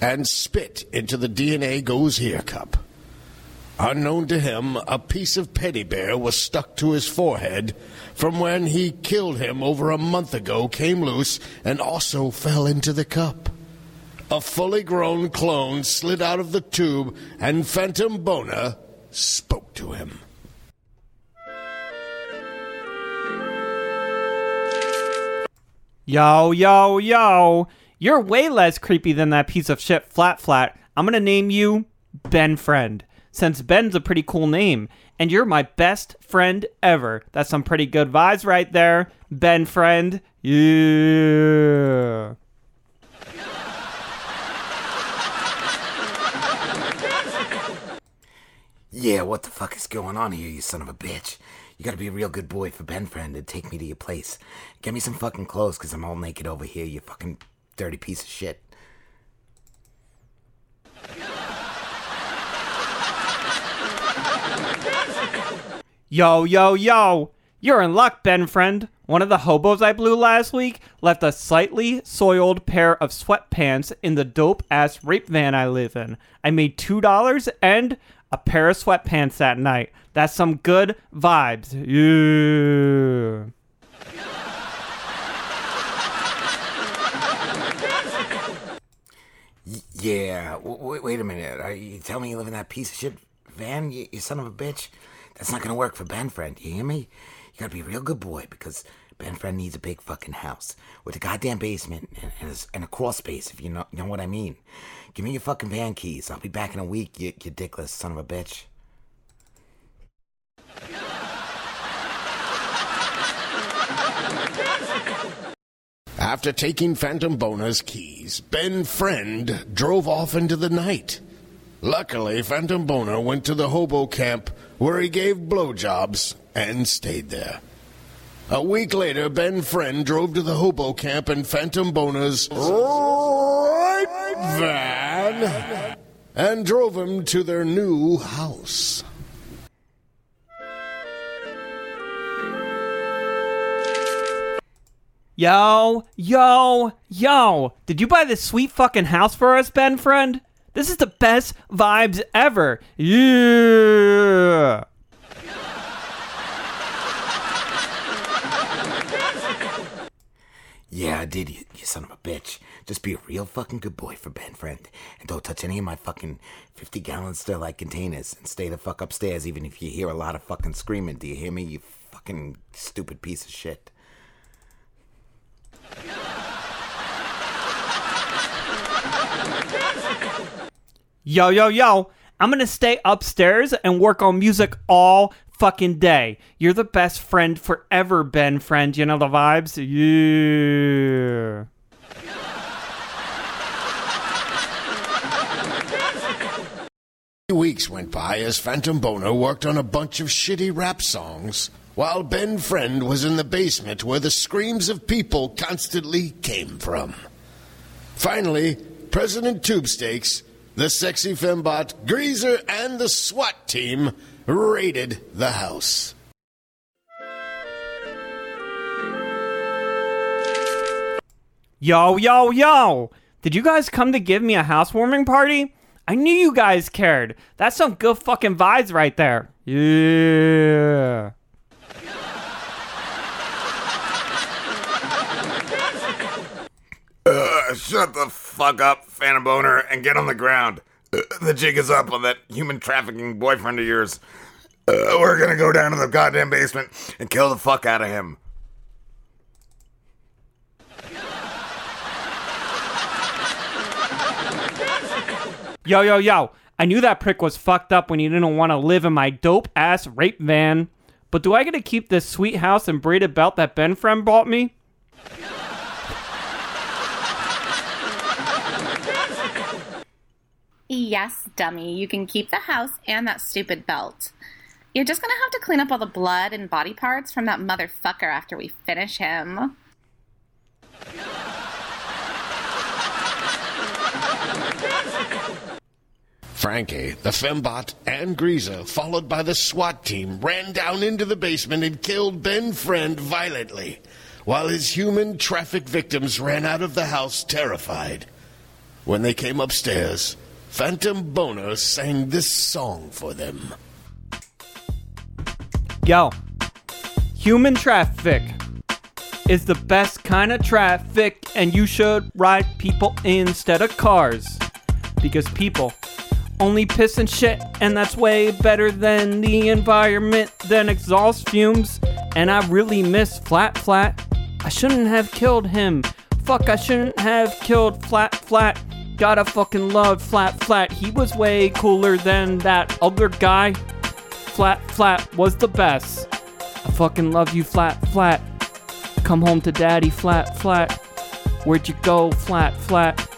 and 0.00 0.26
spit 0.26 0.84
into 0.90 1.18
the 1.18 1.28
DNA 1.28 1.84
Goes 1.84 2.16
Here 2.16 2.40
cup. 2.40 2.78
Unknown 3.82 4.26
to 4.26 4.38
him, 4.38 4.76
a 4.76 4.98
piece 4.98 5.38
of 5.38 5.54
teddy 5.54 5.84
bear 5.84 6.18
was 6.18 6.36
stuck 6.36 6.76
to 6.76 6.90
his 6.90 7.08
forehead 7.08 7.74
from 8.14 8.38
when 8.38 8.66
he 8.66 8.90
killed 8.90 9.38
him 9.38 9.62
over 9.62 9.90
a 9.90 9.96
month 9.96 10.34
ago, 10.34 10.68
came 10.68 11.00
loose, 11.00 11.40
and 11.64 11.80
also 11.80 12.30
fell 12.30 12.66
into 12.66 12.92
the 12.92 13.06
cup. 13.06 13.48
A 14.30 14.42
fully 14.42 14.82
grown 14.82 15.30
clone 15.30 15.82
slid 15.82 16.20
out 16.20 16.38
of 16.38 16.52
the 16.52 16.60
tube, 16.60 17.16
and 17.38 17.66
Phantom 17.66 18.22
Boner 18.22 18.76
spoke 19.10 19.72
to 19.76 19.92
him. 19.92 20.18
Yo, 26.04 26.50
yo, 26.50 26.98
yo. 26.98 27.68
You're 27.98 28.20
way 28.20 28.50
less 28.50 28.76
creepy 28.76 29.14
than 29.14 29.30
that 29.30 29.46
piece 29.48 29.70
of 29.70 29.80
shit 29.80 30.04
Flat 30.04 30.38
Flat. 30.38 30.78
I'm 30.98 31.06
gonna 31.06 31.18
name 31.18 31.48
you 31.48 31.86
Ben 32.28 32.56
Friend, 32.56 33.02
since 33.30 33.62
Ben's 33.62 33.94
a 33.94 34.00
pretty 34.00 34.22
cool 34.22 34.46
name, 34.46 34.88
and 35.18 35.30
you're 35.30 35.44
my 35.44 35.62
best 35.62 36.16
friend 36.20 36.66
ever. 36.82 37.22
That's 37.32 37.50
some 37.50 37.62
pretty 37.62 37.86
good 37.86 38.10
vibes 38.10 38.44
right 38.44 38.72
there. 38.72 39.10
Ben 39.30 39.66
Friend. 39.66 40.20
Yeah. 40.42 42.34
Yeah, 48.92 49.22
what 49.22 49.44
the 49.44 49.50
fuck 49.50 49.76
is 49.76 49.86
going 49.86 50.16
on 50.16 50.32
here, 50.32 50.48
you 50.48 50.60
son 50.60 50.82
of 50.82 50.88
a 50.88 50.94
bitch? 50.94 51.38
You 51.78 51.84
gotta 51.84 51.96
be 51.96 52.08
a 52.08 52.12
real 52.12 52.28
good 52.28 52.48
boy 52.48 52.70
for 52.70 52.82
Ben 52.82 53.06
Friend 53.06 53.34
and 53.36 53.46
take 53.46 53.70
me 53.70 53.78
to 53.78 53.84
your 53.84 53.96
place. 53.96 54.36
Get 54.82 54.92
me 54.92 55.00
some 55.00 55.14
fucking 55.14 55.46
clothes, 55.46 55.78
cause 55.78 55.94
I'm 55.94 56.04
all 56.04 56.16
naked 56.16 56.46
over 56.46 56.64
here, 56.64 56.84
you 56.84 57.00
fucking 57.00 57.38
dirty 57.76 57.96
piece 57.96 58.22
of 58.22 58.28
shit. 58.28 58.60
Yo, 66.12 66.42
yo, 66.42 66.74
yo! 66.74 67.30
You're 67.60 67.80
in 67.80 67.94
luck, 67.94 68.24
Ben 68.24 68.48
friend. 68.48 68.88
One 69.06 69.22
of 69.22 69.28
the 69.28 69.38
hobos 69.38 69.80
I 69.80 69.92
blew 69.92 70.16
last 70.16 70.52
week 70.52 70.80
left 71.00 71.22
a 71.22 71.30
slightly 71.30 72.00
soiled 72.02 72.66
pair 72.66 73.00
of 73.00 73.10
sweatpants 73.10 73.92
in 74.02 74.16
the 74.16 74.24
dope 74.24 74.64
ass 74.72 75.04
rape 75.04 75.28
van 75.28 75.54
I 75.54 75.68
live 75.68 75.94
in. 75.94 76.16
I 76.42 76.50
made 76.50 76.76
$2 76.76 77.48
and 77.62 77.96
a 78.32 78.38
pair 78.38 78.68
of 78.68 78.76
sweatpants 78.76 79.36
that 79.36 79.56
night. 79.56 79.92
That's 80.12 80.34
some 80.34 80.56
good 80.56 80.96
vibes. 81.14 81.74
Yeah. 81.74 83.50
Yeah, 89.94 90.56
wait, 90.56 91.04
wait 91.04 91.20
a 91.20 91.24
minute. 91.24 91.60
Are 91.60 91.72
you 91.72 92.00
telling 92.00 92.24
me 92.24 92.30
you 92.30 92.36
live 92.36 92.48
in 92.48 92.54
that 92.54 92.68
piece 92.68 92.90
of 92.90 92.96
shit 92.96 93.12
van, 93.54 93.92
you, 93.92 94.08
you 94.10 94.18
son 94.18 94.40
of 94.40 94.46
a 94.46 94.50
bitch? 94.50 94.88
That's 95.40 95.50
not 95.50 95.62
gonna 95.62 95.74
work 95.74 95.96
for 95.96 96.04
Ben 96.04 96.28
Friend, 96.28 96.54
you 96.60 96.70
hear 96.70 96.84
me? 96.84 96.98
You 96.98 97.60
gotta 97.60 97.72
be 97.72 97.80
a 97.80 97.84
real 97.84 98.02
good 98.02 98.20
boy 98.20 98.46
because 98.50 98.84
Ben 99.16 99.34
Friend 99.34 99.56
needs 99.56 99.74
a 99.74 99.78
big 99.78 100.02
fucking 100.02 100.34
house 100.34 100.76
with 101.02 101.16
a 101.16 101.18
goddamn 101.18 101.56
basement 101.56 102.10
and, 102.20 102.30
and, 102.42 102.50
a, 102.50 102.54
and 102.74 102.84
a 102.84 102.86
crawl 102.86 103.14
space, 103.14 103.50
if 103.50 103.58
you 103.58 103.70
know, 103.70 103.86
know 103.90 104.04
what 104.04 104.20
I 104.20 104.26
mean. 104.26 104.56
Give 105.14 105.24
me 105.24 105.30
your 105.30 105.40
fucking 105.40 105.70
van 105.70 105.94
keys. 105.94 106.30
I'll 106.30 106.38
be 106.38 106.50
back 106.50 106.74
in 106.74 106.78
a 106.78 106.84
week, 106.84 107.18
you, 107.18 107.32
you 107.42 107.50
dickless 107.50 107.88
son 107.88 108.12
of 108.12 108.18
a 108.18 108.22
bitch. 108.22 108.64
After 116.18 116.52
taking 116.52 116.94
Phantom 116.94 117.38
Boner's 117.38 117.80
keys, 117.80 118.40
Ben 118.42 118.84
Friend 118.84 119.64
drove 119.72 120.06
off 120.06 120.34
into 120.34 120.56
the 120.56 120.68
night. 120.68 121.20
Luckily, 121.80 122.42
Phantom 122.42 122.84
Boner 122.84 123.18
went 123.18 123.46
to 123.46 123.54
the 123.54 123.70
hobo 123.70 124.06
camp 124.06 124.50
where 124.80 124.98
he 124.98 125.10
gave 125.10 125.36
blowjobs 125.36 126.34
and 126.54 126.88
stayed 126.88 127.28
there. 127.28 127.60
A 128.48 128.62
week 128.62 128.94
later, 128.94 129.28
Ben 129.28 129.60
Friend 129.60 130.06
drove 130.06 130.32
to 130.32 130.40
the 130.40 130.54
hobo 130.54 130.94
camp 130.94 131.28
in 131.28 131.44
Phantom 131.44 131.92
Boner's 131.92 132.48
right 132.50 134.06
van 134.58 135.96
and 136.34 136.64
drove 136.64 136.96
him 136.96 137.26
to 137.26 137.42
their 137.42 137.62
new 137.62 138.16
house. 138.16 139.04
Yo, 145.36 146.04
yo, 146.16 146.92
yo. 147.10 147.74
Did 147.84 148.00
you 148.00 148.06
buy 148.06 148.24
this 148.24 148.42
sweet 148.42 148.70
fucking 148.70 149.06
house 149.06 149.34
for 149.34 149.56
us, 149.56 149.68
Ben 149.68 149.98
friend? 149.98 150.40
This 150.72 150.88
is 150.88 150.98
the 150.98 151.06
best 151.06 151.54
vibes 151.70 152.22
ever. 152.32 152.80
Yeah. 152.96 154.84
Yeah, 160.92 161.20
I 161.20 161.24
did, 161.24 161.48
you, 161.50 161.64
you 161.76 161.86
son 161.86 162.04
of 162.04 162.10
a 162.10 162.16
bitch. 162.16 162.58
Just 162.84 163.02
be 163.02 163.14
a 163.14 163.18
real 163.28 163.46
fucking 163.46 163.78
good 163.78 163.96
boy 163.96 164.16
for 164.16 164.30
Ben 164.30 164.54
Friend. 164.54 164.80
And 165.20 165.28
don't 165.28 165.44
touch 165.44 165.62
any 165.62 165.78
of 165.78 165.84
my 165.84 165.94
fucking 165.94 166.40
50 166.74 166.98
gallon 167.00 167.34
Sterlite 167.34 167.78
containers. 167.78 168.34
And 168.36 168.48
stay 168.48 168.68
the 168.68 168.76
fuck 168.76 169.00
upstairs 169.00 169.46
even 169.46 169.64
if 169.64 169.80
you 169.80 169.90
hear 169.90 170.08
a 170.08 170.14
lot 170.14 170.34
of 170.34 170.42
fucking 170.42 170.74
screaming. 170.74 171.16
Do 171.16 171.28
you 171.28 171.36
hear 171.36 171.52
me, 171.52 171.62
you 171.62 171.80
fucking 172.10 172.58
stupid 172.72 173.22
piece 173.22 173.44
of 173.44 173.50
shit? 173.52 173.90
Yo, 181.22 181.50
yo, 181.50 181.68
yo. 181.68 182.10
I'm 182.38 182.50
gonna 182.50 182.66
stay 182.66 182.98
upstairs 183.04 183.74
and 183.84 184.00
work 184.00 184.22
on 184.22 184.38
music 184.38 184.74
all 184.88 185.34
fucking 185.58 185.98
day. 185.98 186.38
You're 186.58 186.72
the 186.72 186.84
best 186.84 187.20
friend 187.20 187.60
forever, 187.60 188.24
Ben 188.24 188.58
friend. 188.58 188.96
You 188.96 189.04
know 189.04 189.18
the 189.18 189.26
vibes? 189.26 189.76
Yeah. 189.76 191.66
Weeks 197.54 197.90
went 197.90 198.10
by 198.10 198.38
as 198.38 198.58
Phantom 198.58 199.00
Boner 199.00 199.34
worked 199.34 199.66
on 199.66 199.76
a 199.76 199.82
bunch 199.82 200.20
of 200.20 200.28
shitty 200.28 200.74
rap 200.74 201.02
songs, 201.02 201.68
while 201.94 202.22
Ben 202.22 202.56
Friend 202.56 203.02
was 203.02 203.24
in 203.24 203.36
the 203.36 203.44
basement 203.44 204.04
where 204.04 204.20
the 204.20 204.30
screams 204.30 204.88
of 204.88 205.06
people 205.06 205.50
constantly 205.50 206.30
came 206.42 206.78
from. 206.78 207.12
Finally, 208.14 208.76
President 209.10 209.62
Tubestakes, 209.62 210.42
the 210.76 210.90
sexy 210.90 211.32
fembot, 211.32 211.94
Greaser, 212.06 212.60
and 212.68 212.98
the 212.98 213.08
SWAT 213.08 213.66
team 213.66 214.12
raided 214.46 215.20
the 215.34 215.52
house. 215.52 216.14
Yo, 221.78 222.16
yo, 222.16 222.50
yo! 222.50 223.10
Did 223.42 223.54
you 223.54 223.62
guys 223.62 223.88
come 223.88 224.12
to 224.12 224.20
give 224.20 224.42
me 224.42 224.54
a 224.54 224.62
housewarming 224.62 225.24
party? 225.24 225.74
I 226.06 226.14
knew 226.14 226.34
you 226.34 226.52
guys 226.52 226.88
cared. 226.90 227.36
That's 227.56 227.76
some 227.76 227.94
good 227.94 228.18
fucking 228.18 228.56
vibes 228.56 228.92
right 228.92 229.16
there. 229.16 229.50
Yeah. 229.64 231.30
Uh, 237.26 237.74
shut 237.74 238.14
the 238.14 238.28
fuck 238.30 238.80
up, 238.80 239.04
Phantom 239.04 239.44
Boner, 239.44 239.78
and 239.78 240.02
get 240.02 240.16
on 240.16 240.26
the 240.26 240.34
ground. 240.34 240.80
Uh, 241.12 241.18
the 241.42 241.52
jig 241.54 241.76
is 241.76 241.90
up 241.90 242.10
on 242.12 242.22
that 242.22 242.38
human 242.48 242.80
trafficking 242.80 243.38
boyfriend 243.38 243.78
of 243.78 243.86
yours. 243.86 244.20
Uh, 244.88 245.16
we're 245.20 245.38
gonna 245.38 245.56
go 245.56 245.70
down 245.72 245.90
to 245.92 245.96
the 245.98 246.08
goddamn 246.08 246.50
basement 246.50 246.90
and 247.18 247.28
kill 247.30 247.50
the 247.50 247.56
fuck 247.56 247.84
out 247.86 248.00
of 248.00 248.08
him. 248.08 248.36
Yo, 255.84 256.02
yo, 256.02 256.18
yo. 256.18 256.50
I 256.78 256.86
knew 256.86 257.00
that 257.00 257.20
prick 257.20 257.42
was 257.42 257.56
fucked 257.56 257.92
up 257.92 258.10
when 258.10 258.20
he 258.20 258.28
didn't 258.28 258.56
want 258.56 258.70
to 258.70 258.76
live 258.76 259.04
in 259.04 259.12
my 259.12 259.28
dope 259.28 259.68
ass 259.76 260.06
rape 260.06 260.38
van. 260.40 260.88
But 261.30 261.42
do 261.42 261.54
I 261.54 261.64
get 261.64 261.74
to 261.74 261.82
keep 261.82 262.08
this 262.08 262.26
sweet 262.26 262.56
house 262.56 262.88
and 262.88 263.02
braided 263.02 263.34
belt 263.34 263.56
that 263.56 263.74
Ben 263.74 263.94
friend 263.94 264.24
bought 264.24 264.48
me? 264.48 264.74
Yes, 270.92 271.48
dummy, 271.54 271.94
you 271.94 272.08
can 272.08 272.26
keep 272.26 272.50
the 272.50 272.56
house 272.56 272.90
and 273.06 273.24
that 273.28 273.40
stupid 273.40 273.86
belt. 273.86 274.32
You're 274.92 275.04
just 275.04 275.22
gonna 275.22 275.40
have 275.40 275.52
to 275.52 275.60
clean 275.60 275.78
up 275.78 275.92
all 275.92 275.98
the 275.98 276.04
blood 276.04 276.52
and 276.52 276.68
body 276.68 276.94
parts 276.94 277.30
from 277.30 277.44
that 277.44 277.60
motherfucker 277.60 278.24
after 278.24 278.56
we 278.56 278.72
finish 278.86 279.18
him. 279.18 279.76
Frankie, 286.54 287.12
the 287.22 287.30
fembot, 287.30 287.94
and 288.04 288.36
Greaser, 288.36 288.84
followed 288.84 289.28
by 289.28 289.44
the 289.44 289.54
SWAT 289.54 290.04
team, 290.04 290.40
ran 290.40 290.72
down 290.72 291.04
into 291.04 291.24
the 291.24 291.36
basement 291.36 291.84
and 291.84 292.02
killed 292.02 292.42
Ben 292.42 292.72
Friend 292.72 293.18
violently, 293.20 294.00
while 294.44 294.66
his 294.66 294.96
human 294.96 295.38
traffic 295.38 295.88
victims 295.88 296.40
ran 296.40 296.66
out 296.66 296.82
of 296.82 296.96
the 296.96 297.06
house 297.06 297.44
terrified. 297.44 298.26
When 299.04 299.22
they 299.22 299.34
came 299.34 299.60
upstairs, 299.60 300.36
Phantom 300.70 301.22
Boner 301.34 301.76
sang 301.76 302.30
this 302.30 302.48
song 302.48 303.10
for 303.10 303.34
them. 303.34 303.74
Yo, 306.06 306.30
human 307.36 307.74
traffic 307.74 308.42
is 309.48 309.66
the 309.66 309.74
best 309.74 310.22
kind 310.24 310.52
of 310.52 310.62
traffic, 310.62 311.44
and 311.54 311.74
you 311.74 311.84
should 311.86 312.30
ride 312.34 312.64
people 312.78 313.14
instead 313.24 313.82
of 313.82 313.94
cars. 313.98 314.58
Because 315.20 315.46
people 315.50 315.92
only 316.60 316.86
piss 316.86 317.18
and 317.18 317.28
shit, 317.28 317.60
and 317.80 317.94
that's 317.96 318.16
way 318.16 318.52
better 318.52 318.90
than 318.92 319.40
the 319.40 319.68
environment 319.68 320.50
than 320.60 320.88
exhaust 320.88 321.50
fumes. 321.50 322.00
And 322.36 322.50
I 322.50 322.66
really 322.68 323.02
miss 323.02 323.40
Flat 323.40 323.76
Flat. 323.76 324.24
I 324.64 324.68
shouldn't 324.68 325.08
have 325.08 325.30
killed 325.32 325.66
him. 325.66 326.04
Fuck, 326.44 326.68
I 326.68 326.76
shouldn't 326.76 327.18
have 327.18 327.58
killed 327.60 328.06
Flat 328.06 328.34
Flat. 328.36 328.80
Gotta 329.20 329.44
fucking 329.44 329.90
love 329.90 330.22
Flat 330.22 330.58
Flat. 330.64 330.90
He 330.90 331.10
was 331.10 331.36
way 331.36 331.68
cooler 331.68 332.16
than 332.16 332.56
that 332.60 332.98
other 333.02 333.28
guy. 333.28 333.74
Flat 333.74 334.80
Flat 334.92 335.36
was 335.36 335.54
the 335.56 335.68
best. 335.68 336.26
I 336.32 336.90
fucking 336.92 337.30
love 337.30 337.52
you, 337.52 337.62
Flat 337.62 338.00
Flat. 338.08 338.40
Come 339.22 339.42
home 339.42 339.60
to 339.60 339.72
daddy, 339.72 340.08
Flat 340.08 340.58
Flat. 340.58 340.92
Where'd 341.64 341.86
you 341.86 341.94
go, 342.00 342.30
Flat 342.30 342.74
Flat? 342.74 343.28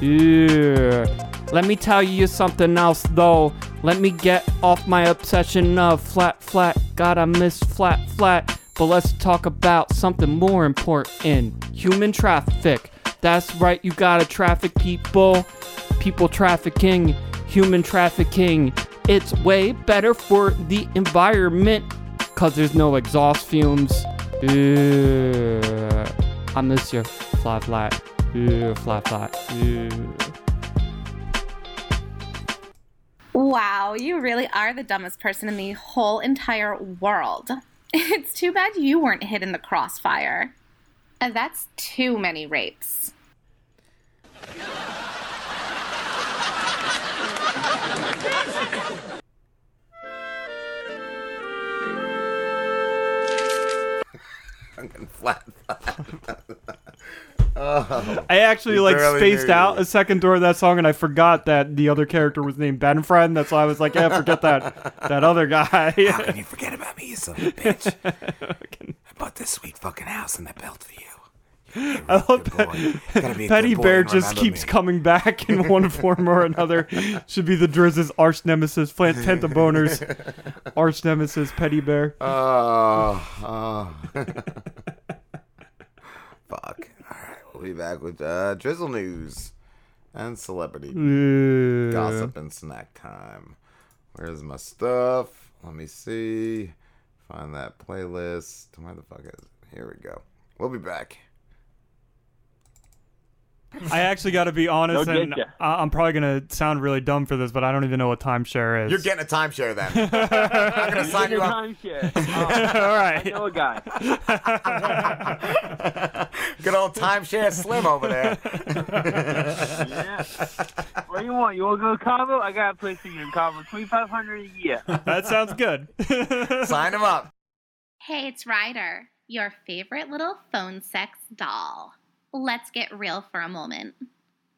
Yeah. 0.00 1.06
Let 1.52 1.66
me 1.66 1.76
tell 1.76 2.02
you 2.02 2.26
something 2.26 2.78
else, 2.78 3.02
though. 3.10 3.52
Let 3.82 4.00
me 4.00 4.12
get 4.12 4.42
off 4.62 4.88
my 4.88 5.02
obsession 5.02 5.78
of 5.78 6.00
Flat 6.00 6.42
Flat. 6.42 6.78
Gotta 6.94 7.26
miss 7.26 7.58
Flat 7.58 8.08
Flat. 8.12 8.58
But 8.74 8.86
let's 8.86 9.12
talk 9.12 9.44
about 9.44 9.92
something 9.92 10.30
more 10.30 10.64
important 10.64 11.62
human 11.74 12.12
traffic. 12.12 12.90
That's 13.26 13.52
right, 13.56 13.84
you 13.84 13.90
gotta 13.90 14.24
traffic 14.24 14.72
people. 14.76 15.44
People 15.98 16.28
trafficking, 16.28 17.08
human 17.48 17.82
trafficking. 17.82 18.72
It's 19.08 19.32
way 19.40 19.72
better 19.72 20.14
for 20.14 20.50
the 20.68 20.86
environment 20.94 21.92
because 22.18 22.54
there's 22.54 22.76
no 22.76 22.94
exhaust 22.94 23.48
fumes. 23.48 24.04
I 24.44 24.46
miss 26.62 26.92
you, 26.92 27.02
Flat 27.02 27.64
Flat. 27.64 28.00
Yeah, 28.32 28.74
Flat 28.74 29.08
Flat. 29.08 29.36
Wow, 33.32 33.94
you 33.94 34.20
really 34.20 34.46
are 34.54 34.72
the 34.72 34.84
dumbest 34.84 35.18
person 35.18 35.48
in 35.48 35.56
the 35.56 35.72
whole 35.72 36.20
entire 36.20 36.80
world. 36.80 37.50
It's 37.92 38.32
too 38.32 38.52
bad 38.52 38.76
you 38.76 39.00
weren't 39.00 39.24
hit 39.24 39.42
in 39.42 39.50
the 39.50 39.58
crossfire. 39.58 40.54
Uh, 41.20 41.30
that's 41.30 41.66
too 41.76 42.18
many 42.18 42.46
rapes. 42.46 43.12
Flat. 55.16 55.42
oh, 57.56 58.24
I 58.28 58.38
actually 58.40 58.78
like 58.78 58.98
spaced 58.98 59.48
out 59.48 59.76
you. 59.76 59.82
a 59.82 59.84
second 59.84 60.20
during 60.20 60.42
that 60.42 60.56
song, 60.56 60.78
and 60.78 60.86
I 60.86 60.92
forgot 60.92 61.46
that 61.46 61.76
the 61.76 61.88
other 61.88 62.06
character 62.06 62.42
was 62.42 62.56
named 62.58 62.78
Ben 62.78 63.02
Friend. 63.02 63.36
That's 63.36 63.50
why 63.50 63.62
I 63.62 63.64
was 63.64 63.80
like, 63.80 63.94
yeah, 63.94 64.16
forget 64.16 64.42
that 64.42 65.00
that 65.08 65.24
other 65.24 65.46
guy. 65.46 65.90
How 65.90 66.22
can 66.22 66.36
you 66.36 66.44
forget 66.44 66.74
about 66.74 66.96
me, 66.96 67.08
you 67.08 67.16
son 67.16 67.36
of 67.36 67.42
a 67.42 67.52
bitch? 67.52 67.94
I 68.04 69.18
bought 69.18 69.36
this 69.36 69.50
sweet 69.50 69.78
fucking 69.78 70.06
house 70.06 70.38
and 70.38 70.46
that 70.46 70.60
belt 70.60 70.84
for 70.84 70.92
you. 70.92 71.15
I 71.74 72.24
love 72.28 72.44
that 72.56 73.00
Gotta 73.14 73.34
be 73.34 73.46
a 73.46 73.48
Petty 73.48 73.74
Bear 73.74 74.04
just 74.04 74.36
keeps 74.36 74.62
me. 74.62 74.68
coming 74.68 75.02
back 75.02 75.48
in 75.50 75.68
one 75.68 75.88
form 75.90 76.28
or 76.28 76.42
another. 76.42 76.86
Should 77.26 77.44
be 77.46 77.56
the 77.56 77.68
Driz's 77.68 78.10
arch 78.18 78.44
nemesis, 78.44 78.92
Plant 78.92 79.18
Tenta 79.18 79.52
Boner's 79.52 80.02
arch 80.76 81.04
nemesis, 81.04 81.50
Petty 81.52 81.80
Bear. 81.80 82.14
Oh, 82.20 83.20
oh. 83.42 83.94
Fuck. 86.48 86.88
All 87.10 87.18
right, 87.18 87.36
we'll 87.52 87.62
be 87.62 87.72
back 87.72 88.00
with 88.02 88.20
uh, 88.20 88.54
drizzle 88.54 88.88
news 88.88 89.52
and 90.14 90.38
celebrity 90.38 90.88
Yeah. 90.94 91.92
gossip 91.92 92.36
and 92.36 92.52
snack 92.52 92.94
time. 92.94 93.56
Where's 94.14 94.42
my 94.42 94.56
stuff? 94.56 95.50
Let 95.62 95.74
me 95.74 95.86
see. 95.86 96.72
Find 97.28 97.54
that 97.54 97.78
playlist. 97.78 98.68
Where 98.78 98.94
the 98.94 99.02
fuck 99.02 99.20
is 99.20 99.26
it? 99.26 99.44
Here 99.74 99.92
we 99.94 100.00
go. 100.02 100.22
We'll 100.58 100.70
be 100.70 100.78
back. 100.78 101.18
I 103.90 104.00
actually 104.00 104.30
got 104.30 104.44
to 104.44 104.52
be 104.52 104.68
honest, 104.68 105.04
They'll 105.06 105.20
and 105.22 105.30
get 105.34 105.38
ya. 105.38 105.44
I- 105.60 105.82
I'm 105.82 105.90
probably 105.90 106.14
gonna 106.14 106.42
sound 106.48 106.80
really 106.80 107.00
dumb 107.00 107.26
for 107.26 107.36
this, 107.36 107.52
but 107.52 107.62
I 107.64 107.72
don't 107.72 107.84
even 107.84 107.98
know 107.98 108.08
what 108.08 108.20
timeshare 108.20 108.86
is. 108.86 108.90
You're 108.90 109.00
getting 109.00 109.22
a 109.22 109.26
timeshare 109.28 109.74
then. 109.74 109.90
I'm 110.12 110.88
gonna 110.94 111.04
sign 111.04 111.30
you 111.30 111.42
up. 111.42 111.52
All 111.52 111.66
right. 112.96 113.26
Oh, 113.26 113.28
I 113.28 113.30
know 113.30 113.44
a 113.46 113.50
guy. 113.50 113.80
Good 116.62 116.74
old 116.74 116.94
timeshare 116.94 117.52
Slim 117.52 117.86
over 117.86 118.08
there. 118.08 118.38
yeah. 119.88 120.22
What 121.08 121.20
do 121.20 121.24
you 121.26 121.32
want? 121.32 121.56
You 121.56 121.64
want 121.64 121.80
to 121.80 121.82
go 121.82 121.96
to 121.96 122.04
Cabo? 122.04 122.40
I 122.40 122.52
got 122.52 122.74
a 122.74 122.76
place 122.78 122.98
for 122.98 123.08
you 123.08 123.20
in 123.20 123.30
Cabo. 123.32 123.62
Twenty 123.68 123.84
five 123.86 124.08
hundred 124.08 124.40
a 124.42 124.48
year. 124.58 124.82
That 124.86 125.26
sounds 125.26 125.52
good. 125.54 125.88
Sign 126.66 126.94
him 126.94 127.02
up. 127.02 127.32
Hey, 128.00 128.28
it's 128.28 128.46
Ryder, 128.46 129.08
your 129.26 129.52
favorite 129.66 130.08
little 130.10 130.36
phone 130.52 130.80
sex 130.82 131.18
doll. 131.34 131.92
Let's 132.38 132.70
get 132.70 132.92
real 132.92 133.24
for 133.32 133.40
a 133.40 133.48
moment. 133.48 133.94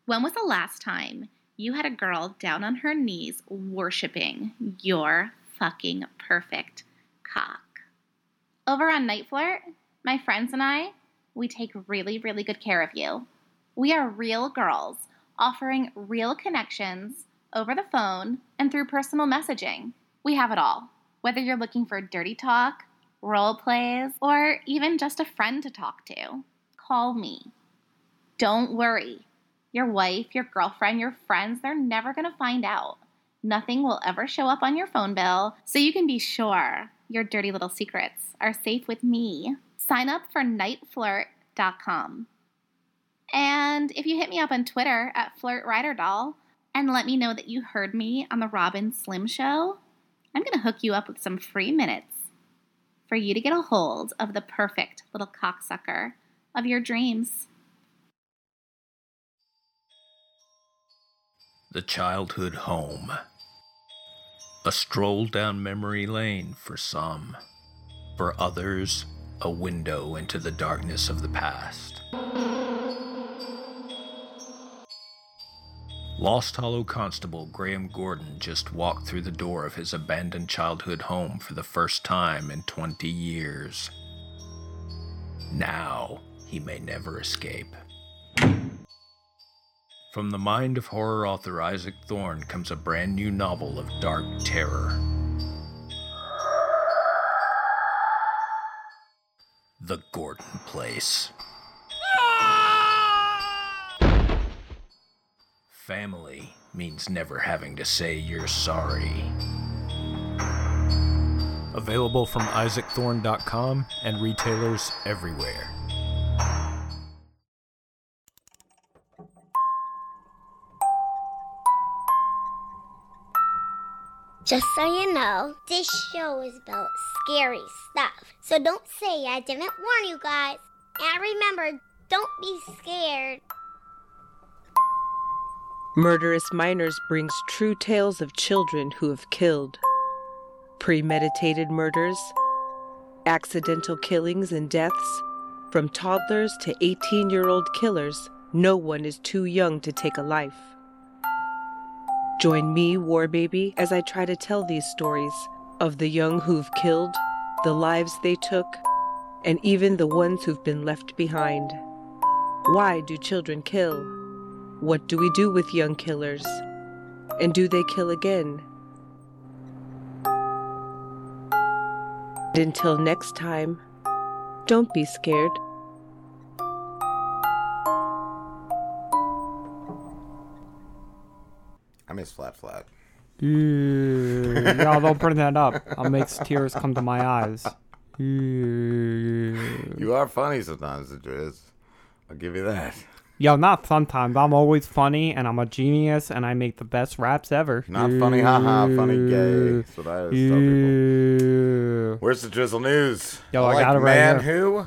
When 0.05 0.25
was 0.25 0.33
the 0.33 0.43
last 0.45 0.83
time 0.83 1.29
you 1.57 1.75
had 1.75 1.87
a 1.87 1.91
girl 1.91 2.35
down 2.41 2.65
on 2.65 2.75
her 2.75 2.93
knees 2.93 3.41
worshiping 3.49 4.53
your 4.81 5.31
fucking 5.61 6.05
perfect 6.19 6.83
cock? 7.23 7.61
Over 8.67 8.91
on 8.91 9.07
Night 9.07 9.29
Flirt, 9.29 9.61
my 10.05 10.19
friends 10.19 10.53
and 10.53 10.61
I, 10.61 10.91
we 11.37 11.47
take 11.47 11.71
really, 11.87 12.19
really 12.19 12.43
good 12.43 12.59
care 12.61 12.83
of 12.83 12.91
you. 12.95 13.29
We 13.77 13.93
are 13.93 14.09
real 14.09 14.49
girls 14.49 14.97
offering 15.39 15.93
real 15.95 16.35
connections 16.35 17.27
over 17.55 17.77
the 17.77 17.87
phone 17.93 18.39
and 18.59 18.73
through 18.73 18.87
personal 18.87 19.29
messaging. 19.29 19.93
We 20.25 20.35
have 20.35 20.51
it 20.51 20.59
all. 20.59 20.91
Whether 21.21 21.39
you're 21.39 21.57
looking 21.57 21.87
for 21.87 22.01
dirty 22.01 22.35
talk, 22.35 22.83
role 23.23 23.55
plays, 23.55 24.11
or 24.21 24.59
even 24.67 24.99
just 24.99 25.21
a 25.21 25.25
friend 25.25 25.63
to 25.63 25.71
talk 25.71 26.05
to, 26.07 26.43
call 26.77 27.15
me. 27.15 27.53
Don't 28.39 28.73
worry. 28.73 29.27
Your 29.73 29.87
wife, 29.87 30.27
your 30.33 30.45
girlfriend, 30.45 31.01
your 31.01 31.17
friends, 31.27 31.61
they're 31.61 31.75
never 31.79 32.15
going 32.15 32.25
to 32.25 32.37
find 32.39 32.65
out. 32.65 32.99
Nothing 33.43 33.83
will 33.83 34.01
ever 34.05 34.27
show 34.27 34.47
up 34.47 34.63
on 34.63 34.77
your 34.77 34.87
phone 34.87 35.15
bill, 35.15 35.57
so 35.65 35.79
you 35.79 35.93
can 35.93 36.07
be 36.07 36.19
sure 36.19 36.91
your 37.09 37.25
dirty 37.25 37.53
little 37.53 37.69
secrets 37.69 38.35
are 38.41 38.53
safe 38.53 38.89
with 38.89 39.03
me. 39.03 39.57
Sign 39.77 40.09
up 40.09 40.23
for 40.33 40.43
nightflirt.com. 40.43 42.27
And 43.33 43.93
if 43.93 44.07
you 44.07 44.17
hit 44.17 44.31
me 44.31 44.39
up 44.39 44.51
on 44.51 44.65
Twitter 44.65 45.13
at 45.15 45.33
FlirtRyderDoll 45.41 46.35
and 46.75 46.93
let 46.93 47.07
me 47.07 47.17
know 47.17 47.35
that 47.35 47.49
you 47.49 47.63
heard 47.63 47.95
me 47.95 48.27
on 48.31 48.41
the 48.41 48.49
Rob 48.49 48.75
and 48.75 48.95
Slim 48.95 49.27
Show, 49.27 49.79
I'm 50.35 50.43
going 50.43 50.53
to 50.53 50.61
hook 50.61 50.77
you 50.83 50.95
up 50.95 51.09
with 51.09 51.21
some 51.21 51.39
free 51.39 51.73
minutes 51.73 52.07
for 53.09 53.17
you 53.17 53.35
to 53.35 53.41
get 53.41 53.53
a 53.53 53.63
hold 53.63 54.13
of 54.19 54.33
the 54.33 54.41
perfect 54.41 55.03
little 55.13 55.27
cocksucker 55.27 56.13
of 56.55 56.67
your 56.67 56.81
dreams. 56.81 57.49
The 61.79 61.83
childhood 61.83 62.57
home. 62.57 63.13
A 64.65 64.73
stroll 64.73 65.27
down 65.27 65.63
memory 65.63 66.09
lane 66.09 66.55
for 66.55 66.77
some. 66.77 67.37
For 68.17 68.35
others, 68.37 69.07
a 69.41 69.49
window 69.49 70.17
into 70.17 70.41
the 70.41 70.51
darkness 70.51 71.09
of 71.09 71.23
the 71.23 71.29
past. 71.29 72.03
Lost 76.19 76.57
Hollow 76.57 76.83
Constable 76.83 77.47
Graham 77.47 77.87
Gordon 77.87 78.41
just 78.41 78.75
walked 78.75 79.07
through 79.07 79.23
the 79.23 79.31
door 79.31 79.65
of 79.65 79.77
his 79.77 79.95
abandoned 79.95 80.49
childhood 80.49 81.03
home 81.03 81.39
for 81.39 81.55
the 81.55 81.63
first 81.63 82.05
time 82.05 82.51
in 82.51 82.65
20 82.65 83.07
years. 83.07 83.89
Now, 85.53 86.23
he 86.45 86.59
may 86.59 86.81
never 86.81 87.21
escape. 87.21 87.73
From 90.11 90.31
the 90.31 90.39
mind 90.39 90.79
of 90.79 90.87
horror 90.87 91.27
author 91.27 91.61
Isaac 91.61 91.95
Thorne 92.07 92.43
comes 92.45 92.71
a 92.71 92.77
brand 92.77 93.15
new 93.15 93.31
novel 93.31 93.79
of 93.79 93.91
dark 94.01 94.25
terror. 94.43 94.99
The 99.83 99.99
Gordon 100.13 100.61
Place. 100.65 101.31
Family 105.69 106.55
means 106.73 107.11
never 107.11 107.41
having 107.41 107.77
to 107.77 107.85
say 107.85 108.15
you're 108.15 108.47
sorry. 108.47 109.31
Available 111.75 112.25
from 112.25 112.43
isaacthorne.com 112.43 113.85
and 114.05 114.23
retailers 114.23 114.91
everywhere. 115.05 115.78
Just 124.49 124.65
so 124.75 124.87
you 124.87 125.13
know, 125.13 125.55
this 125.69 125.87
show 126.11 126.41
is 126.41 126.59
about 126.67 126.89
scary 127.21 127.61
stuff. 127.91 128.25
So 128.41 128.59
don't 128.59 128.87
say 128.99 129.27
I 129.27 129.41
didn't 129.41 129.61
warn 129.61 130.09
you 130.09 130.19
guys. 130.23 130.57
And 130.99 131.21
remember, 131.21 131.79
don't 132.09 132.31
be 132.41 132.59
scared. 132.79 133.41
Murderous 135.99 136.51
Minors 136.51 136.99
brings 137.11 137.35
true 137.51 137.75
tales 137.75 138.23
of 138.23 138.33
children 138.37 138.91
who 138.93 139.11
have 139.11 139.29
killed. 139.29 139.79
Premeditated 140.79 141.71
murders, 141.71 142.19
accidental 143.27 143.99
killings 143.99 144.51
and 144.51 144.71
deaths, 144.71 145.23
from 145.73 145.91
toddlers 145.91 146.57
to 146.63 146.75
18 146.81 147.29
year 147.29 147.49
old 147.49 147.69
killers, 147.75 148.31
no 148.55 148.79
one 148.79 149.05
is 149.05 149.19
too 149.19 149.45
young 149.45 149.79
to 149.81 149.93
take 149.93 150.17
a 150.17 150.23
life. 150.23 150.57
Join 152.39 152.73
me, 152.73 152.97
War 152.97 153.27
Baby, 153.27 153.75
as 153.77 153.91
I 153.91 154.01
try 154.01 154.25
to 154.25 154.37
tell 154.37 154.65
these 154.65 154.85
stories 154.87 155.33
of 155.81 155.99
the 155.99 156.09
young 156.09 156.41
who've 156.41 156.73
killed, 156.75 157.13
the 157.65 157.73
lives 157.73 158.17
they 158.23 158.37
took, 158.37 158.67
and 159.45 159.59
even 159.65 159.97
the 159.97 160.07
ones 160.07 160.45
who've 160.45 160.63
been 160.63 160.85
left 160.85 161.17
behind. 161.17 161.73
Why 162.67 163.01
do 163.01 163.17
children 163.17 163.61
kill? 163.63 164.05
What 164.79 165.09
do 165.09 165.19
we 165.19 165.29
do 165.31 165.51
with 165.51 165.75
young 165.75 165.97
killers? 165.97 166.47
And 167.41 167.53
do 167.53 167.67
they 167.67 167.83
kill 167.97 168.11
again? 168.11 168.63
And 172.55 172.67
until 172.67 172.99
next 172.99 173.35
time, 173.35 173.81
don't 174.67 174.95
be 174.95 175.05
scared. 175.05 175.59
I 182.19 182.21
miss 182.21 182.33
Flat 182.33 182.57
Flat. 182.57 182.85
Ew. 183.39 184.53
Y'all 184.81 185.01
don't 185.01 185.21
bring 185.21 185.37
that 185.37 185.57
up. 185.57 185.81
I'll 185.97 186.11
make 186.11 186.27
tears 186.27 186.75
come 186.75 186.93
to 186.95 187.01
my 187.01 187.25
eyes. 187.25 187.65
Ew. 188.19 189.57
You 189.97 190.15
are 190.15 190.27
funny 190.27 190.61
sometimes, 190.63 191.13
Driz. 191.13 191.61
I'll 192.29 192.35
give 192.35 192.57
you 192.57 192.65
that. 192.65 192.97
Yo, 193.39 193.55
not 193.55 193.87
sometimes. 193.87 194.37
I'm 194.37 194.53
always 194.53 194.85
funny, 194.85 195.33
and 195.33 195.47
I'm 195.47 195.61
a 195.61 195.67
genius, 195.67 196.29
and 196.33 196.45
I 196.45 196.55
make 196.55 196.79
the 196.79 196.85
best 196.85 197.21
raps 197.21 197.53
ever. 197.53 197.85
Not 197.87 198.11
funny, 198.19 198.41
haha, 198.41 198.89
funny 198.97 199.31
gay. 199.31 199.77
That's 199.77 199.97
what 199.97 200.09
I 200.09 200.19
always 200.23 200.51
tell 200.51 200.59
people. 200.59 202.17
Where's 202.19 202.43
the 202.43 202.51
drizzle 202.51 202.81
news? 202.81 203.41
Yo, 203.53 203.63
I 203.65 203.75
like 203.75 203.85
got 203.85 203.95
it 203.95 204.01
right 204.01 204.17
man 204.17 204.43
here. 204.43 204.61
who. 204.61 204.87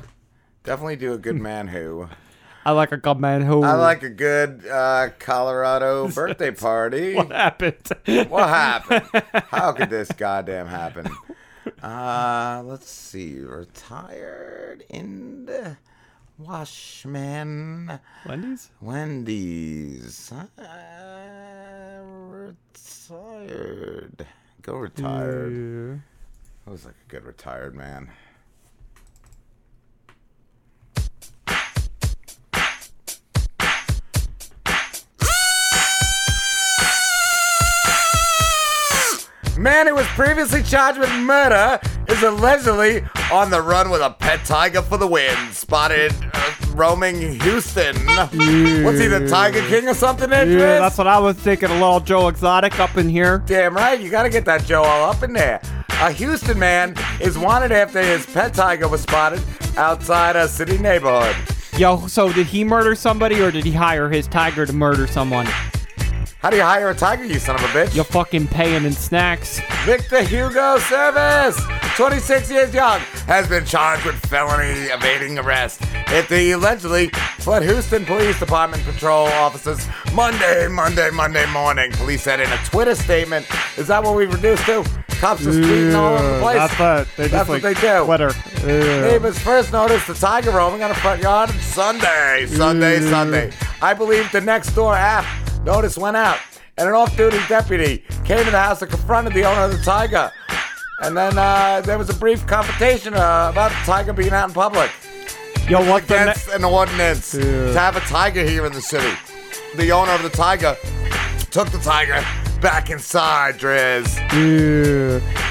Definitely 0.64 0.96
do 0.96 1.14
a 1.14 1.18
good 1.18 1.36
man 1.36 1.68
who. 1.68 2.10
I 2.64 2.70
like 2.72 2.92
a 2.92 2.96
good 2.96 3.18
man 3.18 3.42
who. 3.42 3.62
I 3.64 3.74
like 3.74 4.02
a 4.02 4.10
good 4.10 4.66
uh, 4.66 5.08
Colorado 5.18 6.08
birthday 6.14 6.52
party. 6.52 7.14
What 7.14 7.30
happened? 7.32 7.76
What 8.28 8.48
happened? 8.48 9.10
How 9.50 9.72
could 9.72 9.90
this 9.90 10.10
goddamn 10.12 10.68
happen? 10.68 11.08
Uh, 11.82 12.62
let's 12.64 12.88
see. 12.88 13.40
Retired 13.40 14.84
in 14.88 15.46
the 15.46 15.76
Washman. 16.38 17.98
Wendy's? 18.26 18.70
Wendy's. 18.80 20.32
Uh, 20.32 22.00
retired. 22.30 24.26
Go 24.62 24.74
retired. 24.74 26.02
That 26.64 26.70
was 26.70 26.84
like 26.84 26.94
a 26.94 27.10
good 27.10 27.24
retired 27.24 27.74
man. 27.74 28.08
Man 39.62 39.86
who 39.86 39.94
was 39.94 40.06
previously 40.08 40.60
charged 40.60 40.98
with 40.98 41.08
murder 41.20 41.78
is 42.08 42.20
allegedly 42.24 43.04
on 43.30 43.48
the 43.48 43.62
run 43.62 43.90
with 43.90 44.00
a 44.00 44.10
pet 44.10 44.44
tiger 44.44 44.82
for 44.82 44.96
the 44.96 45.06
win. 45.06 45.36
Spotted 45.52 46.12
uh, 46.34 46.54
roaming 46.74 47.40
Houston. 47.42 47.94
What's 48.16 48.32
he, 48.32 49.06
the 49.06 49.24
Tiger 49.30 49.60
King 49.68 49.86
or 49.86 49.94
something, 49.94 50.28
there, 50.30 50.50
Yeah, 50.50 50.80
that's 50.80 50.98
what 50.98 51.06
I 51.06 51.20
was 51.20 51.36
thinking. 51.36 51.70
A 51.70 51.74
little 51.74 52.00
Joe 52.00 52.26
Exotic 52.26 52.80
up 52.80 52.96
in 52.96 53.08
here. 53.08 53.40
Damn 53.46 53.76
right, 53.76 54.00
you 54.00 54.10
gotta 54.10 54.30
get 54.30 54.44
that 54.46 54.64
Joe 54.64 54.82
all 54.82 55.08
up 55.08 55.22
in 55.22 55.32
there. 55.32 55.62
A 56.00 56.10
Houston 56.10 56.58
man 56.58 56.96
is 57.20 57.38
wanted 57.38 57.70
after 57.70 58.02
his 58.02 58.26
pet 58.26 58.54
tiger 58.54 58.88
was 58.88 59.02
spotted 59.02 59.40
outside 59.76 60.34
a 60.34 60.48
city 60.48 60.76
neighborhood. 60.76 61.36
Yo, 61.78 62.08
so 62.08 62.32
did 62.32 62.48
he 62.48 62.64
murder 62.64 62.96
somebody 62.96 63.40
or 63.40 63.52
did 63.52 63.64
he 63.64 63.70
hire 63.70 64.10
his 64.10 64.26
tiger 64.26 64.66
to 64.66 64.72
murder 64.72 65.06
someone? 65.06 65.46
How 66.42 66.50
do 66.50 66.56
you 66.56 66.62
hire 66.64 66.90
a 66.90 66.94
tiger, 66.94 67.24
you 67.24 67.38
son 67.38 67.54
of 67.54 67.62
a 67.62 67.68
bitch? 67.68 67.94
You're 67.94 68.02
fucking 68.04 68.48
paying 68.48 68.84
in 68.84 68.92
snacks. 68.92 69.60
Victor 69.84 70.22
Hugo 70.24 70.76
Service, 70.78 71.56
26 71.96 72.50
years 72.50 72.74
young, 72.74 72.98
has 73.28 73.46
been 73.48 73.64
charged 73.64 74.04
with 74.04 74.16
felony 74.26 74.86
evading 74.88 75.38
arrest 75.38 75.80
after 76.08 76.36
he 76.36 76.50
allegedly 76.50 77.10
fled 77.38 77.62
Houston 77.62 78.04
Police 78.04 78.40
Department 78.40 78.82
patrol 78.84 79.28
officers 79.28 79.86
Monday, 80.14 80.66
Monday, 80.66 81.10
Monday 81.10 81.46
morning. 81.52 81.92
Police 81.92 82.22
said 82.22 82.40
in 82.40 82.50
a 82.50 82.56
Twitter 82.64 82.96
statement. 82.96 83.46
Is 83.78 83.86
that 83.86 84.02
what 84.02 84.16
we've 84.16 84.32
reduced 84.32 84.64
to? 84.66 84.82
Cops 85.20 85.44
just 85.44 85.60
tweeting 85.60 85.94
all 85.94 86.14
over 86.18 86.28
the 86.34 86.40
place. 86.40 86.56
That's 86.56 86.78
what 86.80 87.08
they 87.16 87.22
just 87.28 87.32
That's 87.32 87.48
like 87.50 87.62
what 87.62 87.74
they 87.76 87.80
do. 87.80 88.04
Twitter. 88.04 88.32
Yeah. 88.66 89.00
Neighbors 89.02 89.38
first 89.38 89.72
noticed 89.72 90.08
the 90.08 90.14
tiger 90.14 90.50
roaming 90.50 90.82
on 90.82 90.90
a 90.90 90.94
front 90.94 91.22
yard 91.22 91.50
on 91.50 91.58
Sunday, 91.60 92.46
Sunday, 92.48 93.00
Yeah. 93.00 93.10
Sunday. 93.10 93.52
I 93.80 93.94
believe 93.94 94.30
the 94.32 94.40
next 94.40 94.72
door 94.72 94.96
app 94.96 95.24
notice 95.64 95.96
went 95.96 96.16
out, 96.16 96.38
and 96.76 96.88
an 96.88 96.94
off-duty 96.94 97.38
deputy 97.48 98.04
came 98.24 98.44
to 98.44 98.50
the 98.50 98.60
house 98.60 98.82
and 98.82 98.90
confronted 98.90 99.34
the 99.34 99.44
owner 99.44 99.62
of 99.62 99.72
the 99.72 99.82
tiger. 99.84 100.30
And 101.02 101.16
then 101.16 101.36
uh, 101.36 101.80
there 101.80 101.98
was 101.98 102.10
a 102.10 102.14
brief 102.14 102.46
confrontation 102.46 103.14
uh, 103.14 103.48
about 103.50 103.70
the 103.70 103.84
tiger 103.84 104.12
being 104.12 104.32
out 104.32 104.48
in 104.48 104.54
public. 104.54 104.90
Yo, 105.68 105.88
what 105.88 106.06
the 106.06 106.22
against 106.22 106.48
an 106.48 106.64
ordinance 106.64 107.32
to 107.32 107.72
have 107.72 107.96
a 107.96 108.00
tiger 108.00 108.44
here 108.44 108.66
in 108.66 108.72
the 108.72 108.82
city. 108.82 109.16
The 109.76 109.90
owner 109.90 110.12
of 110.12 110.22
the 110.22 110.30
tiger 110.30 110.76
took 111.50 111.70
the 111.70 111.78
tiger 111.78 112.24
back 112.62 112.90
inside, 112.90 113.58
Driz. 113.58 114.08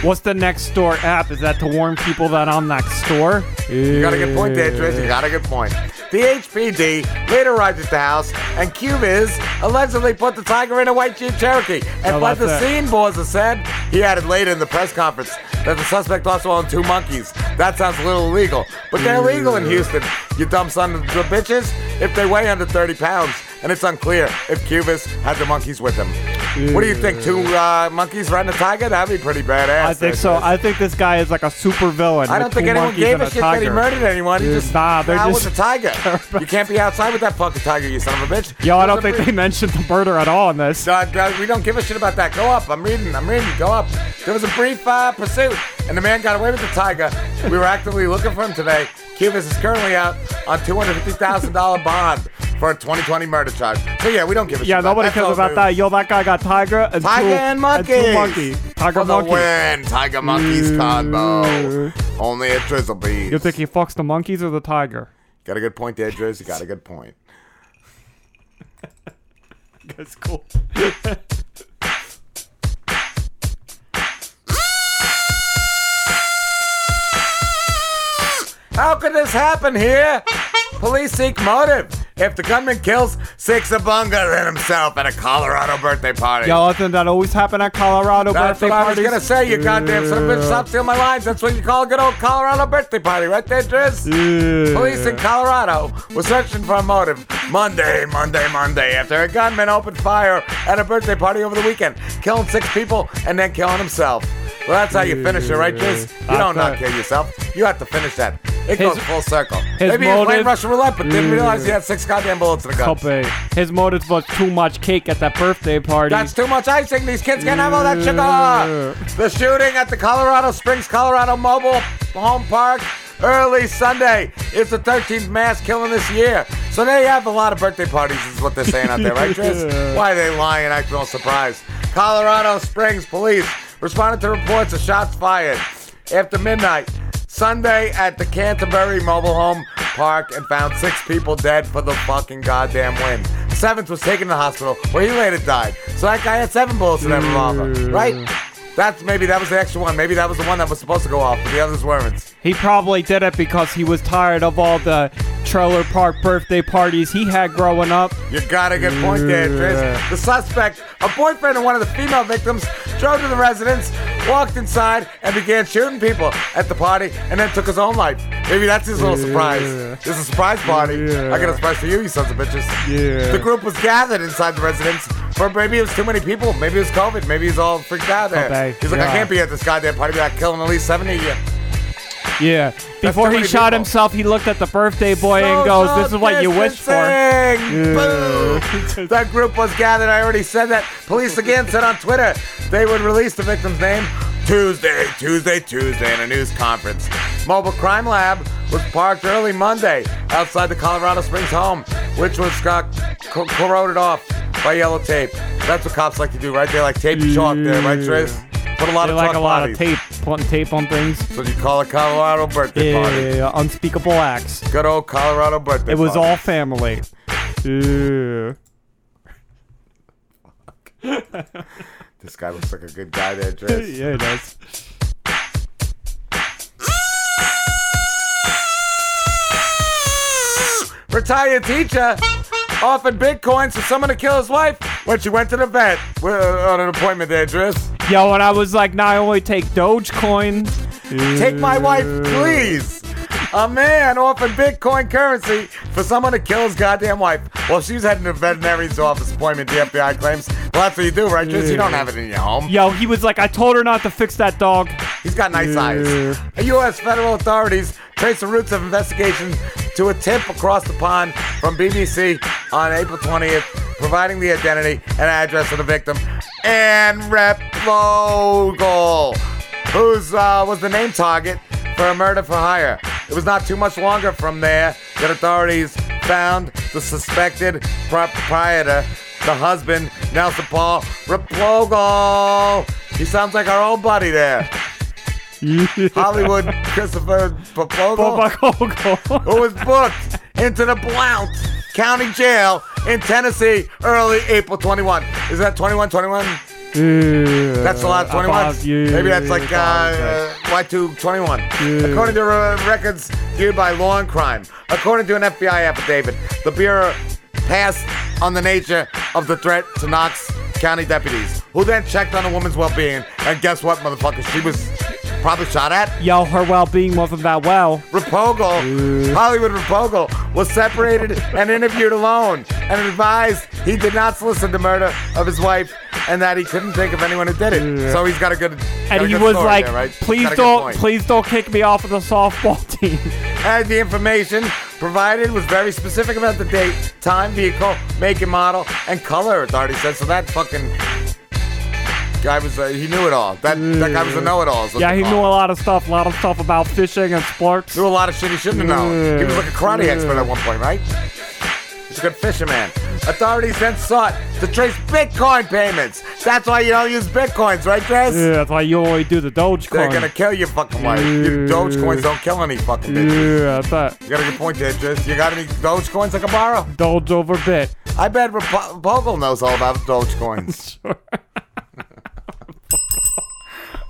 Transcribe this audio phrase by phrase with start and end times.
[0.03, 1.30] What's the next door app?
[1.30, 3.43] Is that to warn people that I'm next door?
[3.70, 4.99] You got a good point there, Driz.
[4.99, 5.72] You got a good point.
[6.12, 9.30] The HPD later arrived at the house, and Cubiz
[9.62, 11.82] allegedly put the tiger in a white Jeep Cherokee.
[12.03, 15.30] And Oh, what the scene bosses said, he added later in the press conference
[15.64, 17.32] that the suspect also owned two monkeys.
[17.57, 20.01] That sounds a little illegal, but they're legal in Houston.
[20.38, 23.34] You dumb son of the bitches if they weigh under 30 pounds,
[23.64, 26.07] and it's unclear if Cubis had the monkeys with him.
[26.74, 27.22] What do you think?
[27.22, 28.89] Two uh, monkeys riding a tiger?
[28.89, 29.86] That'd be pretty badass.
[29.86, 30.34] I think so.
[30.34, 32.30] I think this guy is like a super villain.
[32.30, 34.41] I don't think anyone gave and a shit that he murdered anyone.
[34.41, 35.93] He Yeah, just nah, they're just with a tiger.
[36.41, 38.66] you can't be outside with that fucking tiger, you son of a bitch.
[38.66, 40.86] Yo, I don't a think they mentioned the murder at all in this.
[40.88, 42.34] Uh, we don't give a shit about that.
[42.34, 42.70] Go up.
[42.70, 43.16] I'm reading.
[43.16, 43.47] I'm reading.
[43.57, 43.88] Go up.
[44.26, 45.55] There was a brief uh, pursuit,
[45.88, 47.09] and the man got away with the tiger.
[47.49, 48.88] We were actively looking for him today.
[49.16, 50.16] Cubis is currently out
[50.47, 52.22] on $250,000 bond
[52.59, 54.70] for a 2020 murder So yeah, we don't give a shit.
[54.70, 55.76] Yeah, about nobody That's cares about that.
[55.76, 58.56] Yo, that guy got tiger and Tiger two, and two monkey.
[58.76, 59.32] Tiger For the monkey.
[59.32, 59.84] win.
[59.84, 60.78] Tiger monkeys mm.
[60.78, 61.91] combo.
[62.20, 63.32] Only a Drizzle Beats.
[63.32, 65.10] You think he fucks the monkeys or the tiger?
[65.43, 66.39] Got a good point there, Driz.
[66.39, 67.16] You got a good point.
[69.97, 70.45] That's cool.
[78.74, 80.24] How could this happen here?
[80.74, 82.01] Police seek motive.
[82.22, 86.49] If the gunman kills six Abunga than himself at a Colorado birthday party.
[86.49, 89.57] Yo, doesn't that always happen at Colorado That's birthday what I was gonna say, you
[89.57, 90.45] goddamn son of a bitch.
[90.45, 91.26] Stop stealing my lines.
[91.26, 94.05] That's what you call a good old Colorado birthday party, right there, Driz?
[94.05, 94.76] Yeah.
[94.78, 99.97] Police in Colorado were searching for a motive Monday, Monday, Monday after a gunman opened
[99.97, 104.24] fire at a birthday party over the weekend, killing six people and then killing himself.
[104.68, 106.12] Well, that's how you finish it, right, Driz?
[106.22, 107.34] You don't not kill yourself.
[107.55, 108.39] You have to finish that.
[108.70, 109.57] It His- goes full circle.
[109.59, 111.34] his Maybe he was playing motive- Russian roulette, but didn't mm.
[111.34, 112.95] realize he had six goddamn bullets in the gun.
[112.95, 113.28] Copy.
[113.55, 116.14] His motive was too much cake at that birthday party.
[116.14, 117.05] That's too much icing.
[117.05, 118.95] These kids can't have all that sugar.
[119.18, 121.80] The shooting at the Colorado Springs, Colorado Mobile
[122.14, 122.82] Home Park
[123.24, 124.32] early Sunday.
[124.53, 126.45] It's the 13th mass killing this year.
[126.70, 129.32] So they have a lot of birthday parties, is what they're saying out there, right,
[129.36, 129.95] Driz?
[129.95, 130.68] Why are they lying?
[130.68, 131.64] Acting all surprised.
[131.93, 133.45] Colorado Springs police
[133.82, 135.59] responded to reports of shots fired
[136.13, 136.89] after midnight.
[137.27, 142.41] Sunday at the Canterbury Mobile Home Park and found six people dead for the fucking
[142.41, 143.23] goddamn win.
[143.51, 145.75] Seventh was taken to the hospital where he later died.
[145.95, 148.13] So that guy had seven bullets in that revolver, right?
[148.76, 149.95] That's maybe that was the extra one.
[149.97, 152.34] Maybe that was the one that was supposed to go off, but the others weren't.
[152.41, 155.11] He probably did it because he was tired of all the
[155.43, 158.13] trailer park birthday parties he had growing up.
[158.32, 160.09] You got a good point there, Driz.
[160.09, 162.65] The suspect, a boyfriend of one of the female victims,
[162.99, 163.91] drove to the residence,
[164.30, 168.24] walked inside, and began shooting people at the party, and then took his own life.
[168.49, 169.61] Maybe that's his little surprise.
[169.63, 169.95] Yeah.
[169.95, 170.95] This is a surprise party.
[170.95, 171.34] Yeah.
[171.34, 172.65] I got a surprise for you, you sons of bitches.
[172.88, 173.32] Yeah.
[173.32, 175.07] The group was gathered inside the residence.
[175.36, 176.53] For maybe it was too many people.
[176.53, 177.28] Maybe it was COVID.
[177.28, 178.49] Maybe he's all freaked out there.
[178.70, 181.16] Okay, He's like, I can't be at this goddamn party without killing at least 70
[181.16, 181.34] of you.
[182.41, 182.72] Yeah.
[183.01, 183.80] Before he shot people.
[183.80, 186.91] himself, he looked at the birthday boy and goes, "This is what you wished for."
[186.91, 187.55] Yeah.
[189.09, 190.09] That group was gathered.
[190.09, 190.84] I already said that.
[191.05, 192.34] Police again said on Twitter
[192.70, 194.03] they would release the victim's name
[194.45, 197.07] Tuesday, Tuesday, Tuesday in a news conference.
[197.47, 198.39] Mobile Crime Lab
[198.72, 201.84] was parked early Monday outside the Colorado Springs home,
[202.18, 202.91] which was uh, got
[203.30, 204.28] corroded off
[204.64, 205.32] by yellow tape.
[205.68, 206.70] That's what cops like to do, right?
[206.70, 208.51] They like tape chalk there, right, Driz?
[208.82, 209.79] Put a lot They of like a lot bodies.
[209.79, 211.21] of tape, putting tape on things.
[211.38, 213.59] What you call a Colorado birthday Yeah, party.
[213.61, 214.67] unspeakable acts.
[214.71, 216.27] Good old Colorado birthday It was party.
[216.29, 217.01] all family.
[217.63, 218.53] Yeah.
[222.23, 223.89] This guy looks like a good guy that dress.
[223.97, 224.55] yeah, it does.
[231.11, 232.15] Retired teacher
[232.82, 236.28] offered bitcoins for someone to kill his wife when she went to the vet uh,
[236.72, 237.76] on an appointment there, Driz.
[238.10, 240.68] Yo, and I was like, now I only take Dogecoin.
[241.38, 243.01] Take my wife, please.
[243.54, 247.41] A man offered Bitcoin currency for someone to kill his goddamn wife.
[247.70, 250.47] Well, she's heading to a veterinarian's office appointment, the FBI claims.
[250.47, 251.70] Well, that's what you do, right, Driz?
[251.70, 252.70] You don't have it in your home.
[252.70, 254.89] Yo, he was like, I told her not to fix that dog.
[255.22, 256.39] He's got nice eyes.
[256.64, 257.02] U.S.
[257.02, 259.54] federal authorities trace the roots of investigation
[259.95, 262.41] to a tip across the pond from BBC
[262.72, 263.64] on April 20th,
[263.97, 266.18] providing the identity and address of the victim.
[266.64, 269.34] And Rep Vogel,
[269.91, 271.60] whose uh, was the name target
[271.97, 272.97] for a murder for hire.
[273.32, 279.05] It was not too much longer from there that authorities found the suspected proprietor,
[279.45, 282.86] the husband, Nelson Paul Replogle.
[283.15, 284.63] He sounds like our old buddy there.
[286.13, 291.49] Hollywood Christopher Popogel, who was booked into the Blount
[291.93, 295.23] County Jail in Tennessee early April 21.
[295.49, 296.45] Is that 21 21?
[296.93, 298.75] That's a lot, 21.
[299.13, 301.59] Maybe that's like uh, Y2 21.
[302.11, 306.71] According to uh, records viewed by Law and Crime, according to an FBI affidavit, the
[306.71, 307.13] Bureau
[307.53, 308.05] passed
[308.41, 312.49] on the nature of the threat to Knox County deputies, who then checked on the
[312.49, 313.23] woman's well being.
[313.39, 314.43] And guess what, motherfucker?
[314.51, 314.89] She was
[315.41, 316.21] probably shot at.
[316.23, 318.01] Yo, her well-being wasn't that well.
[318.11, 324.79] Rapogel, Hollywood Rapogel, was separated and interviewed alone and advised he did not solicit the
[324.79, 325.93] murder of his wife
[326.32, 328.13] and that he couldn't think of anyone who did it.
[328.13, 328.77] So he's got a good.
[328.77, 330.11] got And a he good was like, there, right?
[330.11, 333.19] please Got a good don't, please don't kick me off of the softball team.
[333.65, 334.63] And the information
[334.97, 339.63] provided was very specific about the date, time, vehicle, make and model, and color.
[339.63, 340.23] Authority said so.
[340.23, 340.89] That fucking
[342.41, 343.55] guy was uh, he knew it all.
[343.55, 344.86] That that guy was a know-it-all.
[344.86, 347.34] is Yeah, he call knew a lot of stuff, a lot of stuff about fishing
[347.34, 347.97] and sports.
[347.97, 349.38] Knew a lot of shit he shouldn't have known.
[349.38, 351.01] He was like a karate expert at one point, right?
[352.12, 352.89] He's a good fisherman.
[353.26, 356.22] Authorities then sought to trace Bitcoin payments.
[356.43, 358.36] That's why you don't use Bitcoins, right, Chris?
[358.36, 359.91] Yeah, that's why you only do the Dogecoin.
[359.91, 361.22] They're gonna kill your fucking wife.
[361.22, 363.59] Your Dogecoins don't kill any fucking bitches.
[363.59, 364.22] Yeah, that's that.
[364.24, 365.26] You got a good point there, Driz.
[365.26, 366.86] You got any Dogecoins I can borrow?
[366.97, 367.95] Doge over bit.
[368.20, 370.97] I bet Repo- Bogle knows all about Dogecoins.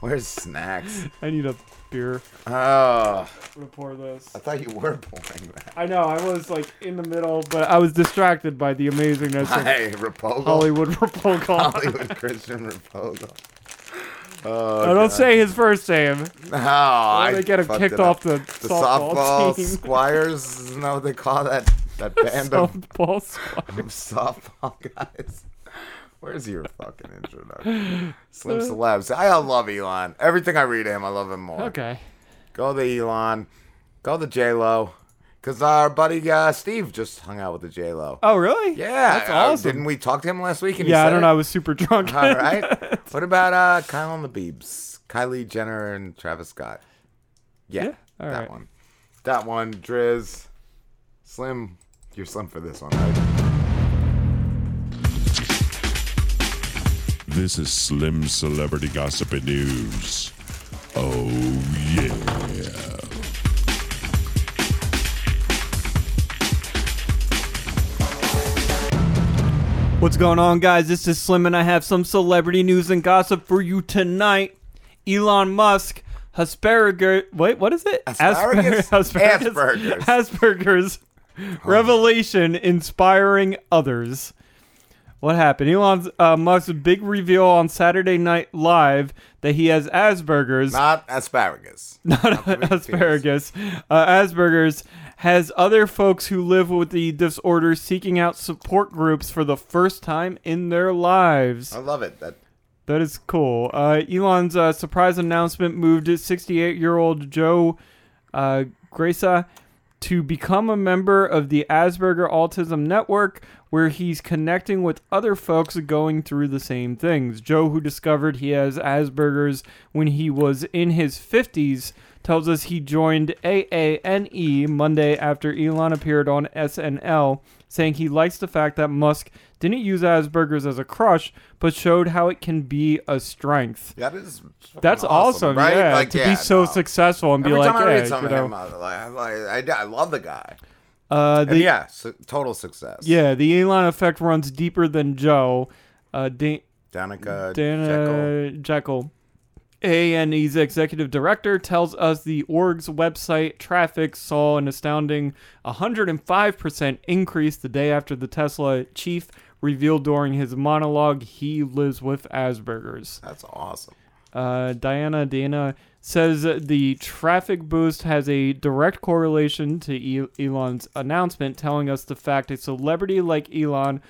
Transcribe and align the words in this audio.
Where's 0.12 0.28
snacks? 0.28 1.06
I 1.22 1.30
need 1.30 1.46
a 1.46 1.56
beer. 1.92 2.22
Oh. 2.48 3.30
Gonna 3.56 3.68
pour 3.68 3.94
this. 3.96 4.30
I 4.36 4.40
thought 4.40 4.60
you 4.62 4.74
were 4.74 4.98
pouring 4.98 5.52
that. 5.54 5.74
I 5.78 5.86
know, 5.86 6.02
I 6.02 6.22
was 6.26 6.50
like 6.50 6.66
in 6.82 6.96
the 6.98 7.04
middle, 7.04 7.44
but 7.50 7.64
I 7.70 7.78
was 7.78 7.94
distracted 7.94 8.58
by 8.58 8.74
the 8.74 8.88
amazingness 8.90 9.48
Hey, 9.64 9.94
of 9.94 10.02
Repogel. 10.02 10.42
Hollywood 10.44 10.88
Repogel. 11.02 11.58
Hollywood 11.60 12.16
Christian 12.18 12.66
Repogel. 12.66 13.30
Oh, 14.44 14.82
I 14.82 14.86
don't 14.88 14.96
God. 14.96 15.12
say 15.12 15.38
his 15.38 15.54
first 15.54 15.88
name. 15.88 16.24
Or 16.52 16.56
I 16.58 17.32
they 17.36 17.44
get 17.44 17.60
him 17.60 17.68
kicked 17.78 18.00
off 18.00 18.22
the, 18.22 18.38
the 18.40 18.70
softball, 18.70 19.14
softball 19.14 19.56
team. 19.56 19.66
squires. 19.68 20.60
Isn't 20.62 20.82
that 20.82 21.04
they 21.04 21.14
call 21.14 21.44
that? 21.44 21.72
That 22.00 22.16
band 22.16 22.52
of 22.56 22.72
softball 22.74 23.22
squires. 23.22 23.86
softball 24.64 24.96
guys. 24.96 25.44
Where's 26.22 26.48
your 26.48 26.64
fucking 26.82 27.12
introduction? 27.16 28.14
Slim 28.32 28.60
celebs. 28.60 29.14
I 29.14 29.36
love 29.38 29.68
Elon. 29.68 30.16
Everything 30.20 30.56
I 30.56 30.62
read 30.62 30.88
of 30.88 30.94
him, 30.96 31.04
I 31.04 31.10
love 31.10 31.32
him 31.32 31.42
more. 31.42 31.64
Okay. 31.64 32.00
Go 32.54 32.74
the 32.74 32.98
Elon. 33.00 33.48
Go 34.04 34.18
the 34.18 34.28
J 34.28 34.54
Lo. 34.54 34.94
Cause 35.42 35.60
our 35.64 35.90
buddy 35.90 36.30
uh, 36.30 36.52
Steve 36.52 36.92
just 36.92 37.22
hung 37.22 37.40
out 37.40 37.54
with 37.54 37.64
the 37.64 37.70
J 37.70 37.94
Lo. 37.94 38.20
Oh, 38.22 38.38
really? 38.38 38.76
Yeah, 38.76 39.18
That's 39.18 39.30
uh, 39.32 39.34
awesome. 39.34 39.64
didn't 39.72 39.86
we 39.86 39.98
talk 39.98 40.22
to 40.22 40.30
him 40.30 40.40
last 40.40 40.62
week? 40.62 40.78
And 40.78 40.86
he 40.86 40.92
yeah, 40.92 41.06
I 41.08 41.10
don't 41.10 41.18
it? 41.18 41.22
know. 41.22 41.30
I 41.32 41.34
was 41.34 41.48
super 41.48 41.74
drunk. 41.74 42.14
All 42.14 42.22
right. 42.36 42.64
what 43.12 43.24
about 43.24 43.54
uh, 43.54 43.82
Kyle 43.88 44.14
and 44.14 44.24
the 44.24 44.30
Beebs? 44.30 45.00
Kylie 45.10 45.48
Jenner 45.48 45.94
and 45.96 46.16
Travis 46.16 46.50
Scott. 46.50 46.82
Yeah, 47.68 47.84
Yeah, 47.86 47.94
all 48.20 48.30
that 48.30 48.40
right. 48.42 48.50
one. 48.52 48.68
That 49.24 49.46
one. 49.48 49.74
Driz. 49.74 50.46
Slim. 51.24 51.80
You're 52.14 52.28
Slim 52.28 52.48
for 52.48 52.60
this 52.60 52.82
one, 52.82 52.92
right? 52.92 53.51
This 57.32 57.58
is 57.58 57.72
Slim 57.72 58.28
Celebrity 58.28 58.90
Gossip 58.90 59.32
and 59.32 59.46
News. 59.46 60.34
Oh, 60.98 61.30
yeah. 61.96 62.12
What's 70.02 70.18
going 70.18 70.40
on, 70.40 70.60
guys? 70.60 70.90
This 70.90 71.08
is 71.08 71.22
Slim, 71.22 71.46
and 71.46 71.56
I 71.56 71.64
have 71.64 71.86
some 71.86 72.04
celebrity 72.04 72.64
news 72.64 72.90
and 72.90 73.02
gossip 73.02 73.46
for 73.46 73.62
you 73.62 73.82
tonight. 73.82 74.58
Elon 75.08 75.52
Musk, 75.52 76.04
Asperger. 76.38 77.32
Wait, 77.34 77.60
what 77.60 77.72
is 77.72 77.86
it? 77.86 78.04
Asparagus? 78.08 78.88
Asperger's. 78.90 80.04
Asperger's. 80.04 80.04
Asperger's. 80.04 81.00
Revelation 81.64 82.58
inspiring 82.58 83.56
others. 83.72 84.34
What 85.22 85.36
happened? 85.36 85.70
Elon 85.70 86.10
uh, 86.18 86.36
Musk's 86.36 86.74
big 86.74 87.04
reveal 87.04 87.46
on 87.46 87.70
Saturday 87.70 88.18
Night 88.18 88.52
Live 88.56 89.14
that 89.42 89.54
he 89.54 89.68
has 89.68 89.88
Asperger's. 89.90 90.74
Not 90.74 91.06
asparagus. 91.08 92.00
Not 92.04 92.72
asparagus. 92.72 93.54
Uh, 93.88 94.06
Asperger's 94.08 94.84
has 95.18 95.52
other 95.56 95.86
folks 95.86 96.28
who 96.28 96.44
live 96.44 96.72
with 96.72 96.90
the 96.90 97.12
disorder 97.12 97.76
seeking 97.76 98.18
out 98.18 98.36
support 98.36 98.92
groups 98.92 99.30
for 99.30 99.44
the 99.44 99.56
first 99.56 100.02
time 100.02 100.40
in 100.44 100.70
their 100.70 100.92
lives. 100.92 101.72
I 101.72 101.78
love 101.78 102.02
it. 102.02 102.20
That 102.20 102.38
That 102.88 103.00
is 103.00 103.20
cool. 103.20 103.70
Uh, 103.72 104.02
Elon's 104.12 104.56
uh, 104.56 104.74
surprise 104.74 105.20
announcement 105.20 105.78
moved 105.78 106.10
68 106.20 106.78
year 106.78 106.98
old 106.98 107.30
Joe 107.30 107.78
uh, 108.34 108.64
to 110.02 110.22
become 110.22 110.70
a 110.70 110.76
member 110.76 111.26
of 111.26 111.50
the 111.50 111.66
Asperger 111.70 112.30
Autism 112.30 112.86
Network, 112.86 113.42
where 113.70 113.90
he's 113.90 114.20
connecting 114.20 114.84
with 114.84 115.02
other 115.12 115.36
folks 115.36 115.78
going 115.78 116.22
through 116.22 116.50
the 116.50 116.60
same 116.60 116.96
things. 116.96 117.40
Joe, 117.40 117.70
who 117.70 117.80
discovered 117.80 118.38
he 118.38 118.50
has 118.50 118.78
Asperger's 118.78 119.64
when 119.94 120.08
he 120.08 120.30
was 120.30 120.66
in 120.74 120.92
his 120.92 121.18
50s, 121.18 121.94
tells 122.24 122.50
us 122.50 122.64
he 122.64 122.80
joined 122.80 123.36
AANE 123.44 124.68
Monday 124.68 125.16
after 125.18 125.56
Elon 125.56 125.94
appeared 125.94 126.28
on 126.28 126.50
SNL, 126.56 127.40
saying 127.72 127.94
he 127.94 128.10
likes 128.10 128.38
the 128.38 128.50
fact 128.50 128.76
that 128.76 128.90
Musk 128.90 129.32
didn't 129.60 129.80
use 129.80 130.02
Asperger's 130.02 130.66
as 130.66 130.78
a 130.78 130.84
crush, 130.84 131.34
but 131.58 131.74
showed 131.74 132.10
how 132.10 132.28
it 132.28 132.42
can 132.42 132.64
be 132.64 133.00
a 133.08 133.18
strength. 133.18 133.96
That 133.96 134.14
is 134.14 134.42
That's 134.82 135.06
awesome, 135.06 135.58
right? 135.58 135.78
yeah, 135.78 135.94
Like, 135.94 136.10
to 136.10 136.18
yeah, 136.18 136.32
be 136.32 136.36
so 136.36 136.66
no. 136.66 136.66
successful 136.66 137.34
and 137.34 137.42
be 137.42 137.52
like, 137.52 137.74
I 137.74 137.86
read 137.86 138.08
something 138.10 138.30
you 138.30 138.36
know. 138.36 138.46
him, 138.46 138.54
I, 138.54 138.66
like, 139.08 139.70
I, 139.72 139.74
I, 139.74 139.84
love 139.84 140.12
the 140.12 140.20
guy. 140.20 140.58
Uh, 141.10 141.46
and 141.48 141.60
yeah, 141.60 141.88
su- 141.88 142.14
total 142.28 142.54
success. 142.54 143.08
Yeah, 143.08 143.36
the 143.36 143.62
Elon 143.62 143.86
effect 143.86 144.20
runs 144.20 144.52
deeper 144.52 144.90
than 144.90 145.16
Joe. 145.16 145.70
Uh, 146.14 146.28
da- 146.28 146.64
Danica 146.92 147.54
Dana 147.54 148.52
Jekel. 148.52 149.12
ANE's 149.82 150.56
executive 150.56 151.10
director 151.10 151.58
tells 151.58 151.96
us 151.96 152.24
the 152.24 152.44
org's 152.44 152.88
website 152.88 153.58
traffic 153.58 154.16
saw 154.16 154.58
an 154.58 154.68
astounding 154.68 155.34
105% 155.66 156.98
increase 157.08 157.58
the 157.58 157.70
day 157.70 157.92
after 157.92 158.16
the 158.16 158.28
Tesla 158.28 158.86
chief 158.94 159.28
revealed 159.60 160.04
during 160.04 160.34
his 160.34 160.56
monologue 160.56 161.24
he 161.24 161.64
lives 161.64 162.02
with 162.02 162.28
Asperger's. 162.32 163.20
That's 163.24 163.44
awesome. 163.46 163.96
Uh, 164.34 164.74
Diana 164.74 165.26
Dana 165.26 165.76
says 166.00 166.44
the 166.44 166.96
traffic 166.96 167.62
boost 167.64 168.04
has 168.04 168.30
a 168.30 168.54
direct 168.54 169.02
correlation 169.02 169.80
to 169.82 170.30
Elon's 170.40 170.88
announcement, 170.96 171.58
telling 171.58 171.90
us 171.90 172.04
the 172.06 172.16
fact 172.16 172.50
a 172.50 172.58
celebrity 172.58 173.22
like 173.22 173.54
Elon 173.54 174.02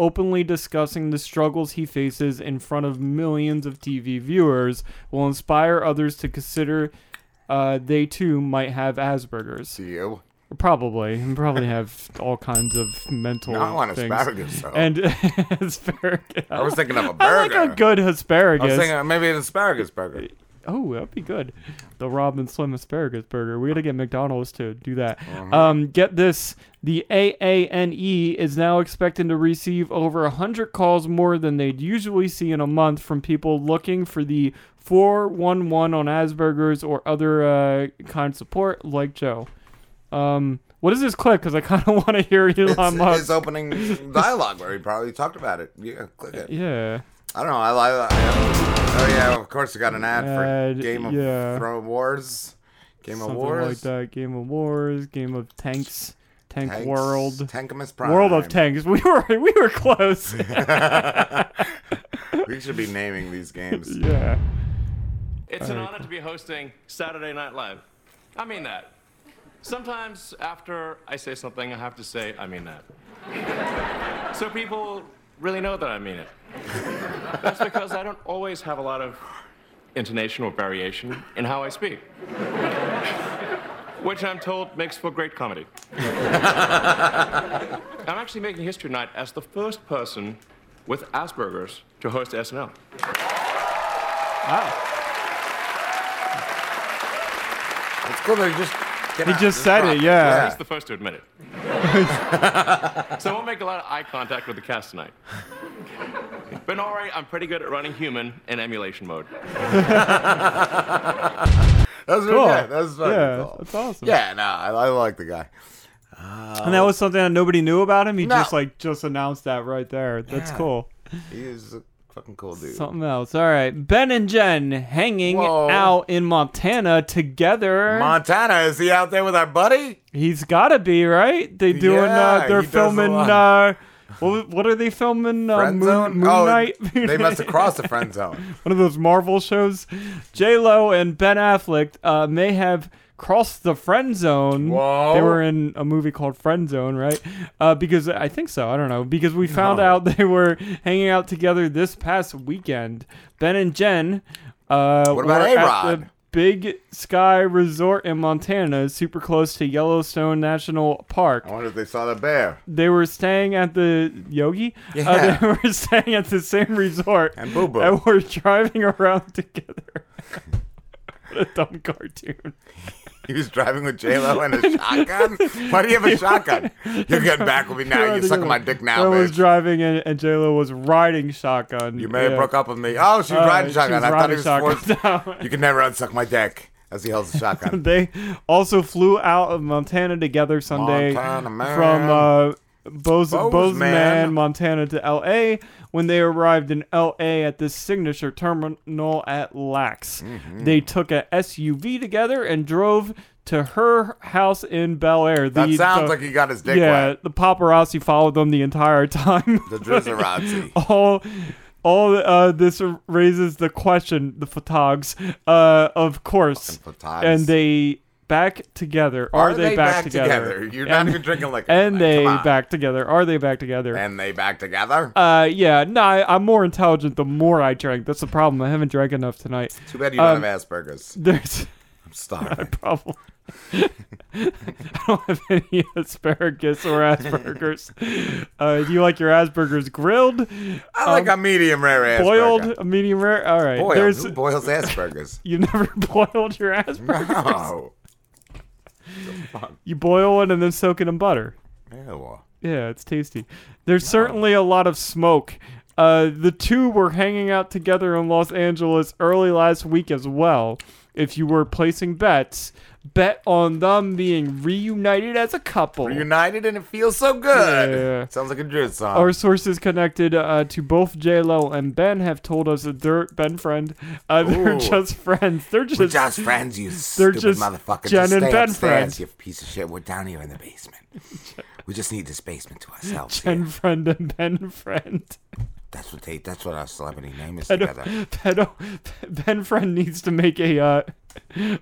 openly 0.00 0.42
discussing 0.42 1.10
the 1.10 1.18
struggles 1.18 1.72
he 1.72 1.84
faces 1.84 2.40
in 2.40 2.58
front 2.58 2.86
of 2.86 2.98
millions 2.98 3.66
of 3.66 3.78
TV 3.78 4.18
viewers 4.18 4.82
will 5.10 5.26
inspire 5.26 5.84
others 5.84 6.16
to 6.16 6.28
consider 6.28 6.90
uh, 7.50 7.78
they 7.84 8.06
too 8.06 8.40
might 8.40 8.70
have 8.70 8.96
Asperger's. 8.96 9.78
You? 9.78 10.22
Probably, 10.58 11.22
probably 11.34 11.66
have 11.66 12.10
all 12.18 12.36
kinds 12.36 12.74
of 12.74 12.88
mental. 13.10 13.54
I 13.54 13.70
want 13.72 13.94
things. 13.94 14.10
asparagus, 14.10 14.62
though. 14.62 14.70
And 14.70 14.98
asparagus. 15.60 16.44
I 16.50 16.62
was 16.62 16.74
thinking 16.74 16.96
of 16.96 17.04
a 17.04 17.16
I 17.20 17.46
like 17.46 17.54
a 17.54 17.74
good 17.76 17.98
asparagus. 18.00 18.64
I 18.64 18.76
was 18.76 18.78
thinking 18.78 19.06
maybe 19.06 19.28
an 19.28 19.36
asparagus 19.36 19.90
burger. 19.90 20.26
Oh, 20.72 20.94
that'd 20.94 21.10
be 21.10 21.20
good. 21.20 21.52
The 21.98 22.08
Rob 22.08 22.38
and 22.38 22.48
Slim 22.48 22.72
asparagus 22.74 23.24
burger. 23.28 23.58
We 23.58 23.68
gotta 23.68 23.82
get 23.82 23.94
McDonald's 23.94 24.52
to 24.52 24.74
do 24.74 24.94
that. 24.94 25.18
Mhm. 25.18 25.52
Um, 25.52 25.86
get 25.88 26.16
this: 26.16 26.54
the 26.82 27.04
AANE 27.10 27.92
E 27.92 28.36
is 28.38 28.56
now 28.56 28.78
expecting 28.78 29.28
to 29.28 29.36
receive 29.36 29.90
over 29.90 30.28
hundred 30.30 30.66
calls 30.72 31.08
more 31.08 31.36
than 31.38 31.56
they'd 31.56 31.80
usually 31.80 32.28
see 32.28 32.52
in 32.52 32.60
a 32.60 32.66
month 32.66 33.00
from 33.02 33.20
people 33.20 33.60
looking 33.60 34.04
for 34.04 34.24
the 34.24 34.52
411 34.78 35.94
on 35.94 36.06
Asperger's 36.06 36.82
or 36.82 37.02
other 37.06 37.44
uh, 37.46 37.86
kind 38.06 38.32
of 38.32 38.36
support, 38.36 38.84
like 38.84 39.14
Joe. 39.14 39.46
Um, 40.12 40.60
what 40.80 40.92
is 40.92 41.00
this 41.00 41.14
clip? 41.14 41.40
Because 41.40 41.54
I 41.54 41.60
kind 41.60 41.82
of 41.86 41.94
want 42.06 42.16
to 42.16 42.22
hear 42.22 42.48
Elon 42.48 42.70
It's 42.70 42.94
Musk. 42.96 43.18
his 43.20 43.30
opening 43.30 44.12
dialogue 44.12 44.58
where 44.60 44.72
he 44.72 44.78
probably 44.78 45.12
talked 45.12 45.36
about 45.36 45.60
it. 45.60 45.72
Yeah, 45.76 46.06
click 46.16 46.34
it. 46.34 46.50
Yeah. 46.50 47.00
I 47.34 47.42
don't 47.42 47.50
know. 47.50 47.58
I 47.58 47.70
like. 47.70 48.10
Oh 48.12 49.06
yeah, 49.08 49.38
of 49.38 49.48
course 49.48 49.74
we 49.74 49.78
got 49.78 49.94
an 49.94 50.04
ad 50.04 50.24
for 50.24 50.82
Game 50.82 51.06
of 51.06 51.12
yeah. 51.12 51.58
Thrones 51.58 51.86
Wars. 51.86 52.56
Game 53.02 53.18
Something 53.18 53.36
of 53.36 53.42
Wars. 53.42 53.68
like 53.68 53.78
that. 53.78 54.10
Game 54.10 54.36
of 54.36 54.48
Wars. 54.48 55.06
Game 55.06 55.34
of 55.34 55.54
Tanks. 55.56 56.16
Tank 56.48 56.72
Tanks, 56.72 56.86
World. 56.86 57.34
Tankimus 57.34 57.94
Prime. 57.94 58.10
World 58.10 58.32
of 58.32 58.48
Tanks. 58.48 58.84
We 58.84 59.00
were 59.00 59.24
we 59.28 59.52
were 59.56 59.70
close. 59.70 60.34
we 62.48 62.60
should 62.60 62.76
be 62.76 62.88
naming 62.88 63.30
these 63.30 63.52
games. 63.52 63.96
yeah. 63.96 64.36
It's 65.48 65.68
an 65.68 65.78
All 65.78 65.84
right, 65.84 65.94
honor 65.94 66.02
to 66.02 66.08
be 66.08 66.18
hosting 66.18 66.72
Saturday 66.88 67.32
Night 67.32 67.54
Live. 67.54 67.78
I 68.36 68.44
mean 68.44 68.64
that. 68.64 68.92
Sometimes 69.62 70.34
after 70.40 70.98
I 71.06 71.16
say 71.16 71.34
something, 71.34 71.72
I 71.72 71.76
have 71.76 71.94
to 71.96 72.04
say, 72.04 72.34
I 72.38 72.46
mean 72.46 72.64
that. 72.64 74.36
so 74.36 74.48
people 74.48 75.02
really 75.40 75.60
know 75.60 75.76
that 75.76 75.90
I 75.90 75.98
mean 75.98 76.16
it. 76.16 76.28
That's 77.42 77.58
because 77.58 77.92
I 77.92 78.02
don't 78.02 78.18
always 78.24 78.60
have 78.62 78.78
a 78.78 78.82
lot 78.82 79.00
of 79.00 79.18
intonation 79.94 80.44
or 80.44 80.50
variation 80.52 81.22
in 81.36 81.44
how 81.44 81.62
I 81.62 81.68
speak. 81.70 82.00
Which 84.02 84.24
I'm 84.24 84.38
told 84.38 84.76
makes 84.76 84.96
for 84.96 85.10
great 85.10 85.34
comedy. 85.34 85.66
I'm 85.96 86.02
actually 88.06 88.40
making 88.40 88.64
history 88.64 88.88
tonight 88.88 89.10
as 89.14 89.32
the 89.32 89.42
first 89.42 89.86
person 89.86 90.38
with 90.86 91.10
Asperger's 91.12 91.82
to 92.00 92.10
host 92.10 92.32
SNL. 92.32 92.70
Wow. 94.48 94.90
It's 98.08 98.20
cool 98.22 98.36
that 98.36 98.50
he 98.50 98.56
just. 98.58 98.89
Get 99.24 99.28
He 99.28 99.32
out, 99.34 99.40
just 99.40 99.62
said 99.62 99.80
drop 99.82 99.96
it, 99.96 100.02
yeah. 100.02 100.48
He's 100.48 100.56
the 100.56 100.64
first 100.64 100.86
to 100.88 100.94
admit 100.94 101.14
it. 101.14 101.22
so 103.20 103.30
I 103.30 103.32
won't 103.32 103.46
make 103.46 103.60
a 103.60 103.64
lot 103.64 103.80
of 103.80 103.86
eye 103.90 104.02
contact 104.02 104.46
with 104.46 104.56
the 104.56 104.62
cast 104.62 104.90
tonight. 104.90 105.12
But 106.66 106.76
don't 106.76 106.90
worry, 106.90 107.10
I'm 107.12 107.24
pretty 107.26 107.46
good 107.46 107.62
at 107.62 107.70
running 107.70 107.92
human 107.94 108.32
in 108.48 108.60
emulation 108.60 109.06
mode. 109.06 109.26
That's 112.06 112.24
really 112.24 112.32
Cool. 112.32 112.46
good. 112.46 112.70
That's 112.70 112.94
fucking 112.96 113.12
Yeah, 113.12 113.36
cool. 113.36 113.56
that's 113.58 113.74
awesome. 113.74 114.08
Yeah, 114.08 114.32
no, 114.34 114.42
I, 114.42 114.68
I 114.70 114.88
like 114.88 115.16
the 115.16 115.24
guy. 115.26 115.48
Uh, 116.18 116.60
and 116.64 116.74
that 116.74 116.80
was 116.80 116.96
something 116.98 117.20
that 117.20 117.30
nobody 117.30 117.62
knew 117.62 117.82
about 117.82 118.08
him. 118.08 118.18
He 118.18 118.26
No. 118.26 118.36
just 118.36 118.52
like 118.52 118.78
just 118.78 119.04
announced 119.04 119.44
that 119.44 119.64
right 119.64 119.88
there. 119.88 120.22
That's 120.22 120.50
Yeah. 120.50 120.56
cool. 120.56 120.88
He 121.30 121.42
is 121.42 121.74
a 121.74 121.82
fucking 122.20 122.36
cool 122.36 122.54
dude. 122.54 122.76
Something 122.76 123.02
else. 123.02 123.34
All 123.34 123.40
right. 123.42 123.70
Ben 123.70 124.10
and 124.10 124.28
Jen 124.28 124.72
hanging 124.72 125.38
Whoa. 125.38 125.70
out 125.70 126.10
in 126.10 126.24
Montana 126.26 127.00
together. 127.00 127.98
Montana, 127.98 128.60
is 128.60 128.76
he 128.78 128.90
out 128.90 129.10
there 129.10 129.24
with 129.24 129.34
our 129.34 129.46
buddy? 129.46 130.02
He's 130.12 130.44
got 130.44 130.68
to 130.68 130.78
be 130.78 131.06
right. 131.06 131.56
They 131.58 131.72
doing. 131.72 132.04
Yeah, 132.04 132.20
uh, 132.20 132.48
they're 132.48 132.60
he 132.60 132.66
does 132.66 132.74
a 132.74 132.78
filming. 132.96 133.14
Uh, 133.14 133.72
what, 134.18 134.48
what 134.50 134.66
are 134.66 134.74
they 134.74 134.90
filming? 134.90 135.48
Uh, 135.48 135.56
Friend 135.56 135.78
Moon, 135.78 135.88
Zone? 135.88 136.12
Moon 136.18 136.28
Oh, 136.28 136.44
Knight? 136.44 136.76
they 136.94 137.16
must 137.16 137.38
have 137.38 137.46
crossed 137.46 137.78
the 137.78 137.88
friend 137.88 138.12
zone. 138.20 138.36
One 138.64 138.72
of 138.72 138.76
those 138.76 138.98
Marvel 138.98 139.40
shows. 139.40 139.86
J 140.34 140.58
Lo 140.58 140.90
and 140.90 141.16
Ben 141.16 141.38
Affleck 141.38 141.94
uh, 142.02 142.26
may 142.26 142.52
have 142.52 142.90
crossed 143.20 143.62
the 143.64 143.74
friend 143.74 144.16
zone. 144.16 144.70
Whoa. 144.70 145.12
They 145.14 145.20
were 145.20 145.42
in 145.42 145.74
a 145.76 145.84
movie 145.84 146.10
called 146.10 146.38
Friend 146.38 146.66
Zone, 146.68 146.96
right? 146.96 147.20
Uh, 147.60 147.74
because 147.74 148.08
I 148.08 148.28
think 148.28 148.48
so. 148.48 148.70
I 148.70 148.78
don't 148.78 148.88
know. 148.88 149.04
Because 149.04 149.34
we 149.34 149.46
found 149.46 149.76
No. 149.76 149.84
out 149.84 150.04
they 150.16 150.24
were 150.24 150.56
hanging 150.84 151.08
out 151.08 151.28
together 151.28 151.68
this 151.68 151.94
past 151.94 152.34
weekend. 152.34 153.04
Ben 153.38 153.56
and 153.56 153.74
Jen. 153.74 154.22
Uh, 154.70 155.12
What 155.12 155.24
about 155.26 156.00
the 156.00 156.06
Big 156.32 156.76
Sky 156.92 157.40
Resort 157.40 158.06
in 158.06 158.16
Montana, 158.18 158.88
super 158.88 159.20
close 159.20 159.52
to 159.56 159.66
Yellowstone 159.66 160.38
National 160.40 161.04
Park. 161.08 161.44
I 161.46 161.50
wonder 161.50 161.66
if 161.68 161.74
they 161.74 161.84
saw 161.84 162.06
the 162.06 162.14
bear. 162.14 162.60
They 162.68 162.88
were 162.88 163.04
staying 163.04 163.54
at 163.56 163.74
the 163.74 164.12
Yogi. 164.30 164.74
Yeah. 164.94 165.10
Uh, 165.10 165.38
they 165.40 165.46
were 165.64 165.72
staying 165.72 166.14
at 166.14 166.26
the 166.26 166.40
same 166.40 166.76
resort. 166.76 167.34
And 167.36 167.52
Boo 167.52 167.66
Boo. 167.68 167.80
And 167.80 168.04
were 168.06 168.20
driving 168.40 168.84
around 168.84 169.34
together. 169.34 170.04
what 171.32 171.36
a 171.42 171.44
dumb 171.54 171.80
cartoon. 171.82 172.54
He 173.30 173.36
was 173.36 173.48
driving 173.48 173.84
with 173.84 173.96
J 173.96 174.18
Lo 174.18 174.40
and 174.40 174.54
a 174.54 174.60
shotgun. 174.78 175.36
Why 175.70 175.82
do 175.82 175.88
you 175.88 176.00
have 176.00 176.04
a 176.04 176.16
shotgun? 176.24 176.70
You're 177.08 177.20
getting 177.20 177.46
back 177.46 177.68
with 177.68 177.78
me 177.78 177.84
now. 177.84 178.14
You're 178.14 178.22
sucking 178.22 178.48
my 178.48 178.58
dick 178.58 178.82
now, 178.82 179.04
I 179.04 179.08
was 179.08 179.30
bitch. 179.30 179.34
driving 179.36 179.80
and, 179.82 180.02
and 180.04 180.18
J 180.18 180.34
Lo 180.34 180.52
was 180.54 180.72
riding 180.72 181.30
shotgun. 181.30 181.98
You 182.00 182.08
may 182.08 182.22
have 182.24 182.32
Yeah. 182.32 182.36
broke 182.38 182.54
up 182.54 182.66
with 182.66 182.78
me. 182.78 182.96
Oh, 182.98 183.22
she 183.22 183.34
was 183.34 183.42
Uh, 183.44 183.46
riding 183.46 183.72
shotgun. 183.72 184.02
I 184.02 184.10
thought 184.10 184.30
he 184.30 184.36
was 184.36 184.44
forced. 184.44 184.88
You 185.44 185.48
can 185.48 185.60
never 185.60 185.80
unsuck 185.80 186.12
my 186.12 186.24
dick 186.24 186.70
as 186.90 187.04
he 187.04 187.10
holds 187.10 187.30
the 187.30 187.38
shotgun. 187.38 187.84
they 187.84 188.08
also 188.48 188.82
flew 188.82 189.20
out 189.20 189.50
of 189.50 189.62
Montana 189.62 190.16
together 190.16 190.60
Sunday 190.60 191.12
Montana 191.12 191.74
from 191.76 192.10
uh, 192.10 192.52
Bozeman. 192.84 193.50
Bozeman, 193.50 194.32
Montana 194.32 194.86
to 194.86 195.04
L.A. 195.04 195.58
When 195.90 196.06
they 196.06 196.20
arrived 196.20 196.70
in 196.70 196.84
L.A. 196.92 197.44
at 197.44 197.58
this 197.58 197.74
signature 197.74 198.30
terminal 198.30 199.22
at 199.26 199.54
LAX, 199.54 200.22
Mm-hmm. 200.22 200.64
they 200.64 200.80
took 200.80 201.10
a 201.10 201.26
SUV 201.32 202.00
together 202.00 202.42
and 202.44 202.64
drove 202.66 203.12
to 203.46 203.62
her 203.64 204.16
house 204.20 204.62
in 204.64 204.96
Bel 204.96 205.26
Air. 205.26 205.50
That 205.50 205.66
The- 205.68 205.76
sounds 205.76 206.02
the- 206.02 206.08
like 206.08 206.20
he 206.20 206.30
got 206.32 206.50
his 206.50 206.62
dick 206.62 206.76
yeah, 206.78 207.08
wet. 207.08 207.22
the 207.22 207.30
paparazzi 207.30 208.02
followed 208.02 208.34
them 208.34 208.50
the 208.50 208.62
entire 208.62 209.06
time. 209.06 209.60
The 209.70 209.78
Drizzerazzi. 209.78 210.70
all 210.88 211.22
all 211.82 212.14
uh, 212.16 212.52
this 212.52 212.82
raises 213.06 213.56
the 213.56 213.70
question 213.70 214.34
the 214.36 214.46
photogs 214.46 215.16
uh 215.46 215.88
of 215.96 216.22
course 216.24 216.78
and 217.02 217.46
they 217.46 218.02
back 218.30 218.62
together 218.74 219.28
are, 219.34 219.50
Are 219.50 219.54
they 219.54 219.76
back, 219.76 219.96
back 219.96 220.04
together, 220.04 220.60
together? 220.60 220.76
You're 220.76 220.86
not 220.86 221.06
even 221.08 221.20
drinking 221.20 221.52
liquor 221.52 221.70
and 221.70 221.98
tonight. 221.98 222.08
they 222.38 222.42
back 222.44 222.70
together 222.70 223.06
are 223.06 223.24
they 223.26 223.36
back 223.36 223.58
together 223.58 223.96
And 223.96 224.18
they 224.18 224.32
back 224.32 224.58
together. 224.58 225.12
uh 225.16 225.44
yeah 225.52 225.84
no 225.84 226.00
I, 226.00 226.34
i'm 226.34 226.44
more 226.44 226.64
intelligent 226.64 227.16
the 227.16 227.24
more 227.26 227.60
i 227.60 227.74
drink 227.74 228.06
that's 228.06 228.20
the 228.20 228.26
problem 228.26 228.62
i 228.62 228.70
haven't 228.70 228.90
drank 228.90 229.12
enough 229.12 229.36
tonight 229.36 229.78
Too 229.88 229.98
bad 229.98 230.14
you 230.14 230.18
don't 230.20 230.36
Um, 230.36 230.42
have 230.44 230.62
Asperger's. 230.66 231.12
there's 231.14 231.66
I'm 232.06 232.12
starving. 232.14 232.66
Probably. 232.72 233.14
I 234.34 234.50
don't 235.06 235.22
have 235.28 235.40
any 235.50 235.84
asparagus 235.96 236.84
or 236.84 237.00
Asperger's. 237.00 237.92
Uh, 238.58 238.82
do 238.82 238.92
you 238.92 239.02
like 239.02 239.18
your 239.20 239.30
Asperger's 239.30 239.88
grilled? 239.88 240.46
I 240.94 241.10
like 241.12 241.28
a 241.28 241.36
medium 241.36 241.82
rare 241.84 242.02
Asperger. 242.02 242.22
Boiled, 242.24 242.74
a 242.78 242.84
medium 242.84 243.20
rare. 243.20 243.46
All 243.46 243.62
right. 243.62 243.78
Boiled. 243.78 243.96
There's 243.96 244.22
Who 244.24 244.32
boils 244.32 244.66
Asperger's? 244.66 245.40
you 245.44 245.58
never 245.58 245.86
boiled 245.96 246.58
your 246.58 246.72
Asperger's. 246.74 247.28
No. 247.28 247.92
You 249.84 249.96
boil 249.96 250.42
it 250.42 250.50
and 250.50 250.62
then 250.62 250.72
soak 250.72 251.00
it 251.00 251.08
in 251.08 251.18
butter. 251.18 251.56
Ew. 251.92 252.38
Yeah, 252.60 252.88
it's 252.88 253.04
tasty. 253.04 253.46
There's 253.86 254.06
certainly 254.06 254.52
a 254.52 254.62
lot 254.62 254.86
of 254.86 254.98
smoke. 254.98 255.58
Uh, 256.00 256.30
the 256.34 256.50
two 256.50 256.88
were 256.88 257.10
hanging 257.10 257.50
out 257.50 257.70
together 257.70 258.16
in 258.16 258.26
Los 258.26 258.50
Angeles 258.50 259.12
early 259.20 259.50
last 259.50 259.84
week 259.84 260.10
as 260.10 260.26
well. 260.26 260.78
If 261.12 261.36
you 261.36 261.46
were 261.46 261.66
placing 261.66 262.14
bets, 262.14 262.72
bet 263.04 263.42
on 263.46 263.80
them 263.80 264.16
being 264.16 264.62
reunited 264.62 265.36
as 265.36 265.52
a 265.52 265.58
couple. 265.58 266.06
Reunited 266.06 266.64
and 266.64 266.78
it 266.78 266.84
feels 266.84 267.18
so 267.18 267.34
good. 267.34 267.90
Yeah. 267.90 268.28
Sounds 268.28 268.48
like 268.48 268.58
a 268.58 268.64
Driz 268.64 268.92
song. 268.92 269.14
Our 269.14 269.34
sources 269.34 269.78
connected 269.78 270.34
uh, 270.34 270.64
to 270.64 270.82
both 270.82 271.18
J 271.18 271.42
Lo 271.42 271.70
and 271.70 271.94
Ben 271.94 272.20
have 272.20 272.42
told 272.42 272.66
us 272.66 272.84
that 272.84 273.02
they're 273.02 273.26
Ben 273.34 273.58
friend. 273.58 273.94
Uh, 274.26 274.42
they're 274.44 274.76
Ooh. 274.76 274.80
just 274.80 275.16
friends. 275.16 275.66
They're 275.66 275.84
just 275.84 276.00
We're 276.00 276.06
just 276.06 276.40
friends, 276.40 276.78
you 276.78 276.88
They're 276.88 276.98
stupid 277.34 277.40
just 277.40 277.60
motherfucker. 277.60 278.08
Jen 278.08 278.30
just 278.30 278.32
and 278.32 278.40
Ben 278.40 278.70
upstairs, 278.70 278.78
friends. 278.78 279.20
you 279.20 279.26
piece 279.26 279.60
of 279.60 279.68
shit. 279.68 279.90
We're 279.90 280.00
down 280.00 280.28
here 280.28 280.40
in 280.40 280.48
the 280.48 280.56
basement. 280.56 281.04
we 281.84 281.92
just 281.92 282.10
need 282.10 282.24
this 282.24 282.40
basement 282.40 282.80
to 282.80 282.90
ourselves. 282.92 283.42
Jen 283.42 283.66
friend 283.66 284.08
and 284.08 284.34
Ben 284.34 284.70
friend. 284.70 285.24
That's 285.92 286.12
what 286.12 286.22
they. 286.22 286.38
That's 286.38 286.64
what 286.64 286.74
our 286.74 286.86
celebrity 286.86 287.32
name 287.36 287.58
is 287.58 287.66
Pedo, 287.66 287.78
together. 287.88 288.02
pedo, 288.30 288.70
Ben 289.44 289.64
friend 289.64 289.92
needs 289.94 290.22
to 290.22 290.30
make 290.30 290.60
a 290.60 290.78
uh, 290.78 291.02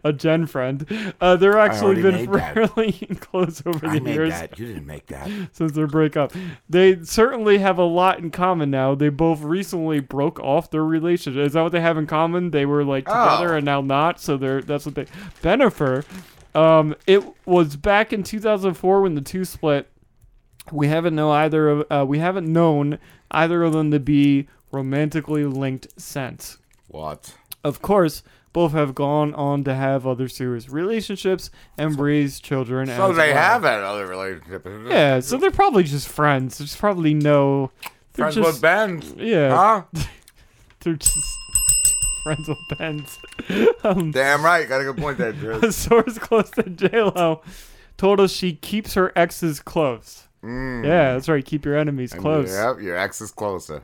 a 0.03 0.15
Jen 0.15 0.47
friend. 0.47 0.87
Uh, 1.21 1.37
they're 1.37 1.59
actually 1.59 2.01
been 2.01 2.31
really 2.55 2.93
close 3.21 3.63
over 3.67 3.87
I 3.87 3.95
the 3.95 4.01
made 4.01 4.15
years. 4.15 4.31
that. 4.31 4.59
You 4.59 4.67
didn't 4.69 4.87
make 4.87 5.09
that. 5.09 5.29
since 5.53 5.73
their 5.73 5.87
breakup. 5.87 6.33
They 6.71 7.03
certainly 7.05 7.59
have 7.59 7.77
a 7.79 7.85
lot 7.85 8.19
in 8.19 8.31
common 8.31 8.71
now. 8.71 8.95
They 8.95 9.11
both 9.11 9.43
recently 9.43 10.01
broke 10.01 10.41
off 10.41 10.71
their 10.71 10.85
relationship. 10.85 11.45
Is 11.45 11.53
that 11.53 11.63
what 11.63 11.73
they 11.73 11.81
have 11.83 11.99
in 11.99 12.07
common? 12.07 12.51
They 12.51 12.65
were 12.65 12.85
like 12.85 13.05
together 13.05 13.53
Oh. 13.53 13.57
and 13.57 13.65
now 13.67 13.83
not. 13.83 14.21
So 14.21 14.39
they're 14.39 14.63
that's 14.63 14.87
what 14.87 14.95
they. 14.95 15.05
Bennifer, 15.43 16.05
um, 16.55 16.95
it 17.07 17.23
was 17.45 17.77
back 17.77 18.15
in 18.15 18.23
2004 18.23 19.03
when 19.03 19.15
the 19.17 19.21
two 19.21 19.45
split. 19.45 19.91
We 20.73 20.89
haven't 20.89 21.15
know 21.15 21.31
either 21.31 21.69
of 21.69 21.87
uh, 21.91 22.05
we 22.07 22.19
haven't 22.19 22.51
known 22.51 22.99
either 23.31 23.62
of 23.62 23.72
them 23.72 23.91
to 23.91 24.01
be 24.01 24.49
romantically 24.72 25.45
linked 25.45 25.89
since. 26.01 26.59
What? 26.89 27.35
Of 27.64 27.83
course, 27.83 28.22
both 28.53 28.72
have 28.72 28.95
gone 28.95 29.35
on 29.35 29.64
to 29.64 29.74
have 29.74 30.07
other 30.07 30.29
serious 30.29 30.68
relationships 30.68 31.51
and 31.76 31.99
raise 31.99 32.41
children. 32.41 32.89
So 32.89 33.12
they 33.12 33.33
well. 33.33 33.43
have 33.43 33.62
that 33.62 33.83
other 33.83 34.07
relationship. 34.07 34.66
Yeah, 34.87 35.20
so 35.20 35.37
they're 35.37 35.51
probably 35.51 35.83
just 35.85 36.09
friends. 36.09 36.59
There's 36.59 36.76
probably 36.76 37.14
no. 37.14 37.70
Friends 38.12 38.35
just- 38.37 38.47
with 38.47 38.61
Ben. 38.61 39.03
Yeah. 39.16 39.55
Huh? 39.95 40.03
they're 40.81 40.95
just 40.95 41.39
friends 42.24 42.49
with 42.49 42.79
Ben's. 42.79 43.18
um, 43.85 44.11
Damn 44.11 44.45
right. 44.45 44.68
Got 44.68 44.81
a 44.81 44.85
good 44.85 44.97
point 44.97 45.18
there, 45.18 45.31
a 45.31 45.33
Driz. 45.35 45.72
source 45.74 46.18
close 46.18 46.51
to 46.51 46.64
JLo 46.64 47.43
told 47.99 48.20
us 48.20 48.33
she 48.33 48.55
keeps 48.55 48.95
her 48.95 49.12
exes 49.14 49.61
close. 49.61 50.28
Mm. 50.45 50.84
Yeah, 50.84 51.14
that's 51.14 51.28
right. 51.28 51.45
Keep 51.45 51.64
your 51.64 51.76
enemies 51.76 52.12
And 52.12 52.22
close. 52.22 52.51
Yep, 52.53 52.80
your 52.80 52.97
ex 52.97 53.20
is 53.20 53.30
closer. 53.30 53.82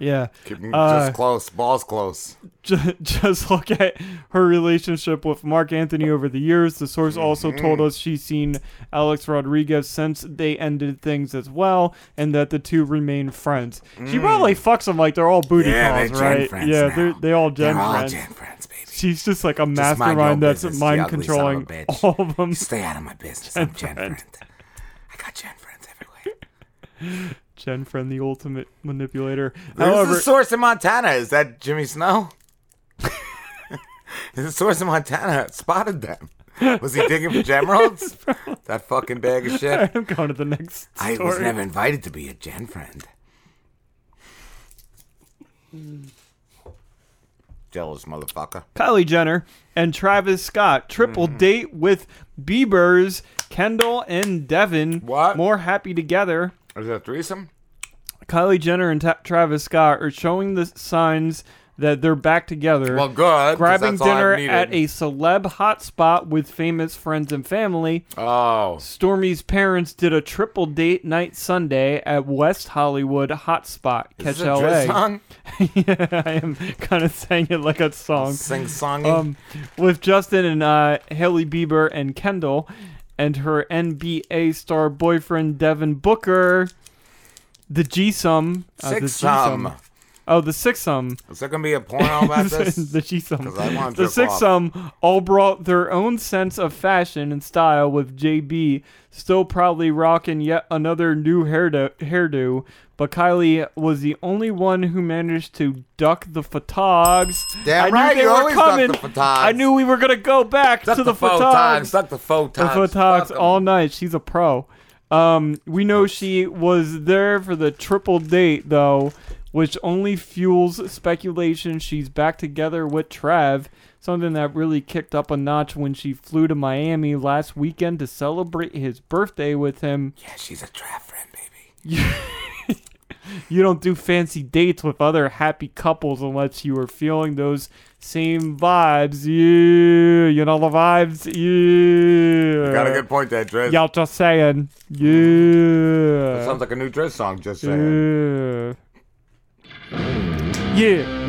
Yeah. 0.00 0.28
Keep 0.44 0.62
'em 0.62 0.72
Uh, 0.72 1.06
just 1.06 1.14
close. 1.14 1.50
Balls 1.50 1.82
close. 1.82 2.36
Ju- 2.62 2.94
just 3.02 3.50
look 3.50 3.68
at 3.72 4.00
her 4.30 4.46
relationship 4.46 5.24
with 5.24 5.42
Marc 5.42 5.72
Anthony 5.72 6.08
over 6.08 6.28
the 6.28 6.38
years. 6.38 6.78
The 6.78 6.86
source 6.86 7.16
also 7.16 7.50
told 7.50 7.80
us 7.80 7.96
she's 7.96 8.22
seen 8.22 8.58
Alex 8.92 9.26
Rodriguez 9.26 9.88
since 9.88 10.24
they 10.28 10.56
ended 10.56 11.02
things 11.02 11.34
as 11.34 11.50
well, 11.50 11.96
and 12.16 12.32
that 12.32 12.50
the 12.50 12.60
two 12.60 12.84
remain 12.84 13.30
friends. 13.32 13.82
She 14.06 14.18
Mm. 14.18 14.20
probably 14.20 14.54
fucks 14.54 14.84
them 14.84 14.98
like 14.98 15.16
they're 15.16 15.26
all 15.28 15.42
booty 15.42 15.70
Yeah, 15.70 16.06
calls, 16.06 16.20
they're 16.20 16.30
right? 16.36 16.48
friends 16.50 16.68
yeah, 16.68 16.88
now. 16.88 16.94
they're 16.94 17.14
they 17.20 17.32
all 17.32 17.50
gen 17.50 17.74
They're 17.74 17.82
all 17.84 17.92
friends. 17.94 18.12
Gen 18.12 18.26
friends, 18.28 18.66
baby. 18.66 18.80
She's 18.92 19.24
just 19.24 19.42
like 19.42 19.58
a 19.58 19.66
Just 19.66 19.98
mind 19.98 19.98
mastermind 19.98 20.42
that's 20.44 20.62
business, 20.62 20.80
mind 20.80 21.00
ugly 21.00 21.24
son 21.26 21.54
of 21.54 21.62
a 21.62 21.64
controlling 21.66 21.86
all 22.04 22.14
of 22.20 22.36
them. 22.36 22.54
Stay 22.54 22.84
out 22.84 22.96
of 22.98 23.02
my 23.02 23.14
business. 23.14 23.56
I'm 23.56 23.72
Gen 23.74 23.94
friend. 23.96 23.98
I 23.98 24.08
got 24.10 24.16
Gen 24.16 24.16
friends 24.16 24.24
Gen 27.56 27.84
friend, 27.84 28.10
the 28.10 28.20
ultimate 28.20 28.68
manipulator. 28.82 29.52
Who's 29.76 29.84
However, 29.84 30.14
the 30.14 30.20
source 30.20 30.52
in 30.52 30.60
Montana? 30.60 31.08
Is 31.12 31.30
that 31.30 31.60
Jimmy 31.60 31.84
Snow? 31.86 32.28
the 34.34 34.52
source 34.52 34.80
in 34.80 34.86
Montana 34.86 35.48
spotted 35.52 36.00
them. 36.02 36.30
Was 36.80 36.94
he 36.94 37.06
digging 37.06 37.30
for 37.30 37.42
gemeralds? 37.42 38.16
that 38.64 38.82
fucking 38.82 39.20
bag 39.20 39.46
of 39.46 39.58
shit. 39.60 39.90
I'm 39.94 40.04
going 40.04 40.28
to 40.28 40.34
the 40.34 40.44
next 40.44 40.88
I 40.98 41.16
was 41.18 41.38
never 41.40 41.60
invited 41.60 42.02
to 42.04 42.10
be 42.10 42.28
a 42.28 42.34
Gen 42.34 42.66
friend. 42.66 43.04
Jealous 47.70 48.04
motherfucker. 48.06 48.64
Kylie 48.74 49.06
Jenner 49.06 49.44
and 49.76 49.92
Travis 49.92 50.42
Scott 50.42 50.88
triple 50.88 51.28
Mm-hmm. 51.28 51.36
date 51.36 51.74
with 51.74 52.06
Bieber's 52.42 53.22
Kendall 53.50 54.04
and 54.08 54.48
Devin. 54.48 55.00
What? 55.00 55.36
More 55.36 55.58
happy 55.58 55.92
together. 55.92 56.52
Is 56.78 56.86
that 56.86 56.94
a 56.94 57.00
threesome? 57.00 57.50
Kylie 58.26 58.60
Jenner 58.60 58.90
and 58.90 59.00
Ta- 59.00 59.18
Travis 59.24 59.64
Scott 59.64 60.02
are 60.02 60.10
showing 60.10 60.54
the 60.54 60.66
signs 60.66 61.44
that 61.78 62.02
they're 62.02 62.16
back 62.16 62.46
together. 62.46 62.96
Well, 62.96 63.08
good. 63.08 63.56
Grabbing 63.56 63.92
that's 63.92 64.00
all 64.02 64.08
I've 64.08 64.36
dinner 64.36 64.50
at 64.50 64.74
a 64.74 64.84
celeb 64.84 65.44
hotspot 65.44 66.26
with 66.26 66.50
famous 66.50 66.96
friends 66.96 67.32
and 67.32 67.46
family. 67.46 68.04
Oh. 68.16 68.76
Stormi's 68.80 69.42
parents 69.42 69.94
did 69.94 70.12
a 70.12 70.20
triple 70.20 70.66
date 70.66 71.04
night 71.04 71.36
Sunday 71.36 72.02
at 72.04 72.26
West 72.26 72.68
Hollywood 72.68 73.30
Hotspot. 73.30 74.06
Catch 74.18 74.40
LA. 74.40 74.86
Song? 74.86 75.20
yeah, 75.74 76.22
I 76.26 76.40
am 76.42 76.56
kind 76.56 77.04
of 77.04 77.12
saying 77.12 77.46
it 77.50 77.60
like 77.60 77.80
a 77.80 77.92
song. 77.92 78.32
Sing-songy? 78.32 79.06
Um, 79.06 79.36
with 79.78 80.00
Justin 80.00 80.44
and 80.44 80.62
uh, 80.62 80.98
Hailey 81.12 81.46
Bieber 81.46 81.88
and 81.92 82.16
Kendall, 82.16 82.68
and 83.18 83.38
her 83.38 83.66
NBA 83.70 84.54
star 84.54 84.88
boyfriend 84.88 85.58
Devin 85.58 85.94
Booker. 85.96 86.68
The 87.68 87.84
G-sum. 87.84 88.64
Uh, 88.82 88.88
the 88.90 88.94
Six-sum. 89.08 89.62
G-sum. 89.64 89.76
Oh, 90.30 90.42
the 90.42 90.52
six-sum. 90.52 91.16
Is 91.30 91.38
there 91.38 91.48
gonna 91.48 91.62
be 91.62 91.72
a 91.72 91.80
porno 91.80 92.24
about 92.26 92.46
this? 92.50 92.76
the 92.76 93.00
G-sum. 93.00 93.44
The 93.44 93.90
jerk 93.96 94.10
six 94.10 94.42
off. 94.42 94.92
all 95.00 95.22
brought 95.22 95.64
their 95.64 95.90
own 95.90 96.18
sense 96.18 96.58
of 96.58 96.74
fashion 96.74 97.32
and 97.32 97.42
style, 97.42 97.90
with 97.90 98.14
JB 98.16 98.82
still 99.10 99.46
proudly 99.46 99.90
rocking 99.90 100.42
yet 100.42 100.66
another 100.70 101.14
new 101.14 101.44
hairdo. 101.44 101.90
hairdo 102.00 102.64
but 102.98 103.12
Kylie 103.12 103.66
was 103.76 104.00
the 104.00 104.16
only 104.22 104.50
one 104.50 104.82
who 104.82 105.00
managed 105.00 105.54
to 105.54 105.84
duck 105.96 106.26
the 106.28 106.42
photogs. 106.42 107.44
Damn 107.64 107.86
I 107.86 107.88
right, 107.88 108.08
knew 108.08 108.14
they 108.16 108.22
you 108.22 108.28
were 108.28 108.34
always 108.36 108.54
duck 108.56 108.64
coming. 108.70 108.88
the 108.88 108.98
photogs. 108.98 109.38
I 109.38 109.52
knew 109.52 109.72
we 109.72 109.84
were 109.84 109.96
gonna 109.96 110.16
go 110.16 110.44
back 110.44 110.84
Duck 110.84 110.96
to 110.98 111.04
the, 111.04 111.12
the 111.12 111.18
photogs, 111.26 111.92
duck 111.92 112.08
the 112.10 112.18
photogs, 112.18 112.54
The 112.54 112.64
photogs 112.64 113.34
all 113.34 113.60
night. 113.60 113.92
She's 113.92 114.12
a 114.14 114.20
pro. 114.20 114.66
Um, 115.10 115.58
we 115.64 115.84
know 115.84 116.06
she 116.06 116.46
was 116.46 117.04
there 117.04 117.40
for 117.40 117.56
the 117.56 117.70
triple 117.70 118.18
date 118.18 118.68
though, 118.68 119.12
which 119.52 119.78
only 119.82 120.16
fuels 120.16 120.90
speculation 120.90 121.78
she's 121.78 122.08
back 122.08 122.36
together 122.36 122.86
with 122.86 123.08
Trav. 123.08 123.66
Something 124.00 124.32
that 124.34 124.54
really 124.54 124.80
kicked 124.80 125.14
up 125.14 125.30
a 125.30 125.36
notch 125.36 125.76
when 125.76 125.94
she 125.94 126.14
flew 126.14 126.46
to 126.48 126.54
Miami 126.54 127.14
last 127.14 127.56
weekend 127.56 128.00
to 128.00 128.06
celebrate 128.08 128.74
his 128.74 129.00
birthday 129.00 129.54
with 129.54 129.80
him. 129.82 130.14
Yeah, 130.18 130.34
she's 130.36 130.62
a 130.62 130.66
Trav 130.66 131.00
friend, 131.00 131.28
baby. 131.84 132.04
you 133.48 133.62
don't 133.62 133.80
do 133.80 133.94
fancy 133.94 134.42
dates 134.42 134.82
with 134.84 135.00
other 135.00 135.28
happy 135.28 135.68
couples 135.68 136.22
unless 136.22 136.64
you 136.64 136.78
are 136.78 136.86
feeling 136.86 137.34
those 137.36 137.68
same 138.00 138.56
vibes. 138.56 139.24
Yeah, 139.24 140.28
you 140.28 140.44
know 140.44 140.58
the 140.58 140.68
vibes. 140.68 141.26
Yeah. 141.26 142.68
You 142.68 142.72
got 142.72 142.86
a 142.86 142.92
good 142.92 143.08
point 143.08 143.30
there, 143.30 143.44
Driz. 143.44 143.72
Y'all 143.72 143.88
just 143.88 144.14
saying. 144.14 144.68
Yeah. 144.90 146.36
That 146.36 146.44
sounds 146.44 146.60
like 146.60 146.70
a 146.70 146.76
new 146.76 146.90
Driz 146.90 147.12
song, 147.12 147.40
just 147.40 147.62
saying. 147.62 148.74
Yeah. 148.74 148.74
Yeah. 150.74 151.28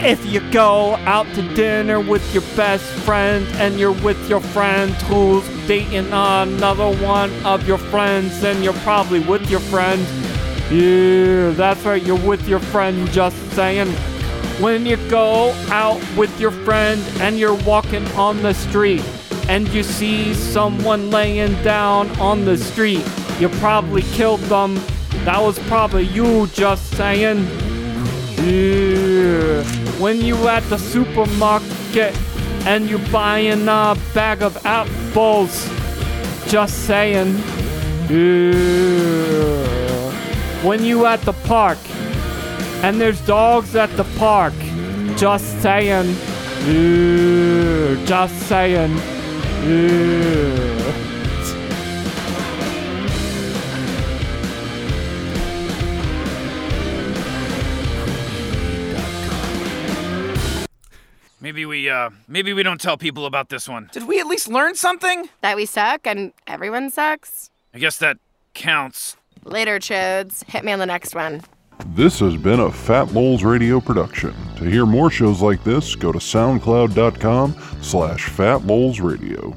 If 0.00 0.24
you 0.26 0.40
go 0.52 0.94
out 1.06 1.26
to 1.34 1.42
dinner 1.54 1.98
with 1.98 2.22
your 2.32 2.44
best 2.54 2.84
friend 3.04 3.44
and 3.54 3.80
you're 3.80 3.90
with 3.90 4.28
your 4.28 4.38
friend 4.40 4.92
who's 4.92 5.44
dating 5.66 6.06
another 6.12 6.96
one 7.04 7.32
of 7.44 7.66
your 7.66 7.78
friends, 7.78 8.40
then 8.40 8.62
you're 8.62 8.74
probably 8.74 9.18
with 9.18 9.50
your 9.50 9.58
friend. 9.58 10.00
Yeah, 10.70 11.50
that's 11.50 11.82
right, 11.84 12.02
you're 12.02 12.26
with 12.26 12.46
your 12.46 12.60
friend, 12.60 13.10
just 13.10 13.36
saying. 13.52 13.88
When 14.60 14.84
you 14.84 14.96
go 15.08 15.52
out 15.70 16.02
with 16.16 16.38
your 16.38 16.50
friend 16.50 17.02
and 17.20 17.38
you're 17.38 17.54
walking 17.64 18.06
on 18.12 18.42
the 18.42 18.52
street 18.52 19.02
and 19.48 19.66
you 19.68 19.82
see 19.82 20.34
someone 20.34 21.10
laying 21.10 21.54
down 21.62 22.10
on 22.20 22.44
the 22.44 22.58
street, 22.58 23.04
you 23.38 23.48
probably 23.60 24.02
killed 24.02 24.40
them. 24.40 24.74
That 25.24 25.40
was 25.40 25.58
probably 25.60 26.04
you, 26.04 26.48
just 26.48 26.90
saying. 26.96 27.38
Yeah. 28.44 29.62
When 29.98 30.20
you 30.20 30.36
at 30.48 30.62
the 30.64 30.78
supermarket 30.78 32.14
and 32.66 32.90
you're 32.90 33.08
buying 33.10 33.62
a 33.68 33.96
bag 34.12 34.42
of 34.42 34.64
apples. 34.66 35.66
Just 36.46 36.86
saying. 36.86 37.38
Ew. 38.10 39.97
When 40.62 40.84
you 40.84 41.06
at 41.06 41.20
the 41.22 41.32
park 41.32 41.78
and 42.82 43.00
there's 43.00 43.20
dogs 43.26 43.74
at 43.74 43.90
the 43.96 44.04
park. 44.18 44.54
Just 45.16 45.60
saying. 45.62 46.16
Ew. 46.66 48.04
Just 48.06 48.34
saying. 48.48 48.96
Ew. 49.64 50.78
Maybe 61.40 61.66
we 61.66 61.88
uh 61.88 62.10
maybe 62.26 62.52
we 62.52 62.62
don't 62.62 62.80
tell 62.80 62.96
people 62.96 63.26
about 63.26 63.48
this 63.48 63.68
one. 63.68 63.90
Did 63.92 64.08
we 64.08 64.20
at 64.20 64.26
least 64.26 64.48
learn 64.48 64.74
something? 64.74 65.28
That 65.40 65.56
we 65.56 65.66
suck 65.66 66.06
and 66.06 66.32
everyone 66.46 66.90
sucks? 66.90 67.50
I 67.72 67.78
guess 67.78 67.96
that 67.98 68.18
counts. 68.54 69.17
Later, 69.48 69.78
chodes. 69.78 70.44
Hit 70.48 70.64
me 70.64 70.72
on 70.72 70.78
the 70.78 70.86
next 70.86 71.14
one. 71.14 71.42
This 71.94 72.18
has 72.20 72.36
been 72.36 72.60
a 72.60 72.70
Fat 72.70 73.12
Moles 73.12 73.44
Radio 73.44 73.80
production. 73.80 74.34
To 74.56 74.64
hear 74.64 74.84
more 74.84 75.10
shows 75.10 75.40
like 75.40 75.62
this, 75.64 75.94
go 75.94 76.12
to 76.12 76.18
soundcloud.com 76.18 77.54
slash 77.80 78.28
fatmolesradio. 78.28 79.56